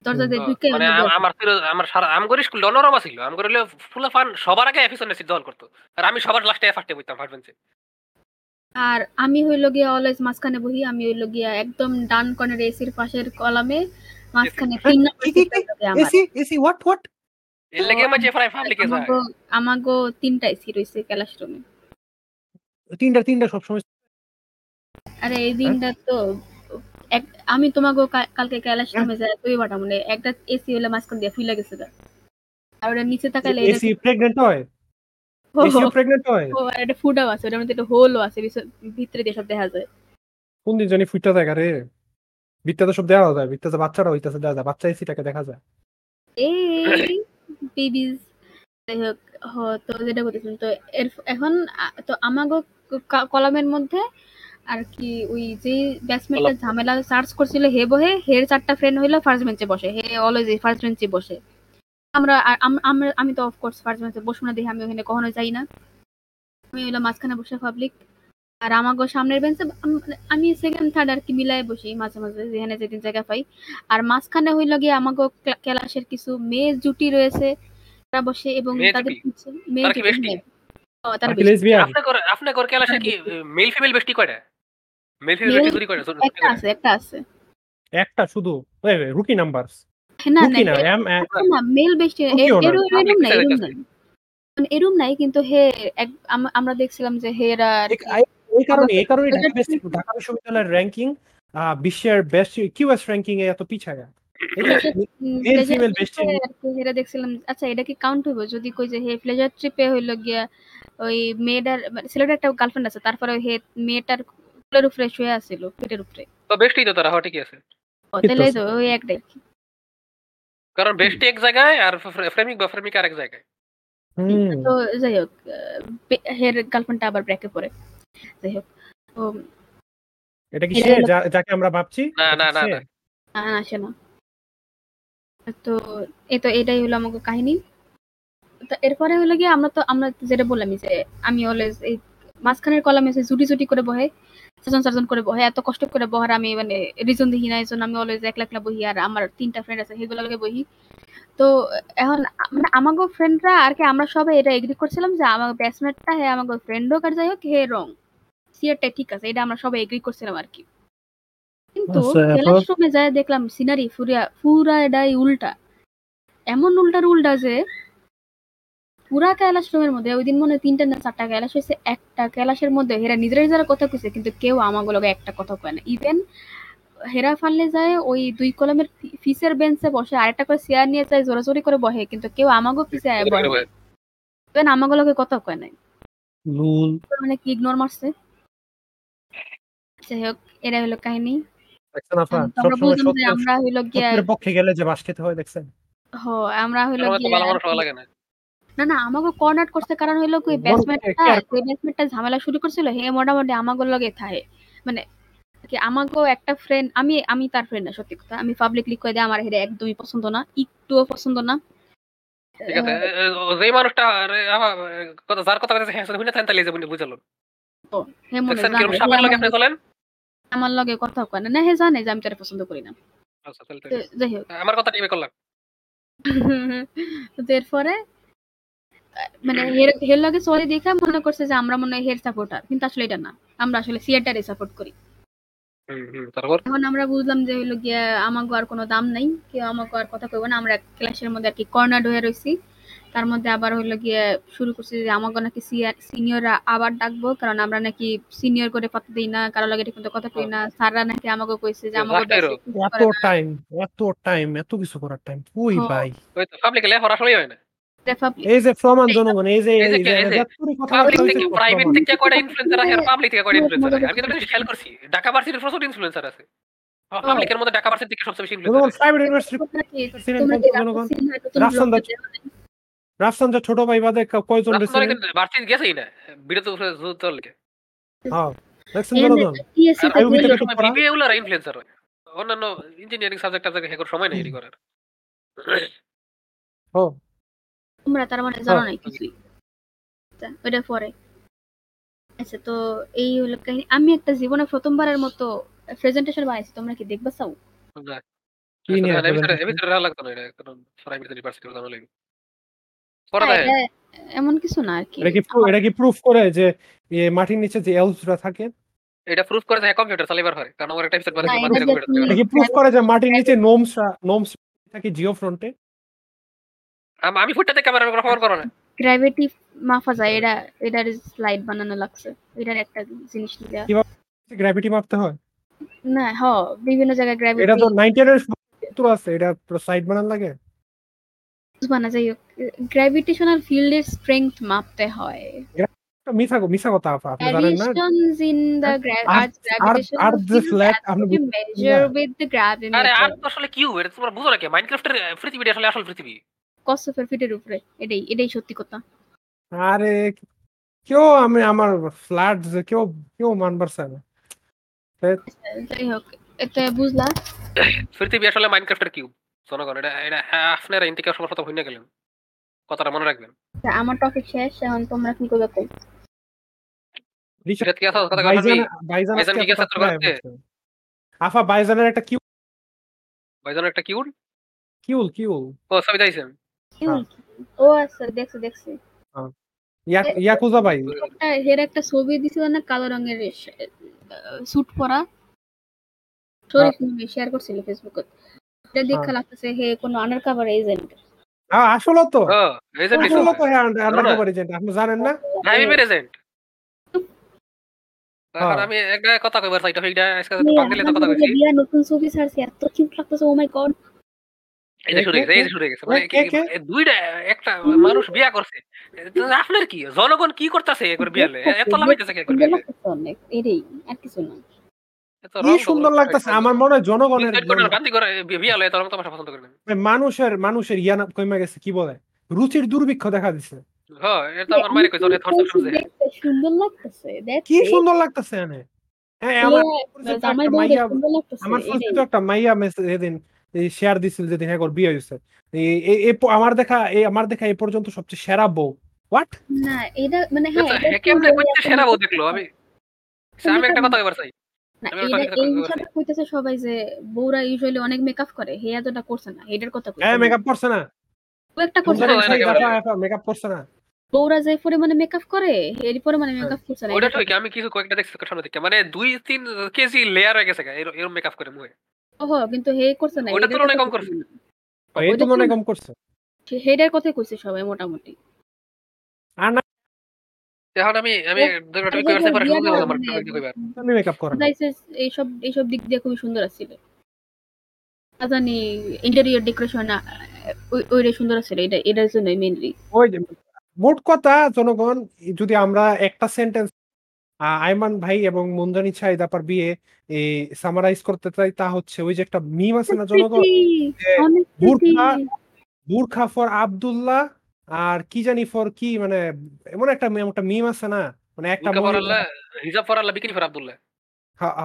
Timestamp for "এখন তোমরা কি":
364.83-365.45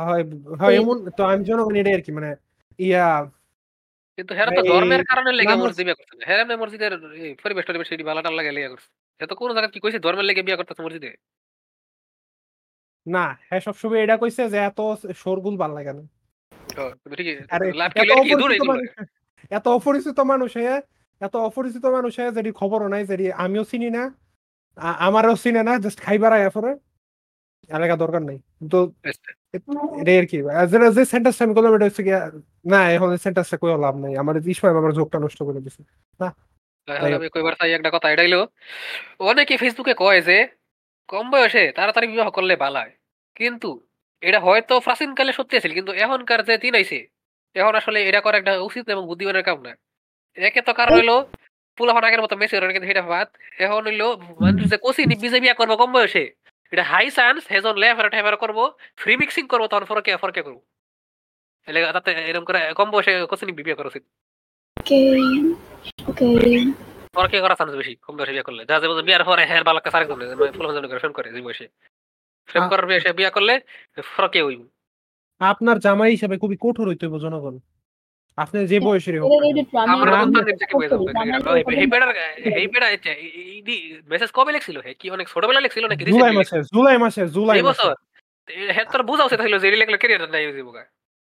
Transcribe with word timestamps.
হয় 0.08 0.24
হয় 0.56 0.76
এমন 0.76 1.10
তো 1.10 1.24
আমি 1.24 1.44
জনগণ 1.44 1.76
এটাই 1.76 1.94
আর 1.94 2.02
কি 2.02 2.12
মানে 2.12 2.36
ইয়া। 2.78 3.32
কিন্তু 4.16 4.34
হেরা 4.34 4.52
তো 4.56 4.62
ধর্মের 4.62 5.04
কারণে 5.04 5.32
লেগে 5.32 5.56
মসজিদে 5.56 5.84
বিয়ে 5.84 5.96
করছে। 5.96 6.26
হেরা 6.26 6.42
এমনি 6.42 6.56
মসজিদের 6.56 6.92
পরিবেশ 7.44 7.66
টরিবেশ 7.66 7.88
সেটি 7.88 8.04
ভালো 8.04 8.22
টাল 8.22 8.34
লাগে 8.34 8.52
লিয়া 8.52 8.70
করছে। 8.70 8.88
সে 9.20 9.28
তো 9.28 9.36
কোনো 9.36 9.54
জায়গা 9.54 9.68
কি 9.68 9.80
কইছে 9.80 10.00
ধর্মের 10.00 10.26
লেগে 10.26 10.42
বিয়ে 10.42 10.58
করতেছে 10.58 10.84
মসজিদে? 10.84 11.16
না 13.08 13.38
হ্যাঁ 13.50 13.60
সবসময় 13.60 14.04
এটা 14.04 14.18
কইছে 14.18 14.50
যে 14.50 14.58
এত 14.58 14.82
শোরগুল 15.16 15.58
ভালো 15.58 15.74
লাগে 15.74 15.94
না। 15.94 16.02
এত 19.50 19.68
অপরিচিত 19.68 20.20
মানুষ 20.20 20.58
হয়ে? 20.58 20.82
এত 21.22 21.36
অপরিচিত 21.48 21.86
মানুষ 21.98 22.14
যেটি 22.38 22.52
খবরও 22.60 22.88
নাই 22.94 23.04
যেটি 23.12 23.26
আমিও 23.44 23.64
চিনি 23.72 23.90
না 23.98 24.04
আমারও 25.08 25.36
চিনে 25.44 25.62
না 25.70 25.74
জাস্ট 25.84 26.00
খাইবার 26.06 26.32
আয়া 26.38 26.52
পরে 26.56 26.72
এলাকা 27.70 27.96
দরকার 28.04 28.22
নাই। 28.30 28.38
তো 28.72 28.78
এটাই 30.02 30.18
আর 30.22 30.26
কি। 30.32 30.38
যেটা 30.72 30.88
যে 30.98 31.04
সেন্টারটা 31.14 31.42
আমি 31.46 31.54
করলাম 31.58 31.72
এটা 31.78 31.86
হচ্ছে 31.90 32.04
না 32.66 32.80
এখন 32.96 33.10
সেন্টারটা 33.26 33.56
কই 33.62 33.70
লাভ 33.86 33.96
নাই। 34.04 34.14
আমার 34.22 34.36
ইসময় 34.54 34.72
আমার 34.82 34.94
যোগটা 35.00 35.18
নষ্ট 35.26 35.40
করে 35.48 35.60
দিছে। 35.66 35.82
এখন 36.88 37.12
আমি 37.18 37.28
কইবার 37.36 37.54
চাই 37.60 37.72
একটা 37.78 37.90
কথা 37.96 38.08
এটা 38.14 38.24
হইল 38.26 38.36
অনেকে 39.30 39.54
ফেসবুকে 39.62 39.94
কয় 40.04 40.20
যে 40.30 40.38
কম 41.10 41.26
বয়সে 41.34 41.64
তাড়াতাড়ি 41.78 42.08
বিবাহ 42.14 42.30
করলে 42.38 42.54
ভালো 42.64 42.78
হয়। 42.84 42.94
কিন্তু 43.36 43.70
এটা 44.24 44.40
হয়তো 44.48 44.74
প্রাচীনকালে 44.86 45.32
সত্যি 45.40 45.54
আছিল 45.60 45.72
কিন্তু 45.80 45.92
এখনকার 46.04 46.40
যে 46.48 46.56
দিন 46.64 46.74
আইছে 46.80 47.00
এখন 47.56 47.74
আসলে 47.82 48.00
এটা 48.10 48.20
করা 48.26 48.38
একটা 48.42 48.54
উচিত 48.68 48.86
এবং 48.94 49.04
বুদ্ধিমানের 49.10 49.46
কাম 49.50 49.60
না 49.68 49.72
একে 50.38 50.62
তো 50.68 50.72
কারণ 50.80 50.94
হইল 50.98 51.12
পুলাফান 51.78 52.04
আগের 52.08 52.24
মতো 52.24 52.36
মেসি 52.42 52.56
কিন্তু 52.76 52.90
সেটা 52.90 53.04
বাদ 53.14 53.28
এখন 53.66 53.82
হইল 53.88 54.04
মানুষ 54.44 54.64
যে 54.72 54.78
কোসি 54.86 55.02
নিবিজে 55.12 55.40
বিয়া 55.44 55.56
করব 55.60 55.72
কম 55.82 55.90
বয়সে 55.96 56.24
এটা 56.74 56.84
হাই 56.92 57.06
চান্স 57.18 57.42
হেজন 57.54 57.76
লেফার 57.82 58.08
টেফার 58.14 58.36
করব 58.44 58.58
ফ্রি 59.02 59.14
মিক্সিং 59.22 59.44
করব 59.52 59.64
তখন 59.72 59.86
ফরকে 59.90 60.12
ফরকে 60.24 60.42
করব। 60.48 60.60
এলে 61.68 61.80
তাতে 61.98 62.12
এরকম 62.30 62.46
করে 62.50 62.60
কম 62.80 62.88
বয়সে 62.94 63.12
কোসি 63.32 63.44
নিবি 63.48 63.64
বিয়া 63.66 63.78
করা 63.80 63.90
উচিত 63.92 64.04
ওকে 64.78 65.00
ওকে 66.10 66.28
ফরকে 67.16 67.38
করা 67.44 67.56
চান্স 67.60 67.74
বেশি 67.82 67.94
কম 68.06 68.14
বয়সে 68.18 68.34
বিয়া 68.36 68.46
করলে। 68.48 68.62
যা 68.70 68.76
যে 68.82 68.88
বিয়ার 69.08 69.24
পরে 69.30 69.44
হ্যাঁ 69.50 69.64
বালাকা 69.70 69.90
সারেক 69.94 70.08
জন্য 70.12 70.22
ফুলফান 70.56 70.76
জন্য 70.78 70.88
করে 70.90 71.00
ফ্রেম 71.04 71.14
করে 71.18 71.28
যে 71.36 71.42
বয়সে। 71.48 71.66
ফ্রেম 72.50 72.64
করার 72.72 72.86
বয়সে 72.90 73.10
বিয়া 73.20 73.32
করলে 73.36 73.54
ফরকে 74.16 74.40
হইব। 74.46 74.62
আপনার 75.42 75.78
জামাই 75.86 76.12
হিসাবে 76.16 76.36
খুবই 76.42 76.58
কঠোর 76.64 76.86
হইতে 76.90 77.04
হইব 77.06 77.16
জনগণ। 77.26 77.56
আপনি 78.38 78.68
যে 78.68 78.80
বয়সেরই 78.80 79.18
হোক 79.18 79.32
আমরা 79.88 80.22
এই 83.16 83.28
এই 83.66 84.02
মেসেজ 84.08 84.32
কবে 84.32 84.52
লেখছিল? 84.52 84.78
হে 84.78 84.94
কি 84.94 85.10
অনেক 85.10 85.28
ছোটবেলা 85.30 85.60
লেখছিল 85.60 85.88
নাকি? 85.88 86.06
জুলাই 86.06 86.32
মাসে 86.32 86.64
জুলাই 86.64 86.98
মাসে 86.98 87.28
জুলাই 87.28 87.58
এই 87.58 87.64
বছর? 87.64 87.96
হ্যাঁ 88.72 88.86
তোর 88.86 89.04
যে 89.60 89.98
ক্যারিয়ার 89.98 90.30
নাই 90.30 90.52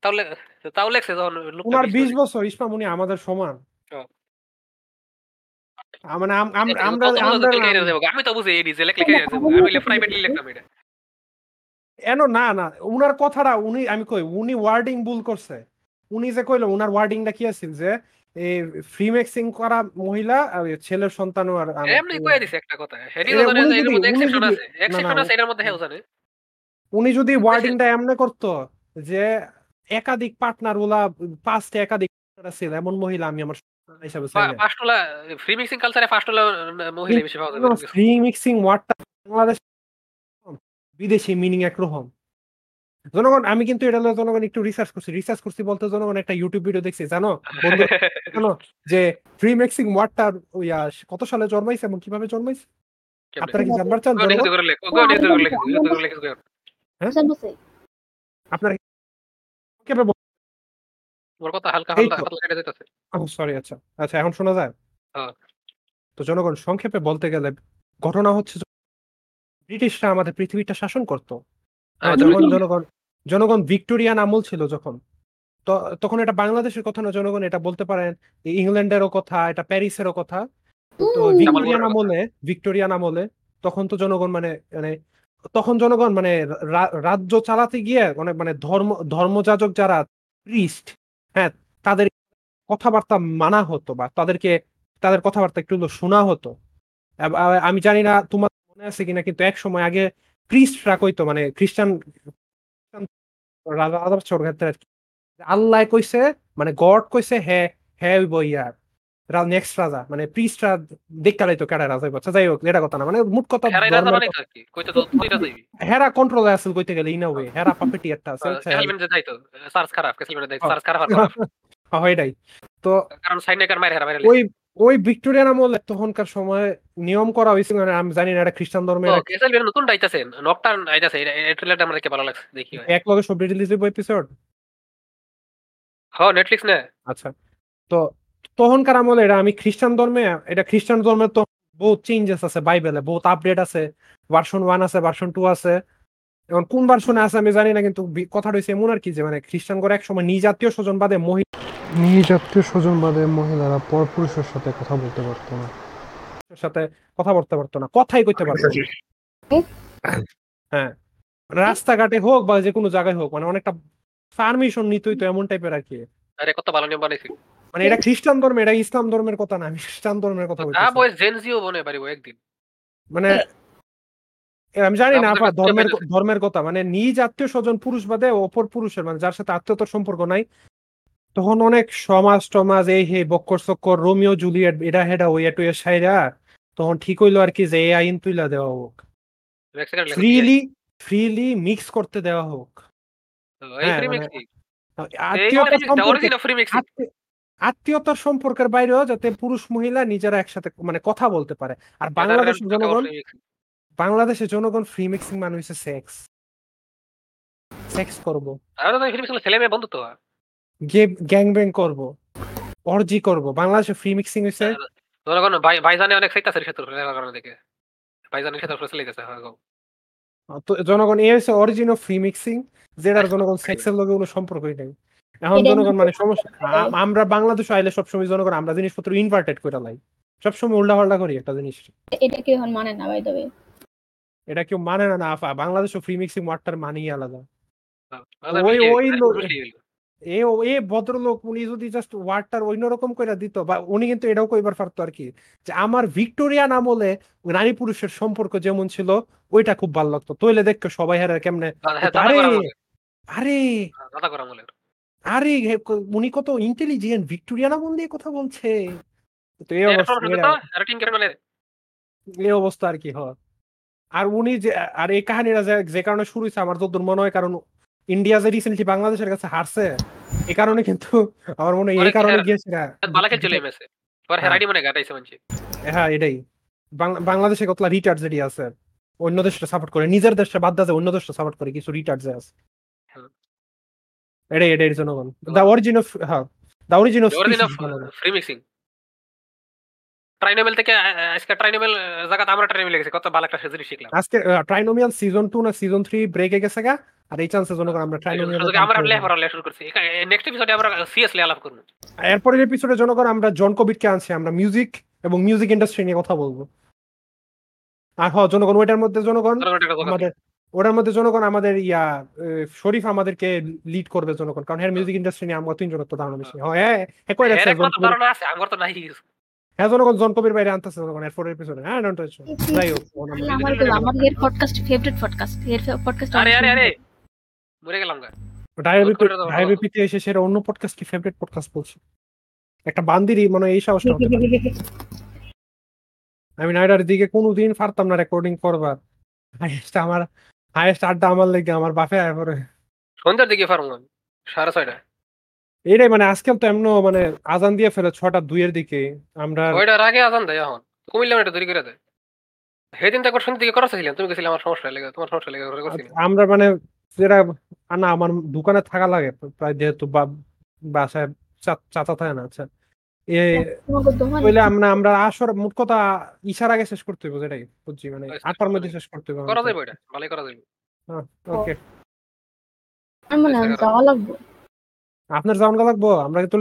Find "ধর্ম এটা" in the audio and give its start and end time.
168.41-168.73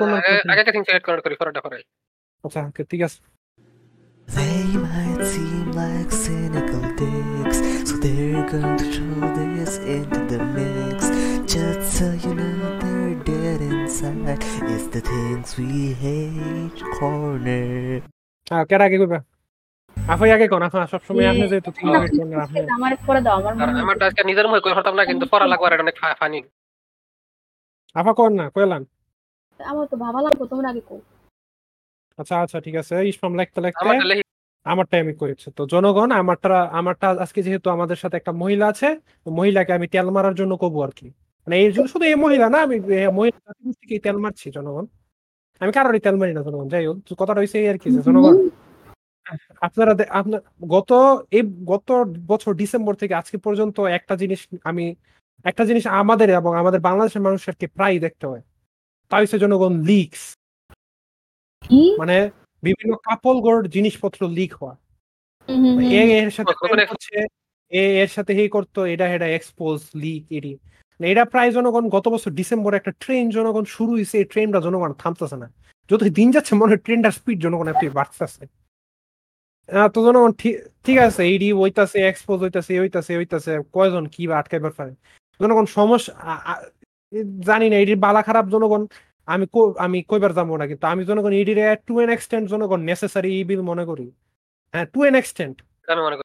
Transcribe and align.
করলাম 0.00 0.18
আগে 0.52 0.62
সিলেক্ট 0.84 1.06
করা 1.06 1.20
করি 1.20 1.34
ফরাটা 1.34 1.60
ফরাই 1.60 1.82
আচ্ছা 2.44 2.60
ঠিক 2.84 3.02
আছে। 3.02 3.18
They 4.28 4.62
might 4.84 5.22
seem 5.26 5.66
like 5.74 6.10
cynical 6.16 6.84
dicks, 6.98 7.58
so 7.88 7.94
they're 7.96 8.44
going 8.52 8.76
to 8.76 8.86
throw 8.94 9.20
this 9.56 9.74
into 9.94 10.20
the 10.30 10.40
mix. 10.56 10.98
Just 11.54 11.82
so 11.96 12.06
you 12.24 12.32
know 12.38 12.56
they're 12.82 13.16
dead 13.30 13.60
inside. 13.70 14.42
It's 14.72 14.86
the 14.94 15.02
things 15.10 15.48
we 15.60 15.72
hate 16.04 16.80
corner. 16.98 18.02
হ্যাঁ 18.50 18.64
কেন 18.70 18.80
আগে 18.86 18.96
কইবা? 19.02 19.18
আফাই 19.96 20.30
আগে 20.36 20.46
কোন 20.52 20.62
আফা 20.68 20.80
সবসময় 20.92 21.26
আপনি 21.32 21.44
করেন 21.46 22.40
আপনি 22.44 22.58
আমার 22.76 22.92
পরে 23.08 23.20
দাও 23.26 23.36
আমার 23.40 23.54
মনে 23.60 23.80
আমার 23.84 23.96
আজকে 24.08 24.22
নিজের 24.30 24.46
মুখে 24.50 24.76
হতাম 24.78 24.94
না 24.98 25.02
কিন্তু 25.10 25.24
পড়া 25.32 25.46
লাগবে 25.52 25.64
আর 25.66 25.72
এটা 25.74 25.84
অনেক 25.86 25.96
ফানি 26.20 26.40
আফা 28.00 28.12
কোন 28.18 28.32
না 28.40 28.44
কইলাম। 28.54 28.82
আমার 29.60 29.86
তো 29.92 29.96
ভাবা 30.04 30.20
লাগবে 30.26 30.44
তোমরা 30.52 30.68
আগে 30.72 30.82
কো 30.88 30.96
আচ্ছা 32.18 32.34
আচ্ছা 32.44 32.58
ঠিক 32.66 32.76
আছে। 32.82 32.94
ইসমাম 33.10 33.32
লিখতে 33.38 33.58
লিখতে। 33.64 33.84
আমার 34.66 34.86
লেহি 34.90 34.96
আমারটা 34.96 34.96
আমি 35.04 35.12
করেছি। 35.22 35.46
তো 35.56 35.62
জনগণ 35.72 36.08
আমারটা 36.20 36.48
আমারটা 36.78 37.06
আজকে 37.24 37.40
যেহেতু 37.46 37.68
আমাদের 37.70 37.98
সাথে 38.02 38.16
একটা 38.20 38.32
মহিলা 38.32 38.66
আছে 38.72 38.88
তো 39.24 39.28
মহিলাকে 39.30 39.72
আমি 39.78 39.86
তেল 39.94 40.06
মারার 40.16 40.34
জন্য 40.34 40.52
কবু 40.62 40.78
আর 40.82 40.92
কি। 40.98 41.06
মানে 41.46 41.56
এই 41.62 41.70
জন্য 41.72 41.86
শুধু 41.94 42.04
এই 42.04 42.16
মহিলা 42.24 42.46
না 42.54 42.58
আমি 42.66 42.76
মহিলা 43.18 43.38
তেল 44.06 44.16
মারছি 44.24 44.46
জনগণ। 44.56 44.86
আমি 45.60 45.72
কারোরই 45.72 46.00
তেল 46.06 46.16
মারি 46.20 46.32
না 46.36 46.42
জনগণ 46.42 46.68
যাই 46.68 46.84
হোক 46.88 46.96
কথাটা 47.18 47.40
হয়েছে 47.40 47.58
আর 47.72 47.78
কি 47.82 47.88
জনগণ। 48.08 48.36
আপনারা 49.60 49.92
আপনার 50.10 50.40
গত 50.68 50.90
এই 51.32 51.42
গত 51.64 51.88
বছর 52.26 52.52
ডিসেম্বর 52.54 52.94
থেকে 52.94 53.14
আজকে 53.14 53.38
পর্যন্ত 53.38 53.76
একটা 53.98 54.14
জিনিস 54.22 54.40
আমি 54.70 54.94
একটা 55.44 55.64
জিনিস 55.64 55.86
আমাদের 55.86 56.28
এবং 56.30 56.52
আমাদের 56.62 56.80
বাংলাদেশের 56.80 57.22
মানুষকে 57.22 57.66
প্রায় 57.76 57.98
দেখতে 58.04 58.26
হয়। 58.30 58.42
তা 59.10 59.14
হচ্ছে 59.20 59.38
জনগণ 59.44 59.72
লিকস 59.90 60.22
মানে 61.98 62.30
বিভিন্ন 62.66 62.94
কাপল 62.94 63.40
গোড় 63.40 63.68
জিনিসপত্র 63.68 64.28
লিক 64.28 64.54
হওয়া। 64.54 64.76
এ 65.90 66.24
এর 66.24 66.30
সাথে 66.30 66.86
করছে 66.86 67.26
এ 67.68 68.02
এর 68.02 68.08
সাথে 68.08 68.34
হে 68.34 68.48
করতো 68.48 68.86
এটা 68.86 69.14
এটা 69.14 69.26
এক্সপোজ 69.26 69.80
লিক 69.94 70.26
এডি 70.30 70.54
মানে 70.54 71.10
এটা 71.10 71.24
প্রায় 71.24 71.52
জনগণ 71.52 71.88
গত 71.88 72.08
বছর 72.08 72.30
ডিসেম্বরে 72.30 72.76
একটা 72.76 72.90
ট্রেন 72.90 73.30
জনগণ 73.30 73.64
শুরু 73.64 73.92
হয়েছে 73.92 74.18
এই 74.18 74.24
ট্রেনটা 74.24 74.60
জনগণ 74.60 74.92
থামতেছে 74.92 75.36
না। 75.36 75.52
যত 75.90 76.04
দিন 76.04 76.30
যাচ্ছে 76.30 76.54
মনে 76.54 76.70
হয় 76.70 76.76
ট্রেনটার 76.76 77.10
স্পিড 77.10 77.42
জনগণ 77.42 77.68
একটু 77.68 77.90
বাড়তেছে। 77.90 78.46
তো 79.94 80.06
জনগণ 80.06 80.32
ঠিক- 80.32 80.60
ঠিক 80.84 80.98
আছে 80.98 81.22
এইডি 81.22 81.52
ওইতাছে 81.52 81.98
এক্সপোজ 81.98 82.40
হইতাছে 82.40 82.80
হইতাছে 82.80 83.16
হইতাছে 83.16 83.58
কয়জন 83.72 84.06
কি 84.06 84.26
বা 84.26 84.38
আটকাইবার 84.38 84.72
পারে। 84.72 84.90
জনগণ 85.42 85.64
সমস্যা 85.64 86.14
জানি 87.40 87.70
না 87.70 87.76
এটির 87.76 87.96
বালা 87.96 88.22
খারাপ 88.22 88.48
জনগণ। 88.48 88.86
আমি 89.28 89.46
আমি 89.78 89.98
কইবার 90.10 90.32
যাব 90.34 90.50
না 90.56 90.64
কিন্তু 90.66 90.84
আমি 90.86 91.02
জনগণ 91.04 91.32
এটির 91.32 91.60
টু 91.86 91.94
এন 92.00 92.10
এক্সটেন্ট 92.10 92.44
জনগণ 92.52 92.80
নেসেসারি 92.80 93.30
ইবিল 93.40 93.62
মনে 93.70 93.84
করি। 93.84 94.06
হ্যাঁ 94.74 94.86
টু 94.86 94.98
এন 95.08 95.14
এক্সটেন্ট 95.14 95.56
মনে 96.06 96.16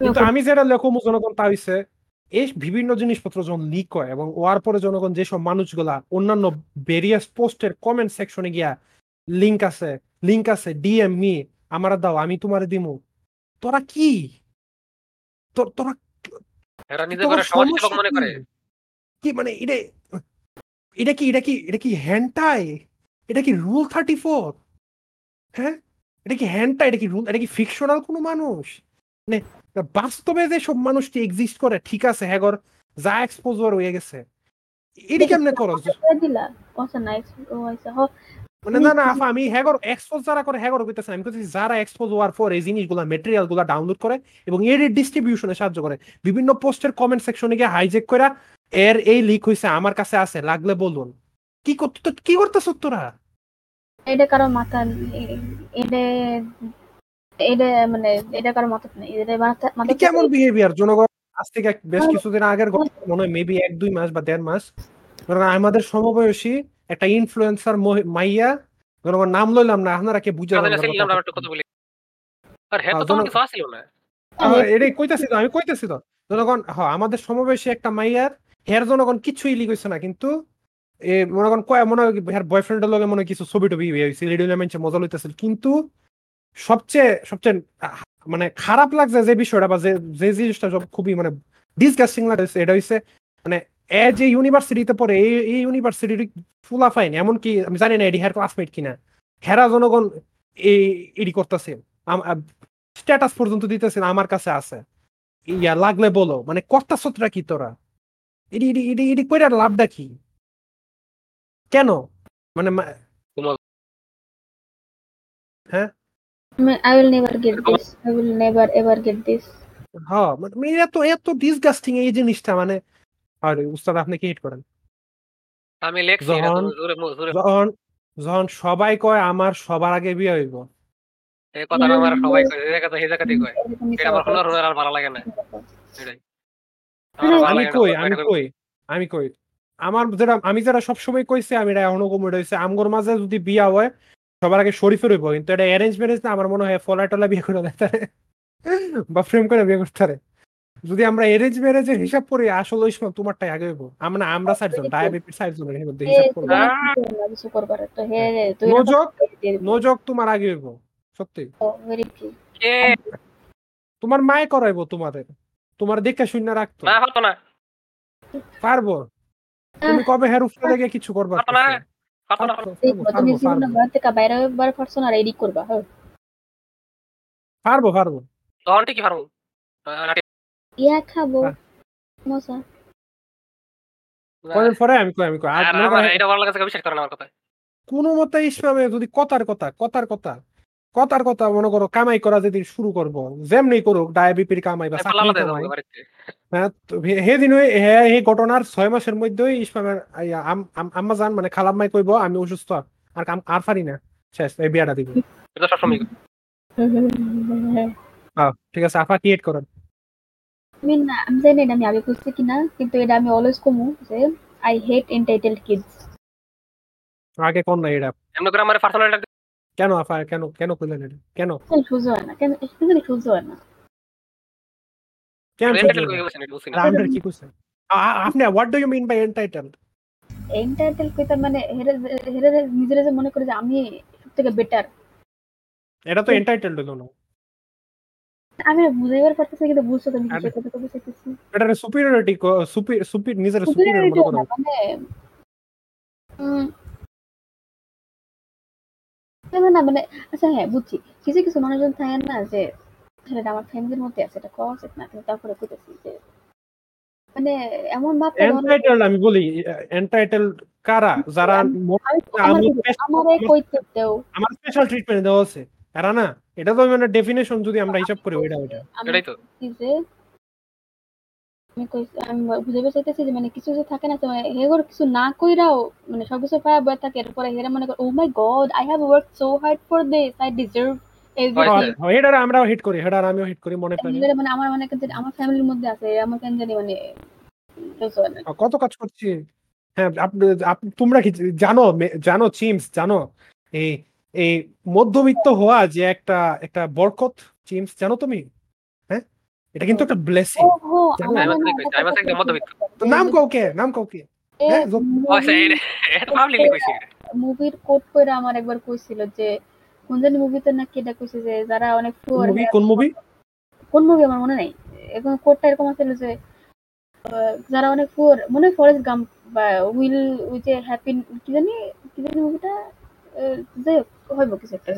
কিন্তু 0.00 0.20
আমি 0.20 0.40
যেটা 0.42 0.64
লেখম 0.64 0.94
জনগণ 1.06 1.32
তা 1.34 1.44
হইছে 1.44 1.74
এই 2.32 2.46
বিভিন্ন 2.56 2.90
জিনিসপত্র 2.94 3.38
যখন 3.42 3.62
লিক 3.72 3.88
হয় 3.96 4.10
এবং 4.14 4.26
ওয়ার 4.36 4.58
পরে 4.60 4.78
জনগণ 4.86 5.12
যেসব 5.12 5.40
মানুষগুলা 5.50 5.94
অন্যান্য 6.16 6.44
ভেরিয়াস 6.88 7.24
পোস্টের 7.36 7.72
কমেন্ট 7.84 8.10
সেকশনে 8.12 8.50
গিয়া 8.50 8.70
লিংক 9.28 9.60
আছে 9.70 9.90
লিংক 10.28 10.44
আছে 10.54 10.70
ডিএম 10.84 11.12
মি 11.22 11.34
আমার 11.76 11.92
দাও 12.00 12.16
আমি 12.24 12.34
তোমারে 12.38 12.66
দিমু 12.72 12.94
তোরা 13.62 13.80
কি? 13.92 14.10
তোরা 15.56 15.92
এরা 16.94 17.04
নিজে 17.06 17.24
করে 17.30 17.42
সমাজ 17.50 17.66
সেবক 17.82 17.92
মনে 18.00 18.10
করে। 18.16 18.28
কি? 18.34 18.42
কি 19.24 19.30
মানে 19.38 19.50
এটা 19.62 19.76
এটা 20.98 21.12
কি 21.18 21.24
এটা 21.30 21.40
কি 21.46 21.52
এটা 21.68 21.78
কি 21.84 21.90
হ্যান্টাই 22.06 22.64
এটা 23.28 23.40
কি 23.46 23.52
রুল 23.64 23.84
থার্টি 23.92 24.16
ফোর 24.24 24.46
হ্যাঁ? 25.54 25.74
এটা 26.26 26.36
কি 26.40 26.46
হ্যান্টাই 26.54 26.86
এটা 26.88 27.00
কি 27.02 27.08
রুল 27.08 27.24
এটা 27.30 27.40
কি 27.42 27.48
ফিকশনাল 27.56 27.98
কোনো 28.06 28.18
মানুষ? 28.20 28.64
মানে 29.28 29.38
বাস্তবে 29.94 30.42
যে 30.52 30.58
সব 30.60 30.76
মানুষটি 30.88 31.18
এক্সিস্ট 31.20 31.56
করে 31.58 31.76
ঠিক 31.88 32.02
আছে 32.10 32.24
হ্যাগর 32.30 32.54
যা 32.96 33.14
এক্সপোজার 33.20 33.70
হয়ে 33.74 33.94
গেছে। 33.96 34.18
এটি 35.10 35.24
কেমনে 35.30 35.52
করো? 35.60 35.74
মানে 38.64 38.78
না 38.86 38.92
না 38.94 39.02
আফা 39.12 39.26
আমি 39.32 39.42
হ্যাগর 39.54 39.76
এক্সপোজ 39.92 40.20
যারা 40.28 40.42
করে 40.42 40.58
হ্যাগর 40.62 40.82
কইতেছে 40.86 41.10
আমি 41.14 41.24
কইতেছি 41.24 41.48
যারা 41.56 41.74
এক্সপোজ 41.78 42.08
হওয়ার 42.14 42.32
পর 42.38 42.48
এই 42.52 42.62
জিনিসগুলো 42.62 43.00
মেটেরিয়ালগুলা 43.12 43.64
ডাউনলোড 43.64 43.98
করে 44.04 44.16
এবং 44.46 44.58
এর 44.66 44.80
ডিস্ট্রিবিউশনে 44.98 45.54
সাহায্য 45.54 45.78
করে 45.82 45.96
বিভিন্ন 46.24 46.50
পোস্টের 46.62 46.92
কমেন্ট 46.92 47.22
সেকশনে 47.26 47.54
গিয়ে 47.58 47.74
হাইজেক 47.76 48.04
করে 48.06 48.26
এর 48.72 48.96
এই 49.12 49.20
লিক 49.28 49.42
হইছে 49.48 49.66
আমার 49.78 49.94
কাছে 49.94 50.16
আছে 50.24 50.38
লাগলে 50.50 50.72
বলুন। 50.84 51.08
কি 51.66 51.72
করতে 51.80 51.98
তো 52.06 52.10
কি 52.26 52.34
করতেছ 52.40 52.66
তোরা? 52.82 53.02
এটা 54.06 54.26
কারও 54.32 54.48
মাথা 54.58 54.78
এটা 55.82 56.02
এটা 57.38 57.66
মানে 57.92 58.08
এটা 58.38 58.50
কারও 58.56 58.68
মাথা 58.74 58.86
নেই। 59.00 59.10
এটা 59.14 59.34
মাথা 59.42 59.66
কেমন 60.02 60.24
বিহেভিয়ার 60.34 60.72
জনগণ 60.80 61.08
আজ 61.36 61.48
থেকে 61.54 61.68
বেশ 61.92 62.04
কিছুদিন 62.14 62.42
আগের 62.52 62.68
ঘটনা 62.72 62.90
মনে 63.10 63.20
হয় 63.22 63.32
মেবি 63.36 63.54
এক 63.58 63.72
দুই 63.80 63.90
মাস 63.96 64.08
বা 64.16 64.20
দেড় 64.28 64.42
মাস। 64.48 64.62
জনগণ 65.18 65.48
আমাদের 65.58 65.82
সমবয়সী 65.92 66.54
একটা 66.88 67.06
ইনফ্লুয়েন্সার 67.18 67.76
মাইয়া 68.16 68.48
জনগণ 69.04 69.28
নাম 69.36 69.48
লইলাম 69.56 69.80
না 69.86 69.90
আপনারা 69.98 70.20
কে 70.24 70.30
বুঝা 70.30 70.54
তাহলে 70.56 70.78
ছিলাম 70.84 71.08
না 71.08 71.14
একটু 71.22 71.34
কথা 71.36 71.48
বলি। 71.52 71.62
আর 72.72 72.80
হ্যাঁ 72.84 72.94
তো 73.00 73.12
হ্যাঁ, 74.38 74.64
এটাই 74.74 74.92
কইতাছি 74.98 75.26
তো 75.30 75.34
আমি 75.40 75.48
কইতাছি 75.56 75.86
তো। 75.92 75.96
জনগণ 76.30 76.60
হ 76.74 76.78
আমাদের 76.96 77.18
সমবয়সী 77.26 77.68
একটা 77.70 77.90
মাইয়ার 77.90 78.32
হের 78.70 78.84
জনগণ 78.90 79.16
কিছুই 79.26 79.54
লিক 79.58 79.68
হইছে 79.72 79.88
না, 79.92 79.96
কিন্তু 80.04 80.28
এ, 81.02 81.14
মনে 81.36 81.48
করেন 81.50 81.64
কয়, 81.70 81.84
মনে 81.90 82.00
হয় 82.04 82.12
বয়ফ্রেন্ডের 82.52 82.90
লগে 82.94 83.06
মনে 83.12 83.22
কিছু 83.30 83.44
ছবি 83.52 83.66
টবি 83.72 83.86
হয়েছে 83.94 84.22
রেডিও 84.32 84.46
মেঞ্চে 84.60 84.78
মজা 84.84 84.98
লইতেছিল, 85.02 85.32
কিন্তু 85.42 85.70
সবচেয়ে 86.56 87.10
সবচেয়ে 87.30 87.56
মানে 88.32 88.46
খারাপ 88.64 88.90
লাগছে 88.98 89.18
যে 89.28 89.34
বিষয়টা 89.42 89.66
বা 89.72 89.76
যে 89.84 89.92
যে 90.20 90.28
জিনিসটা 90.38 90.66
সব 90.74 90.82
খুবই 90.94 91.12
মানে 91.20 91.30
ডিসগাস্টিং 91.76 92.22
লাগছে 92.30 92.56
এটা 92.64 92.72
হইছে 92.76 92.96
মানে 93.46 93.56
এ 94.02 94.04
যে 94.18 94.26
ইউনিভার্সিটিতে 94.34 94.94
পড়ে, 95.00 95.14
এই 95.26 95.32
এই 95.52 95.60
ইউনিভার্সিটির 95.66 96.20
ফুলা 96.66 96.88
ফাইন 96.94 97.10
এমনকি 97.22 97.50
আমি 97.68 97.76
জানি 97.82 97.94
না 97.98 98.04
এডি 98.08 98.18
হের 98.24 98.32
ক্লাসমেট 98.36 98.68
কিনা 98.76 98.92
হেরা 99.44 99.64
জনগণ 99.74 100.04
এই 100.58 100.82
এডি 101.22 101.32
করতেছে 101.38 101.72
স্ট্যাটাস 103.00 103.32
পর্যন্ত 103.38 103.62
দিতেছে, 103.72 103.98
আমার 104.12 104.26
কাছে 104.32 104.50
আছে। 104.60 104.78
ইয়া, 105.48 105.72
লাগলে 105.84 106.08
বলো 106.18 106.36
মানে 106.48 106.60
কর্তা 106.72 106.96
সত্রা 107.02 107.28
কি 107.34 107.42
তোরা? 107.50 107.70
ইডি 108.50 108.70
ইডি 108.70 108.80
ইডি 108.80 109.02
ইডি 109.02 109.24
কইরার 109.24 109.52
লাভটা 109.52 109.86
কি? 109.86 110.18
কেন? 111.70 111.88
মানে 112.56 112.70
মা- 112.70 112.94
I 116.58 116.96
will 116.96 117.20
never 117.20 117.36
get 117.36 117.56
this. 117.56 117.82
I 118.04 118.10
will 118.10 118.38
never 118.38 118.66
ever 118.76 118.96
get 119.04 119.16
this. 119.24 119.40
হ্যাঁ 120.06 120.36
মানে 120.36 120.72
এত 120.72 120.96
এত 120.96 121.30
ডিসগাস্টিং 121.30 121.98
এই 121.98 122.12
জিনিসটা 122.12 122.56
মানে 122.56 122.80
আর 123.40 123.58
উস্তাদ 123.58 123.96
আপনি 123.96 124.18
কি 124.18 124.26
হিট 124.26 124.38
করেন? 124.38 124.62
আমি 125.80 126.02
লেখছি 126.02 126.26
যখন- 126.26 127.72
যখন 128.24 128.46
সবাই 128.46 128.96
কয় 128.96 129.18
আমার 129.18 129.52
সবার 129.52 129.92
আগে 129.92 130.14
বিয়ে 130.14 130.32
হইব। 130.32 130.66
এই 131.54 131.66
কথাটা 131.70 131.94
আমার 131.94 132.16
সবাই 132.16 132.44
কয় 132.44 132.64
এই 132.64 132.70
জায়গাতে 132.70 132.96
এই 132.96 133.08
জায়গাতেই 133.08 133.38
কয় 133.38 133.52
এটা 133.94 134.08
আমার 134.08 134.24
কোনো 134.24 134.38
কথা। 134.38 134.68
আর 134.68 134.74
ভালো 134.74 134.90
লাগে 134.90 135.10
না। 135.10 135.18
এটাই। 135.18 136.06
মানে 136.06 136.27
আমি 137.50 137.64
কই 137.76 137.90
আমি। 137.94 138.14
কই 138.28 138.44
আমি 138.88 139.06
কই। 139.06 139.26
আমার 139.80 140.04
যেটা 140.10 140.34
আমি 140.42 140.60
যেটা 140.62 140.80
সবসময় 140.80 141.24
কইছি 141.24 141.52
আমি 141.56 141.70
এটা 141.70 141.82
এখনও 141.82 142.06
কম 142.08 142.22
হইছে 142.26 142.54
আমগর 142.56 142.88
মাঝে 142.88 143.12
যদি 143.18 143.38
বিয়া 143.38 143.66
হয় 143.70 143.88
সবার 144.42 144.60
আগে 144.60 144.72
শরীফের 144.72 145.10
হইব 145.12 145.26
কিন্তু 145.32 145.50
এটা 145.52 145.64
অ্যারেঞ্জ 145.64 145.94
ম্যারেজ 145.98 146.20
না 146.24 146.30
আমার 146.30 146.48
মনে 146.48 146.64
হয় 146.64 146.78
ফলা 146.78 147.02
টলা 147.06 147.26
বিয়ে 147.26 147.44
করে 147.46 147.60
দেয় 147.66 148.06
বা 149.10 149.22
ফ্রেম 149.22 149.44
করে 149.50 149.62
বিয়ে 149.64 149.80
করতে 149.82 149.98
পারে। 150.02 150.16
যদি 150.84 151.02
আমরা 151.04 151.24
অ্যারেঞ্জ 151.26 151.56
ম্যারেজের 151.60 151.98
হিসাব 151.98 152.24
করি 152.30 152.44
আসলে 152.60 152.82
ওই 152.84 152.92
সময় 152.96 153.12
তোমারটাই 153.12 153.50
আগে 153.50 153.66
হইব। 153.70 153.82
আমরা 153.98 154.24
আমরা 154.36 154.52
চারজন 154.54 154.84
ডায়াবেটিস 154.88 155.34
চারজনের 155.38 155.86
মধ্যে 155.86 156.04
হিসাব 156.06 156.26
করব। 156.34 156.48
নোজক 158.72 159.08
নোজক 159.68 159.96
তোমার 160.06 160.28
আগে 160.28 160.46
হইব 160.52 160.66
সত্যি। 161.18 161.42
তোমার 164.02 164.20
মায়ে 164.22 164.46
করাইবো 164.46 164.82
তোমাদের। 164.84 165.26
তোমার 165.80 165.98
দেখে 166.00 166.24
শূন্য 166.26 166.48
রাখতো। 166.50 166.82
না 166.86 166.96
হতো 167.00 167.18
না। 167.20 167.32
পারব। 168.62 168.88
তুমি 169.80 170.02
কবে 170.06 170.26
হের 170.28 170.42
উপরে 170.42 170.66
লেগে 170.72 170.88
কিছু 170.88 171.10
করবা? 171.12 171.36
হতো 171.38 171.52
না। 171.52 171.64
হতো 172.30 172.44
না 172.46 172.52
পারব, 172.54 172.68
দেখব, 172.82 172.98
তুমি 173.18 173.30
জীবনে 173.34 173.66
ঘর 173.74 173.86
থেকে 173.88 174.08
বাইরে 174.12 174.34
হইবার 174.38 174.70
পারছ 174.72 174.94
না 174.98 175.08
রেডি 175.10 175.32
করবা 175.32 175.62
হ্যাঁ। 175.64 175.82
পারব 177.64 177.84
পারব। 177.92 178.14
তখন 178.66 178.82
ঠিকই 178.84 179.02
পারব। 179.02 179.18
ইয়া 180.78 180.98
খাব 181.08 181.30
হ্যাঁ। 181.36 181.54
কয়েন 184.44 184.72
পরে 184.74 184.94
আমি 184.96 185.10
কই 185.16 185.26
আমি 185.26 185.38
কই? 185.38 185.48
আর 185.48 185.64
আর 185.64 185.74
আমার 185.76 185.88
করো 185.92 186.08
এটা 186.16 186.26
ভালো 186.26 186.40
লাগে 186.40 186.64
বিশ্বাস 186.64 186.82
করে 186.84 186.94
আমার 186.96 187.12
কথা। 187.14 187.26
কোনো 187.88 188.10
মতে 188.14 188.38
ইসলামে 188.46 188.82
যদি 188.88 189.06
কথার 189.14 189.42
কথা 189.44 189.66
কথার 189.80 190.06
কথা। 190.06 190.32
কথার 190.98 191.22
কথা 191.24 191.44
মনে 191.48 191.68
করো 191.68 191.86
কামাই 191.88 192.18
করা 192.18 192.38
যদি 192.40 192.60
শুরু 192.64 192.88
করব 192.92 193.16
যেমনি 193.42 193.78
করুক 193.80 194.08
ডায়াবিপির 194.12 194.60
কামাই 194.60 194.88
বা 194.88 194.96
চাকরি 194.96 195.08
পাল্লা 195.10 195.32
দেয় 195.34 195.46
কামাই। 195.46 195.62
হ্যাঁ 196.52 196.68
সেদিন 197.26 197.50
ওই 197.52 197.66
হে 197.76 197.94
এই 198.08 198.20
ঘটনার 198.22 198.62
ছয় 198.64 198.90
মাসের 198.90 199.14
মধ্যেই 199.14 199.56
আম- 200.44 200.68
আম্মা 200.94 201.14
জান 201.14 201.30
মানে 201.34 201.48
খালাম্মাই 201.48 201.88
কইবো 201.88 202.12
আমি 202.16 202.36
অসুস্থ 202.38 202.68
আর 203.16 203.24
কাম 203.24 203.38
আর 203.46 203.60
পারি 203.60 203.82
না। 203.82 203.94
শেষ 204.36 204.52
এই 204.60 204.68
বিয়াটা 204.68 204.94
দিব। 204.94 205.08
হ্যাঁ 208.36 208.52
ঠিক 208.72 208.82
আছে 208.84 208.96
আফা 208.98 209.16
ক্রিয়েট 209.18 209.42
করেন। 209.42 209.64
আমি 210.82 210.94
না 211.08 211.16
আমি 211.26 211.38
জানি 211.40 211.62
না 211.64 211.72
আমি 211.74 211.84
আগে 211.86 212.00
বুঝছি 212.06 212.28
কিনা 212.32 212.56
কিন্তু 212.78 212.94
এটা 212.98 213.14
আমি 213.16 213.28
অলওয়েজ 213.30 213.58
কমু 213.60 213.86
যে 214.08 214.18
আই 214.62 214.74
হেট 214.78 215.06
এন্টাইটেলড 215.10 215.60
কিডস 215.66 215.90
আগে 217.38 217.60
কোন 217.62 217.78
না 217.80 217.88
এটা? 217.88 218.08
এমনি 218.36 218.48
করে 218.50 218.62
আমার 218.62 218.76
পার্সোনাল 218.78 219.08
কেন 219.78 219.90
আফা 220.02 220.16
কেন 220.30 220.42
কেন 220.58 220.70
কইলেন 220.78 221.00
এটা? 221.06 221.18
কেন? 221.38 221.50
সহ্য 221.90 222.06
হয় 222.14 222.24
না। 222.28 222.32
কেন 222.40 222.50
একটুখানি 222.64 223.00
সহ্য 223.08 223.24
হয় 223.34 223.44
না। 223.50 223.56
কেন 225.60 225.70
কি 227.14 227.20
আপনি 228.26 228.42
what 228.54 228.68
do 228.72 228.76
you 228.82 228.88
mean 228.94 229.04
by 229.10 229.18
entitled 229.26 229.72
entitle 230.62 231.08
কইতা 231.16 231.34
মানে 231.44 231.58
হেরে 231.76 231.92
হেরে 232.34 232.60
নিজেরা 232.78 233.02
যে 233.06 233.12
মনে 233.18 233.30
করে 233.34 233.44
যে 233.50 233.54
আমি 233.62 233.78
সব 234.22 234.30
থেকে 234.36 234.50
বেটার 234.58 234.84
এটা 236.06 236.22
তো 236.26 236.30
এন্টাইটেলড 236.38 236.78
হলো 236.82 236.94
না। 237.00 237.06
আমি 238.58 238.80
বুঝাইবার 239.00 239.34
পারতেছি 239.38 239.62
কিন্তু 239.70 239.84
বুঝছ 239.90 240.04
তুমি 240.14 240.26
কিসের 240.32 240.52
কথা 240.56 240.68
কইতে 240.72 240.88
চাইতেছি? 240.92 241.28
এটা 241.54 241.64
সুপিরিয়রিটি 241.82 242.34
সুপি 242.74 242.94
সুপি 243.10 243.30
নিজের 243.44 243.62
সুপিরিয়র 243.68 244.04
মনে 244.12 244.22
করো। 244.26 244.38
মানে 244.52 244.74
না 249.52 249.68
না 249.68 249.80
মানে 249.82 250.00
আচ্ছা 250.32 250.46
হ্যাঁ 250.48 250.66
বুঝছি। 250.66 250.94
কিছু 251.24 251.40
কিছু 251.44 251.58
মানুষজন 251.60 251.92
থাকে 251.92 252.16
না 252.30 252.36
যে 252.52 252.60
ছেলেটা 253.26 253.48
আমার 253.50 253.64
ফ্যামিলির 253.64 254.00
মধ্যে 254.04 254.20
আছে 254.24 254.36
এটা 254.38 254.50
কওয়া 254.56 254.70
উচিত 254.72 254.92
না 254.98 255.04
কিন্তু 255.06 255.24
তারপরে 255.26 255.52
কইতেছি 255.54 255.90
যে 256.04 256.12
মানে 257.36 257.52
এমন 257.90 258.12
এন্টাইটেলড 258.44 259.00
আমি 259.02 259.18
বলি 259.18 259.42
এন্টাইটেলড 259.90 260.54
কারা? 260.86 261.12
যারা 261.36 261.54
আমার- 261.58 263.38
কইতে 263.48 263.78
দেও। 263.94 264.12
আমার 264.32 264.50
স্পেশাল 264.52 264.84
ট্রিটমেন্ট 264.86 265.22
দেওয়া 265.24 265.42
আছে 265.42 265.60
এরা 265.94 266.10
না? 266.12 266.26
এটা 266.56 266.72
তো 266.74 266.82
মানে 266.86 267.06
ডেফিনেশন 267.08 267.58
যদি 267.62 267.78
আমরা 267.80 267.98
হিসাব 267.98 268.18
করি 268.24 268.34
ওইটা 268.36 268.56
ওইটা। 268.56 268.78
এটাই 269.02 269.22
তো। 269.22 269.32
আমি 271.78 271.86
কইছি 271.92 272.16
আমি 272.30 272.40
চাইতেছি 272.96 273.20
যে 273.26 273.32
মানে 273.38 273.48
কিছু 273.56 273.68
কিছু 273.72 273.84
থাকে 273.92 274.06
না 274.10 274.14
মানে 274.30 274.42
হেগর 274.58 274.80
কিছু 274.90 275.04
না 275.18 275.24
কইরাও 275.40 275.78
মানে 276.10 276.22
সব 276.30 276.38
কিছু 276.44 276.56
পায়া 276.64 276.80
বয়ে 276.86 277.02
থাকে। 277.04 277.16
এরপরে 277.22 277.48
হেরা 277.56 277.70
মনে 277.74 277.84
করে 277.88 277.98
ও 278.04 278.06
my 278.18 278.28
god 278.40 278.68
I 278.78 278.84
have 278.90 279.00
work 279.08 279.26
so 279.40 279.46
hard 279.62 279.80
for 279.88 280.00
this 280.12 280.32
I 280.44 280.50
deserve 280.60 280.94
এটা 282.16 282.28
আমরাও 282.46 282.64
হিট 282.70 282.80
করি 282.86 282.96
এটা 283.00 283.18
আমিও 283.32 283.46
হিট 283.50 283.60
করি 283.64 283.74
মনে 283.82 283.94
মানে 284.40 284.48
আমার 284.54 284.68
মানে 284.74 284.84
আমার 285.18 285.32
ফ্যামিলির 285.38 285.66
মধ্যে 285.70 285.86
আছে 285.94 286.08
আমার 286.26 286.38
কেন 286.42 286.52
জানি 286.60 286.72
মানে। 286.80 286.96
কত 288.62 288.72
কাজ 288.82 288.92
করছি? 289.00 289.28
হ্যাঁ 289.96 290.10
আপনি 290.68 290.86
তোমরা 291.00 291.18
কি 291.24 291.30
জানো 291.64 291.84
জানো 292.28 292.46
চিমস 292.58 292.84
জানো? 292.98 293.18
এই 293.72 293.90
এই 294.34 294.52
মধ্যবিত্ত 294.96 295.46
হওয়া 295.60 295.78
যে 295.94 296.02
একটা 296.14 296.38
একটা 296.66 296.82
বরকত 296.98 297.34
চিমস 297.68 297.90
জানো 298.02 298.14
তুমি? 298.22 298.40
এটা 299.78 299.86
কিন্তু 299.88 300.02
একটা 300.04 300.18
ব্লেসিং 300.26 300.64
মনে। 302.36 302.60
নাম 303.14 303.26
কাউকে 303.34 303.62
নাম 303.74 303.88
কাউকে 303.92 304.20
হ্যাঁ, 304.60 304.84
মুভির 307.42 307.74
কোট 307.86 308.02
কইরা 308.12 308.32
আমার 308.40 308.54
একবার 308.56 308.78
কইছিল 308.86 309.20
যে 309.38 309.48
কোন 310.10 310.16
জানি 310.22 310.36
মুভিতে 310.38 310.70
নাকি 310.72 310.96
এটা 311.00 311.12
কইছে 311.18 311.38
যে 311.42 311.54
যারা 311.70 311.88
অনেক 311.94 312.14
পুয়ার 312.24 312.46
মুভি? 312.48 312.64
কোন 312.74 312.84
মুভি? 312.90 313.08
কোন 313.92 314.02
মুভি 314.08 314.22
আমার 314.24 314.40
মনে 314.40 314.54
নাই। 314.54 314.68
এখন 315.10 315.32
কোডটা 315.44 315.64
এরকম 315.68 315.86
আছিল 315.92 316.10
যে 316.22 316.30
আহ, 317.24 317.52
যারা 317.72 317.86
অনেক 317.90 318.08
পুয়ার 318.16 318.36
মনে 318.50 318.68
ফরেস্ট 318.76 319.00
গাম 319.06 319.20
বা 319.54 319.66
উইল 319.90 320.16
ওই 320.52 320.58
যে 320.66 320.72
হ্যাপি 320.88 321.10
কি 321.44 321.50
জানি 321.52 321.72
কি 322.12 322.18
জানি 322.24 322.38
মুভিটা? 322.40 322.72
যে 323.84 323.92
হইব 324.36 324.52
কিছু 324.56 324.74
একটা। 324.78 324.92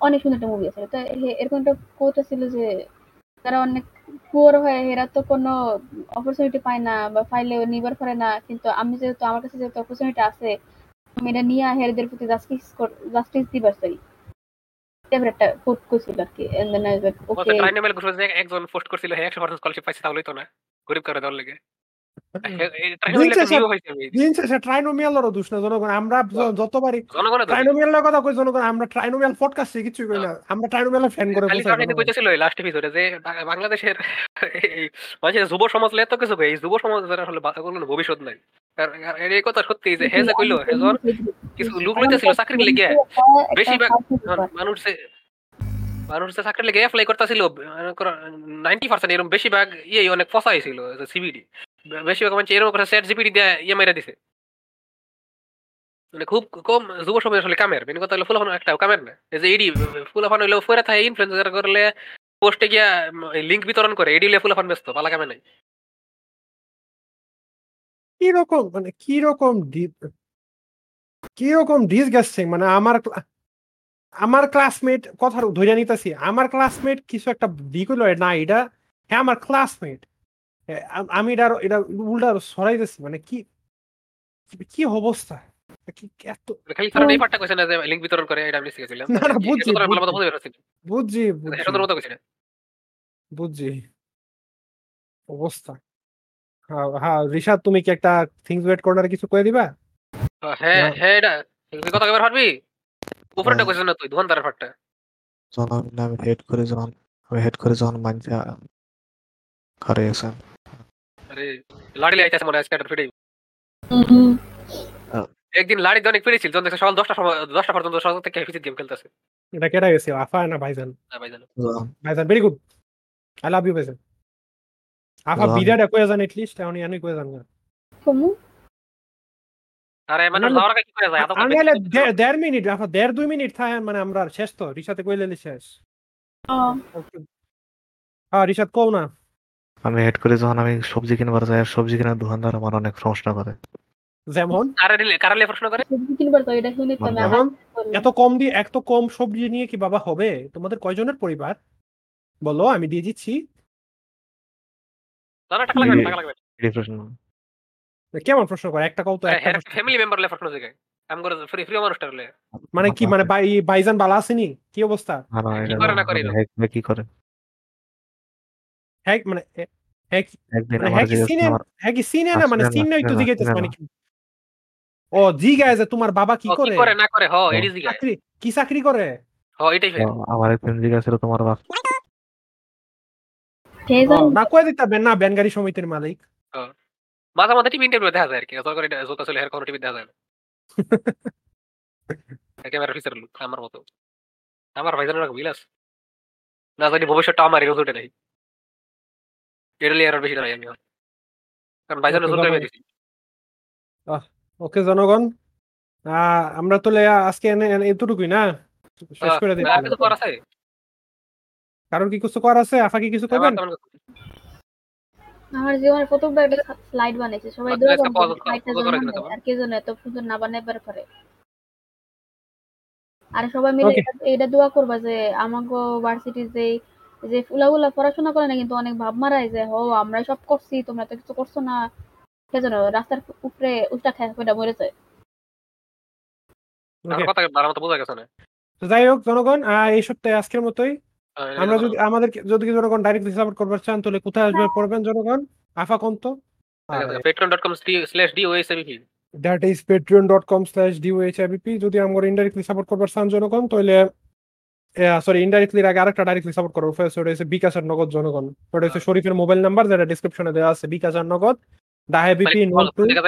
অনেক 0.00 0.18
সুন্দর 0.22 0.36
একটা 0.38 0.48
মুভি 0.48 0.64
আছে। 0.70 0.80
তো 0.86 0.98
এরকম 1.40 1.56
একটা 1.60 1.74
কোট 1.98 2.16
ছিল 2.30 2.42
যে 2.56 2.64
যারা 3.44 3.58
অনেক 3.60 3.84
পুয়ার 4.30 4.54
হয় 4.62 4.80
এরা 4.92 5.04
তো 5.06 5.20
কোনো 5.22 5.50
অপরচুনিটি 6.18 6.58
পায় 6.58 6.80
না 6.88 6.94
বা 7.14 7.22
পাইলেও 7.32 7.62
নিবার 7.64 7.94
করে 7.94 8.14
না। 8.14 8.30
কিন্তু 8.48 8.68
আমি 8.80 8.94
যেহেতু 9.00 9.22
আমার 9.24 9.40
কাছে 9.44 9.56
যেহেতু 9.60 9.78
অপরচুনিটি 9.80 10.20
আছে 10.20 10.48
আমি 11.16 11.28
এটা 11.30 11.42
নিয়ে 11.42 11.64
হেরদের 11.78 12.06
প্রতি 12.10 12.26
জাস্টিস 12.26 12.64
জাস্টিস 13.12 13.44
দিবার 13.52 13.74
চাই। 13.82 13.94
একটা 15.12 15.46
করছিল 15.90 16.18
আর 16.24 16.30
কি 16.36 16.42
এন্ড 16.60 16.70
দেন 16.72 16.84
আই 16.86 16.94
একজন 18.42 18.62
পোস্ট 18.72 18.88
করছিল 18.88 19.10
হ্যাঁ 19.14 19.28
একশো 19.28 19.40
পার্সেন্ট 19.40 19.60
স্কলারশিপ 19.60 19.84
পাইছে 19.86 20.02
তাহলেই 20.04 20.26
তো 20.28 20.32
না 20.38 20.44
গরিব 20.88 21.02
করে 21.06 21.20
দেওয়ার 21.20 21.36
লেগে। 21.40 21.54
জনগণ। 25.64 25.90
আমরা 26.00 26.18
যতবারই 26.56 27.00
ট্রাইনোমিয়ালের 27.50 28.02
কথা 28.06 28.20
কই 28.20 28.34
জনগণ 28.34 28.62
আমরা 28.62 28.86
ট্রাইনোমিয়াল 28.86 29.34
পডকাস্টে 29.40 29.82
কিছুই 29.82 30.06
কই 30.06 30.18
না। 30.18 30.32
আমরা 30.48 30.66
ট্রাইনোমিয়ালের 30.68 31.10
ফ্যান 31.10 31.28
করে 31.32 31.46
খালি 31.46 31.62
বসে 31.62 31.70
কারণে 31.70 31.94
কইতেছিল 31.94 32.26
লাস্ট 32.36 32.58
এপিসোডে 32.60 32.88
যে 32.90 33.04
বাংলাদেশের 33.46 33.96
এই 34.76 34.88
মানে 35.22 35.46
যুব 35.46 35.62
সমাজ 35.68 35.90
এত 35.98 36.14
কিছু 36.14 36.34
এই 36.42 36.54
যুব 36.56 36.72
আসলে 37.24 37.40
কোনো 37.62 37.86
ভবিষ্যৎ 37.86 38.20
নাই। 38.22 38.36
এই 39.36 39.42
কথা 39.42 39.60
সত্যি 39.62 39.90
যে 39.96 40.06
হে 40.08 40.20
যে 40.22 40.32
কইলো 40.38 40.56
হেজন 40.56 40.94
কিছু 41.56 41.72
লোক 41.80 41.94
লইতেছিল 41.98 42.32
চাকরির 42.32 42.62
লেগে। 42.68 42.88
বেশিরভাগ 43.56 43.90
মানুষ 44.54 44.76
মানুষ 46.08 46.28
যে 46.36 46.42
চাকরির 46.42 46.66
লেগে 46.66 46.78
অ্যাপ্লাই 46.78 47.06
করতেছিল 47.06 47.40
নাইনটি 48.62 48.86
পার্সেন্ট 48.88 49.12
এরকম 49.12 49.28
বেশিরভাগ 49.28 49.66
ইয়ে 49.84 50.02
অনেক 50.10 50.28
ছিল 50.62 50.78
সিবিডি 51.06 51.42
বেশিরভাগ 52.08 52.32
মানুষ 52.36 52.50
এরকম 52.56 52.72
করে 52.74 52.84
সেট 52.92 53.04
জিপিডি 53.08 53.30
দিয়ে 53.36 53.50
ইয়ে 53.66 53.76
মেরে 53.80 53.96
দিছে। 53.98 54.12
মানে 56.14 56.24
খুব 56.32 56.42
কম 56.68 56.82
যুব 57.06 57.16
সমাজ 57.24 57.38
আসলে 57.42 57.56
কামের। 57.62 57.82
মেন 57.86 57.98
কথা 58.02 58.14
হলো 58.14 58.26
ফুলাফান 58.28 58.48
একটা 58.58 58.70
কামের 58.82 59.00
না। 59.06 59.12
এই 59.34 59.38
যে 59.42 59.46
এডি 59.54 59.66
ফুলাফান 60.12 60.40
হইল 60.42 60.54
ফেরা 60.66 60.82
থাকে 60.88 61.02
ইনফ্লুয়েন্সার 61.08 61.50
করলে 61.56 61.82
পোস্টে 62.42 62.66
গিয়া 62.72 62.86
লিঙ্ক 63.50 63.62
বিতরণ 63.68 63.92
করে 63.98 64.10
এডি 64.16 64.26
হলে 64.28 64.42
ফুলাফান 64.44 64.66
ব্যস্ত, 64.70 64.86
পালা 64.96 65.10
কামে 65.12 65.26
নাই। 65.30 65.40
কি 68.20 68.28
রকম 68.38 68.62
মানে 68.74 68.90
কি 69.02 69.16
রকম 69.26 69.54
কি 71.38 71.48
রকম 71.58 71.78
ডিসগাস্টিং 71.92 72.44
মানে 72.54 72.66
আমার 72.78 72.96
আমার 74.14 74.44
ক্লাসমেট 74.54 75.02
কথা 75.22 75.38
ধরে 75.58 75.74
নিতেছি, 75.80 76.10
আমার 76.28 76.46
ক্লাসমেট 76.54 76.98
কিছু 77.10 77.26
একটা 77.34 77.46
দি 77.74 77.82
কইলো 77.88 78.04
না, 78.24 78.30
এটা 78.42 78.58
হ্যাঁ 79.10 79.20
আমার 79.24 79.38
ক্লাসমেট 79.46 80.00
আমি 81.10 81.32
এটা 81.32 81.44
আরো- 81.44 81.60
এটা 81.60 81.76
উল্টা 82.04 82.28
আরও 82.28 82.40
সরাইতেছি 82.46 83.02
মানে 83.02 83.18
কি 83.18 83.38
কি 84.70 84.82
অবস্থা? 84.92 85.36
কইছে 87.38 87.54
করে 88.26 88.40
বুঝছি, 89.38 91.22
কইছে 91.90 92.10
হ্যাঁ 96.98 97.56
তুমি 97.64 97.78
কি 97.82 97.90
একটা 97.90 98.12
থিংস 98.44 98.64
ওয়েট 98.66 98.80
কর্নারে 98.80 99.08
কিছু 99.08 99.26
কয়ে 99.26 99.44
দিবা? 99.44 99.64
হ্যাঁ 100.58 100.92
হ্যাঁ 100.92 101.14
এটা 101.18 101.32
তুই 101.72 101.90
কথা 101.92 102.06
কইবার 102.06 102.22
পারবি? 102.22 102.46
উপরেটা 103.36 103.56
হ্যাঁ। 103.56 103.66
কইছিস 103.68 103.84
না 103.84 103.94
তুই 103.94 104.08
দোকানদারের 104.08 104.44
যখন 105.52 105.68
আমি 105.98 106.16
হেড 106.24 106.40
করে 106.42 106.62
যখন 106.66 106.88
আমি 107.30 107.40
হেড 107.42 107.56
করে 107.56 107.74
যখন 107.74 107.94
ঘরে 109.82 110.02
গেছেন 110.08 110.32
আরে 111.32 111.44
আইতাছে 112.24 112.46
মনে 112.46 112.58
হয় 112.58 112.66
একদিন 115.60 115.78
লাড়ি 115.86 116.00
অনেক 116.12 116.22
ফিরেছিল 116.26 116.50
যখন 116.52 116.64
দেখছে 116.66 116.80
সকাল 116.82 116.94
দশটা 117.00 117.14
সময় 117.18 117.36
দশটা 117.58 117.72
পর্যন্ত 117.74 117.96
সকাল 118.04 118.20
থেকে 118.26 118.38
ফিজিট 118.48 118.62
গেম 118.64 118.74
খেলতেছে। 118.78 119.06
এটা 119.52 119.68
কেটা 119.72 119.88
গেছে 119.94 120.08
আফা 120.24 120.38
না 120.52 120.56
ভাইজান? 120.64 120.88
জানো 121.32 121.46
ভাইজান। 122.04 122.24
Very 122.30 122.40
good 122.44 122.56
I 123.44 123.50
love 123.54 123.62
you 123.66 123.74
ভাইজান। 123.78 123.96
আফা 125.26 125.44
বিরাট 125.56 125.80
কয়ে 125.92 126.06
যান 126.10 126.20
এটলিস্ট 126.26 126.56
এখন 126.62 126.74
আমি 126.88 126.98
কয়ে 127.04 127.16
যান 127.18 127.28
না 127.34 127.40
কমু। 128.06 128.28
আরে 130.08 130.24
মানে 130.32 130.46
কি 130.86 130.92
করে 130.96 131.08
যায়? 131.12 131.22
আমি 131.42 131.54
দেড় 132.20 132.38
মিনিট 132.44 132.64
আফা 132.74 132.86
দেড় 132.96 133.12
দুই 133.18 133.26
মিনিট 133.32 133.50
থাকে 133.58 133.76
মানে 133.88 133.98
আমরা 134.04 134.20
শেষ 134.38 134.50
তো 134.58 134.64
রিসাতে 134.78 135.02
কইলে 135.06 135.26
শেষ। 135.46 135.64
হ্যাঁ 138.32 138.44
রিসাদ 138.50 138.68
কও 138.76 138.88
না। 138.96 139.02
আমি 139.84 139.98
হেড 140.06 140.16
করে 140.22 140.34
যখন 140.42 140.58
আমি 140.64 140.72
সবজি 140.92 141.14
কিনবার 141.18 141.42
যাই 141.48 141.60
আর 141.64 141.68
সবজি 141.74 141.94
কেনার 141.98 142.18
দোকানদার 142.22 142.54
আমার 142.60 142.72
অনেক 142.80 142.94
প্রশ্ন 143.02 143.26
করে। 143.38 143.52
যেমন? 144.26 144.64
আরে 144.84 144.94
কারালে 145.24 145.44
প্রশ্ন 145.50 145.66
করে? 145.72 145.82
সবজি 145.90 146.12
কিনবার 146.18 146.42
তো 146.46 146.50
এটা 146.58 146.70
শুনি 146.78 146.94
তো 146.96 147.04
আমি 147.06 147.20
যেমন? 147.22 147.46
এত 147.98 148.08
কম 148.20 148.30
দিয়ে 148.40 148.52
এত 148.62 148.76
কম 148.90 149.04
সবজি 149.16 149.44
নিয়ে 149.54 149.66
কি 149.70 149.76
বাবা 149.84 149.98
হবে? 150.06 150.30
তোমাদের 150.54 150.78
কয়জনের 150.84 151.16
পরিবার? 151.22 151.54
বলো 152.42 152.64
আমি 152.76 152.86
দিয়ে 152.92 153.06
দিচ্ছি। 153.08 153.32
না 155.50 155.54
টাকা 155.60 155.80
লাগবে 155.80 156.04
টাকা 156.08 156.18
লাগবে 156.20 156.32
এই 156.66 156.72
প্রশ্ন। 156.76 156.94
কেমন 158.14 158.44
প্রশ্ন 158.50 158.66
করে? 158.72 158.82
একটা 158.86 159.02
কও 159.06 159.16
তো 159.22 159.26
একটা 159.28 159.60
ফ্যামিলি 159.74 159.96
মেম্বার 160.02 160.18
লে 160.22 160.28
প্রশ্ন 160.32 160.46
জিগায় 160.54 160.74
আম 161.10 161.18
করে 161.24 161.34
ফ্রি 161.52 161.62
ফ্রি 161.68 161.76
মানুষটা 161.86 162.06
হলে 162.10 162.24
মানে 162.76 162.88
কি 162.96 163.04
মানে 163.12 163.24
বাই 163.32 163.44
বাইজান 163.70 163.96
বালা 164.02 164.16
আসেনি 164.22 164.48
কি 164.72 164.80
অবস্থা? 164.88 165.14
না 165.34 165.40
না 165.46 165.50
কি 165.68 165.74
করে 165.82 165.92
না 165.98 166.04
করে 166.08 166.20
কি 166.74 166.80
করে? 166.88 167.02
হ্যাঁ 169.06 169.18
মানে 169.26 169.42
হ্যাঁ 170.12 170.22
কি- 170.22 170.38
মানে 170.74 170.90
হ্যাঁ 170.94 171.06
কি 171.06 171.16
সিনে 171.28 171.44
হ্যাঁ 171.76 171.94
কি 171.96 172.02
সিনে 172.02 172.32
না 172.32 172.44
মানে 172.46 172.62
সিন 172.72 172.86
মানে 172.88 173.68
ও 175.12 175.20
জিগায় 175.32 175.76
যে 175.76 175.84
তোমার 175.84 176.10
বাবা 176.12 176.34
কি 176.36 176.48
করে? 176.58 176.74
করে 176.76 176.92
না 176.94 177.06
করে? 177.06 177.26
হ 177.28 177.36
এডি 177.52 177.68
জিগায় 177.70 177.98
কি 178.42 178.48
চাকরি 178.52 178.80
করে? 178.80 179.06
হ 179.58 179.62
এটাই 179.70 179.90
আমার 180.26 180.48
তোমার 181.22 181.40
না 184.32 184.42
কয়ে 184.44 184.64
দিতে 184.64 184.82
না 184.98 185.12
ব্যানগাড়ি 185.14 185.50
সমিতির 185.50 185.86
মালিক। 185.86 186.18
মাঝে 187.36 187.52
মাঝে 187.54 187.70
টিভি 187.70 187.84
ইন্টারভিউ 187.84 188.10
দেখা 188.10 188.28
যায় 188.28 188.40
আর 188.40 188.46
কি 188.48 188.54
যত 188.58 188.68
করে 188.68 188.86
যত 189.02 189.20
চলে 189.28 189.38
হের 189.40 189.50
কোনো 189.50 189.64
টিভি 189.64 189.78
দেখা 189.78 189.94
যায় 189.94 190.06
না। 190.08 190.12
ক্যামেরা 192.64 192.92
ফিচার 192.92 193.12
লুক 193.16 193.30
আমার 193.40 193.60
মতো। 193.60 193.78
আমার 194.76 194.92
ভাইজানের 194.96 195.22
রকম 195.22 195.36
বিলাস 195.36 195.58
না 196.78 196.86
জানি 196.90 197.04
ভবিষ্যৎটা 197.06 197.42
আমার 197.44 197.60
এরকম 197.62 197.84
নাই 197.90 198.06
এটা 199.82 199.94
লিয়ে 199.94 200.08
আর 200.08 200.20
বেশি 200.20 200.34
নাই 200.36 200.52
আমি 200.52 200.66
কারণ 201.90 202.00
করে 202.28 202.48
বাবা। 202.48 202.58
দিছি 202.58 202.78
ওকে 204.60 204.80
জনগণ। 204.84 205.22
আমরা 206.54 206.76
তো 206.78 206.88
আজকে 207.24 207.46
এতটুকুই 207.82 208.26
না? 208.26 208.40
শেষ 209.14 209.34
করে 209.40 209.52
দিই 209.54 209.64
কারণ 211.92 212.10
কি 212.10 212.18
কিছু 212.20 212.38
করার 212.40 212.58
আছে? 212.58 212.80
আফা 212.80 212.98
কি 213.00 213.08
কিছু 213.10 213.26
করবেন। 213.28 213.54
আমার 215.52 215.74
জীবনের 215.80 216.06
প্রথমবার 216.06 216.44
একটা 216.52 216.74
স্লাইড 216.82 217.16
বানাইছে 217.18 217.48
সবাই 217.50 217.72
যেন 217.72 217.88
করে। 218.32 219.34
আর 219.34 219.40
কে 219.40 219.56
যেন 219.56 219.72
এত 219.72 219.90
সুন্দর 220.02 220.22
না 220.22 220.36
বানাইবার 220.38 220.78
পারে 220.78 221.02
আর 223.30 223.44
সবাই 223.50 223.72
মিলে. 223.72 223.92
এটা- 223.92 224.50
দোয়া 224.50 224.68
করবা 224.68 224.96
যে 224.98 225.14
আমাগো 225.34 226.00
ভার্সিটির 226.00 226.48
যে 226.52 226.66
যে 227.30 227.38
ফুলাগুলা 227.48 227.88
পড়াশোনা 227.96 228.30
করে 228.36 228.46
না 228.50 228.54
কিন্তু 228.60 228.74
অনেক 228.80 228.94
ভাব 229.02 229.14
মারায় 229.22 229.48
যে 229.54 229.62
হো 229.70 229.80
আমরা 230.02 230.18
সব 230.30 230.40
করছি 230.50 230.76
তোমরা 230.88 231.04
তো 231.08 231.12
কিছু 231.20 231.32
করছ 231.38 231.54
না। 231.68 231.76
যেন 232.52 232.74
রাস্তার 232.96 233.20
উপরে 233.48 233.70
উল্টা 233.94 234.10
খেয়ে 234.16 234.34
কইটা 234.36 234.54
মরে 234.58 234.74
যায়। 234.80 234.92
যাই 238.90 239.04
হোক 239.08 239.18
জনগণ 239.28 239.58
এই 239.96 240.02
সপ্তাহে 240.08 240.38
আজকের 240.40 240.62
মতোই। 240.66 240.92
আমরা 241.62 241.76
যদি 241.84 241.96
আমাদের 242.06 242.28
যদি 242.52 242.64
জনগণ 242.78 243.00
ডাইরেক্টলি 243.06 243.32
সাপোর্ট 243.38 243.56
করবার 243.60 243.80
চান 243.86 243.98
তাহলে 244.02 244.20
কোথায় 244.26 244.46
আসবে 244.48 244.64
পড়বেন 244.76 245.00
জনগণ? 245.08 245.40
আফা 245.82 245.96
কন্ত। 246.04 246.24
ঠিক 246.88 247.00
আছে 247.04 247.16
patreon.com 247.26 247.72
slash 248.12 248.30
DOSABP 248.38 248.90
that 249.34 249.60
is 249.70 249.78
Patreon 249.90 250.24
dot 250.32 250.44
com 250.52 250.62
slash 250.70 250.92
DOHIBP 251.04 251.72
যদি 251.84 251.96
আমরা 252.06 252.26
ইনডাইরেক্টলি 252.30 252.64
সাপোর্ট 252.68 252.86
করবার 252.90 253.10
চান 253.14 253.26
জনগণ 253.34 253.62
তাহলে 253.72 253.96
সরি 254.96 255.38
ইনডাইরেক্টলি 255.42 255.80
আগে 255.82 256.00
আরেকটা 256.00 256.22
ডাইরেক্টলি 256.24 256.52
সাপোর্ট 256.52 256.74
করব 256.74 256.88
ফার্স্ট 256.92 257.16
ওটা 257.18 257.30
হচ্ছে 257.30 257.44
বিকাশ 257.44 257.72
আর 257.76 257.84
নগদ 257.84 258.08
জনগণ। 258.08 258.44
ওটা 258.74 258.84
হচ্ছে 258.86 259.00
শরীফের 259.00 259.34
মোবাইল 259.34 259.60
নাম্বার 259.60 259.84
যেটা 259.88 260.04
ডিসক্রিপশনে 260.04 260.52
দেওয়া 260.52 260.70
আছে 260.70 260.86
বিকাশ 260.86 261.14
আর 261.16 261.26
নগদ 261.26 261.56
ডাহে 262.08 262.34
বিপি 262.34 262.58
মানে 262.68 262.82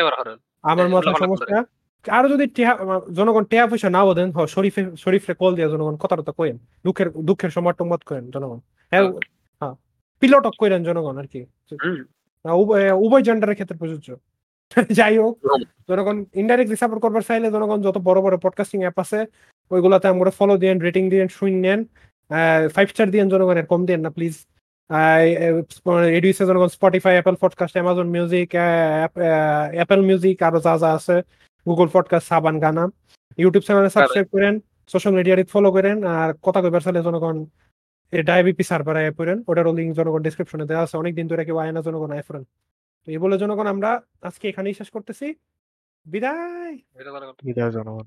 আর 0.09 0.15
হরণ। 0.19 0.39
আমার 0.65 0.87
এই 1.09 1.15
সমস্যা। 1.19 1.59
আরও 2.07 2.29
যদি 2.29 2.45
জনগণ 3.15 3.45
টেয়া 3.45 3.67
পয়সা 3.67 3.89
নাও 3.91 4.15
দেন 4.15 4.29
হ 4.33 4.39
শরীফে 4.47 4.83
শরীফরে 4.97 5.35
কল 5.35 5.53
দিয়া 5.55 5.69
জনগণ 5.69 5.95
কথা 5.97 6.15
টথা 6.17 6.33
কইেন 6.33 6.57
দুঃখের 6.85 7.09
দুঃখের 7.29 7.51
সময় 7.51 7.73
টমত 7.73 8.03
করেন 8.05 8.25
জনগণ। 8.31 8.59
হ্যাঁ 8.93 9.05
হ্যাঁ। 9.63 9.75
পিলটক 10.23 10.55
কইরেন 10.61 10.83
জনগণ 10.85 11.15
আর 11.19 11.27
কি। 11.27 11.41
উভয় 13.05 13.23
জেন্ডারের 13.23 13.55
ক্ষেত্রে 13.55 13.77
প্রযোজ্য। 13.79 14.09
যাই 14.99 15.15
হোক 15.19 15.35
জনগণ 15.89 16.17
ইনডাইরেক্টলি 16.35 16.77
সাপোর্ট 16.77 17.01
করবার 17.03 17.23
চাইলে 17.23 17.49
জনগণ 17.51 17.79
যত 17.83 17.97
বড় 17.99 18.19
বড় 18.21 18.35
পডকাস্টিং 18.37 18.79
অ্যাপ 18.81 18.97
আছে 18.99 19.19
ওইগুলোতে 19.71 20.07
আমরা 20.09 20.31
ফলো 20.31 20.55
দিয়েন 20.59 20.77
রেটিং 20.87 21.05
দিয়েন 21.11 21.29
শুনেন 21.29 21.81
ফাইভ 22.75 22.87
স্টার 22.89 23.09
দিয়েন 23.11 23.27
জনগণের 23.29 23.67
কম 23.67 23.81
দিয়েন 23.89 24.01
না 24.01 24.11
প্লিজ 24.17 24.35
এডিউসে 26.19 26.45
জনগণ 26.47 26.71
Spotify 26.77 27.15
Apple 27.17 27.37
podcast 27.43 27.75
Amazon 27.77 28.09
music 28.17 28.49
Apple 29.77 30.01
music 30.09 30.37
আরও 30.43 30.59
যা 30.67 30.73
যা 30.83 30.89
আছে 30.99 31.17
Google 31.67 31.89
podcast 31.93 32.27
Saavn 32.29 32.57
Gaana 32.61 32.85
YouTube 33.39 33.63
চ্যানেলে 33.67 33.91
সাবস্ক্রাইব 33.97 34.29
করেন 34.35 34.55
সোশ্যাল 34.93 35.13
মিডিয়াতে 35.19 35.45
ফলো 35.55 35.69
করেন 35.77 35.97
আর 36.17 36.31
কথা 36.47 36.59
কইবার 36.63 36.83
চাইলে 36.87 37.01
জনগণ 37.03 37.37
ডায়াবিপি 38.13 38.65
সার্ভার 38.71 38.97
আয় 38.97 39.13
পড়েন। 39.19 39.39
ওটারও 39.49 39.73
লিঙ্ক 39.79 39.93
জনগণ 39.99 40.21
ডিসক্রিপশনে 40.27 40.65
দেওয়া 40.71 40.83
আছে। 40.87 40.95
অনেকদিন 41.03 41.27
ধরে 41.31 41.43
কেউ 41.45 41.57
আয় 41.59 41.73
না 41.77 41.81
জনগণ 41.87 42.11
আয় 42.17 42.25
পড়েন 42.29 42.45
তো 43.05 43.07
এই 43.15 43.19
বলে 43.19 43.37
জনগণ 43.43 43.67
আমরা 43.75 43.91
আজকে 44.29 44.45
এখানেই 44.51 44.75
শেষ 44.75 44.89
করতেছি। 44.91 45.27
বিদায়! 46.07 46.75
বিদায় 47.45 47.73
জনগণ। 47.77 48.07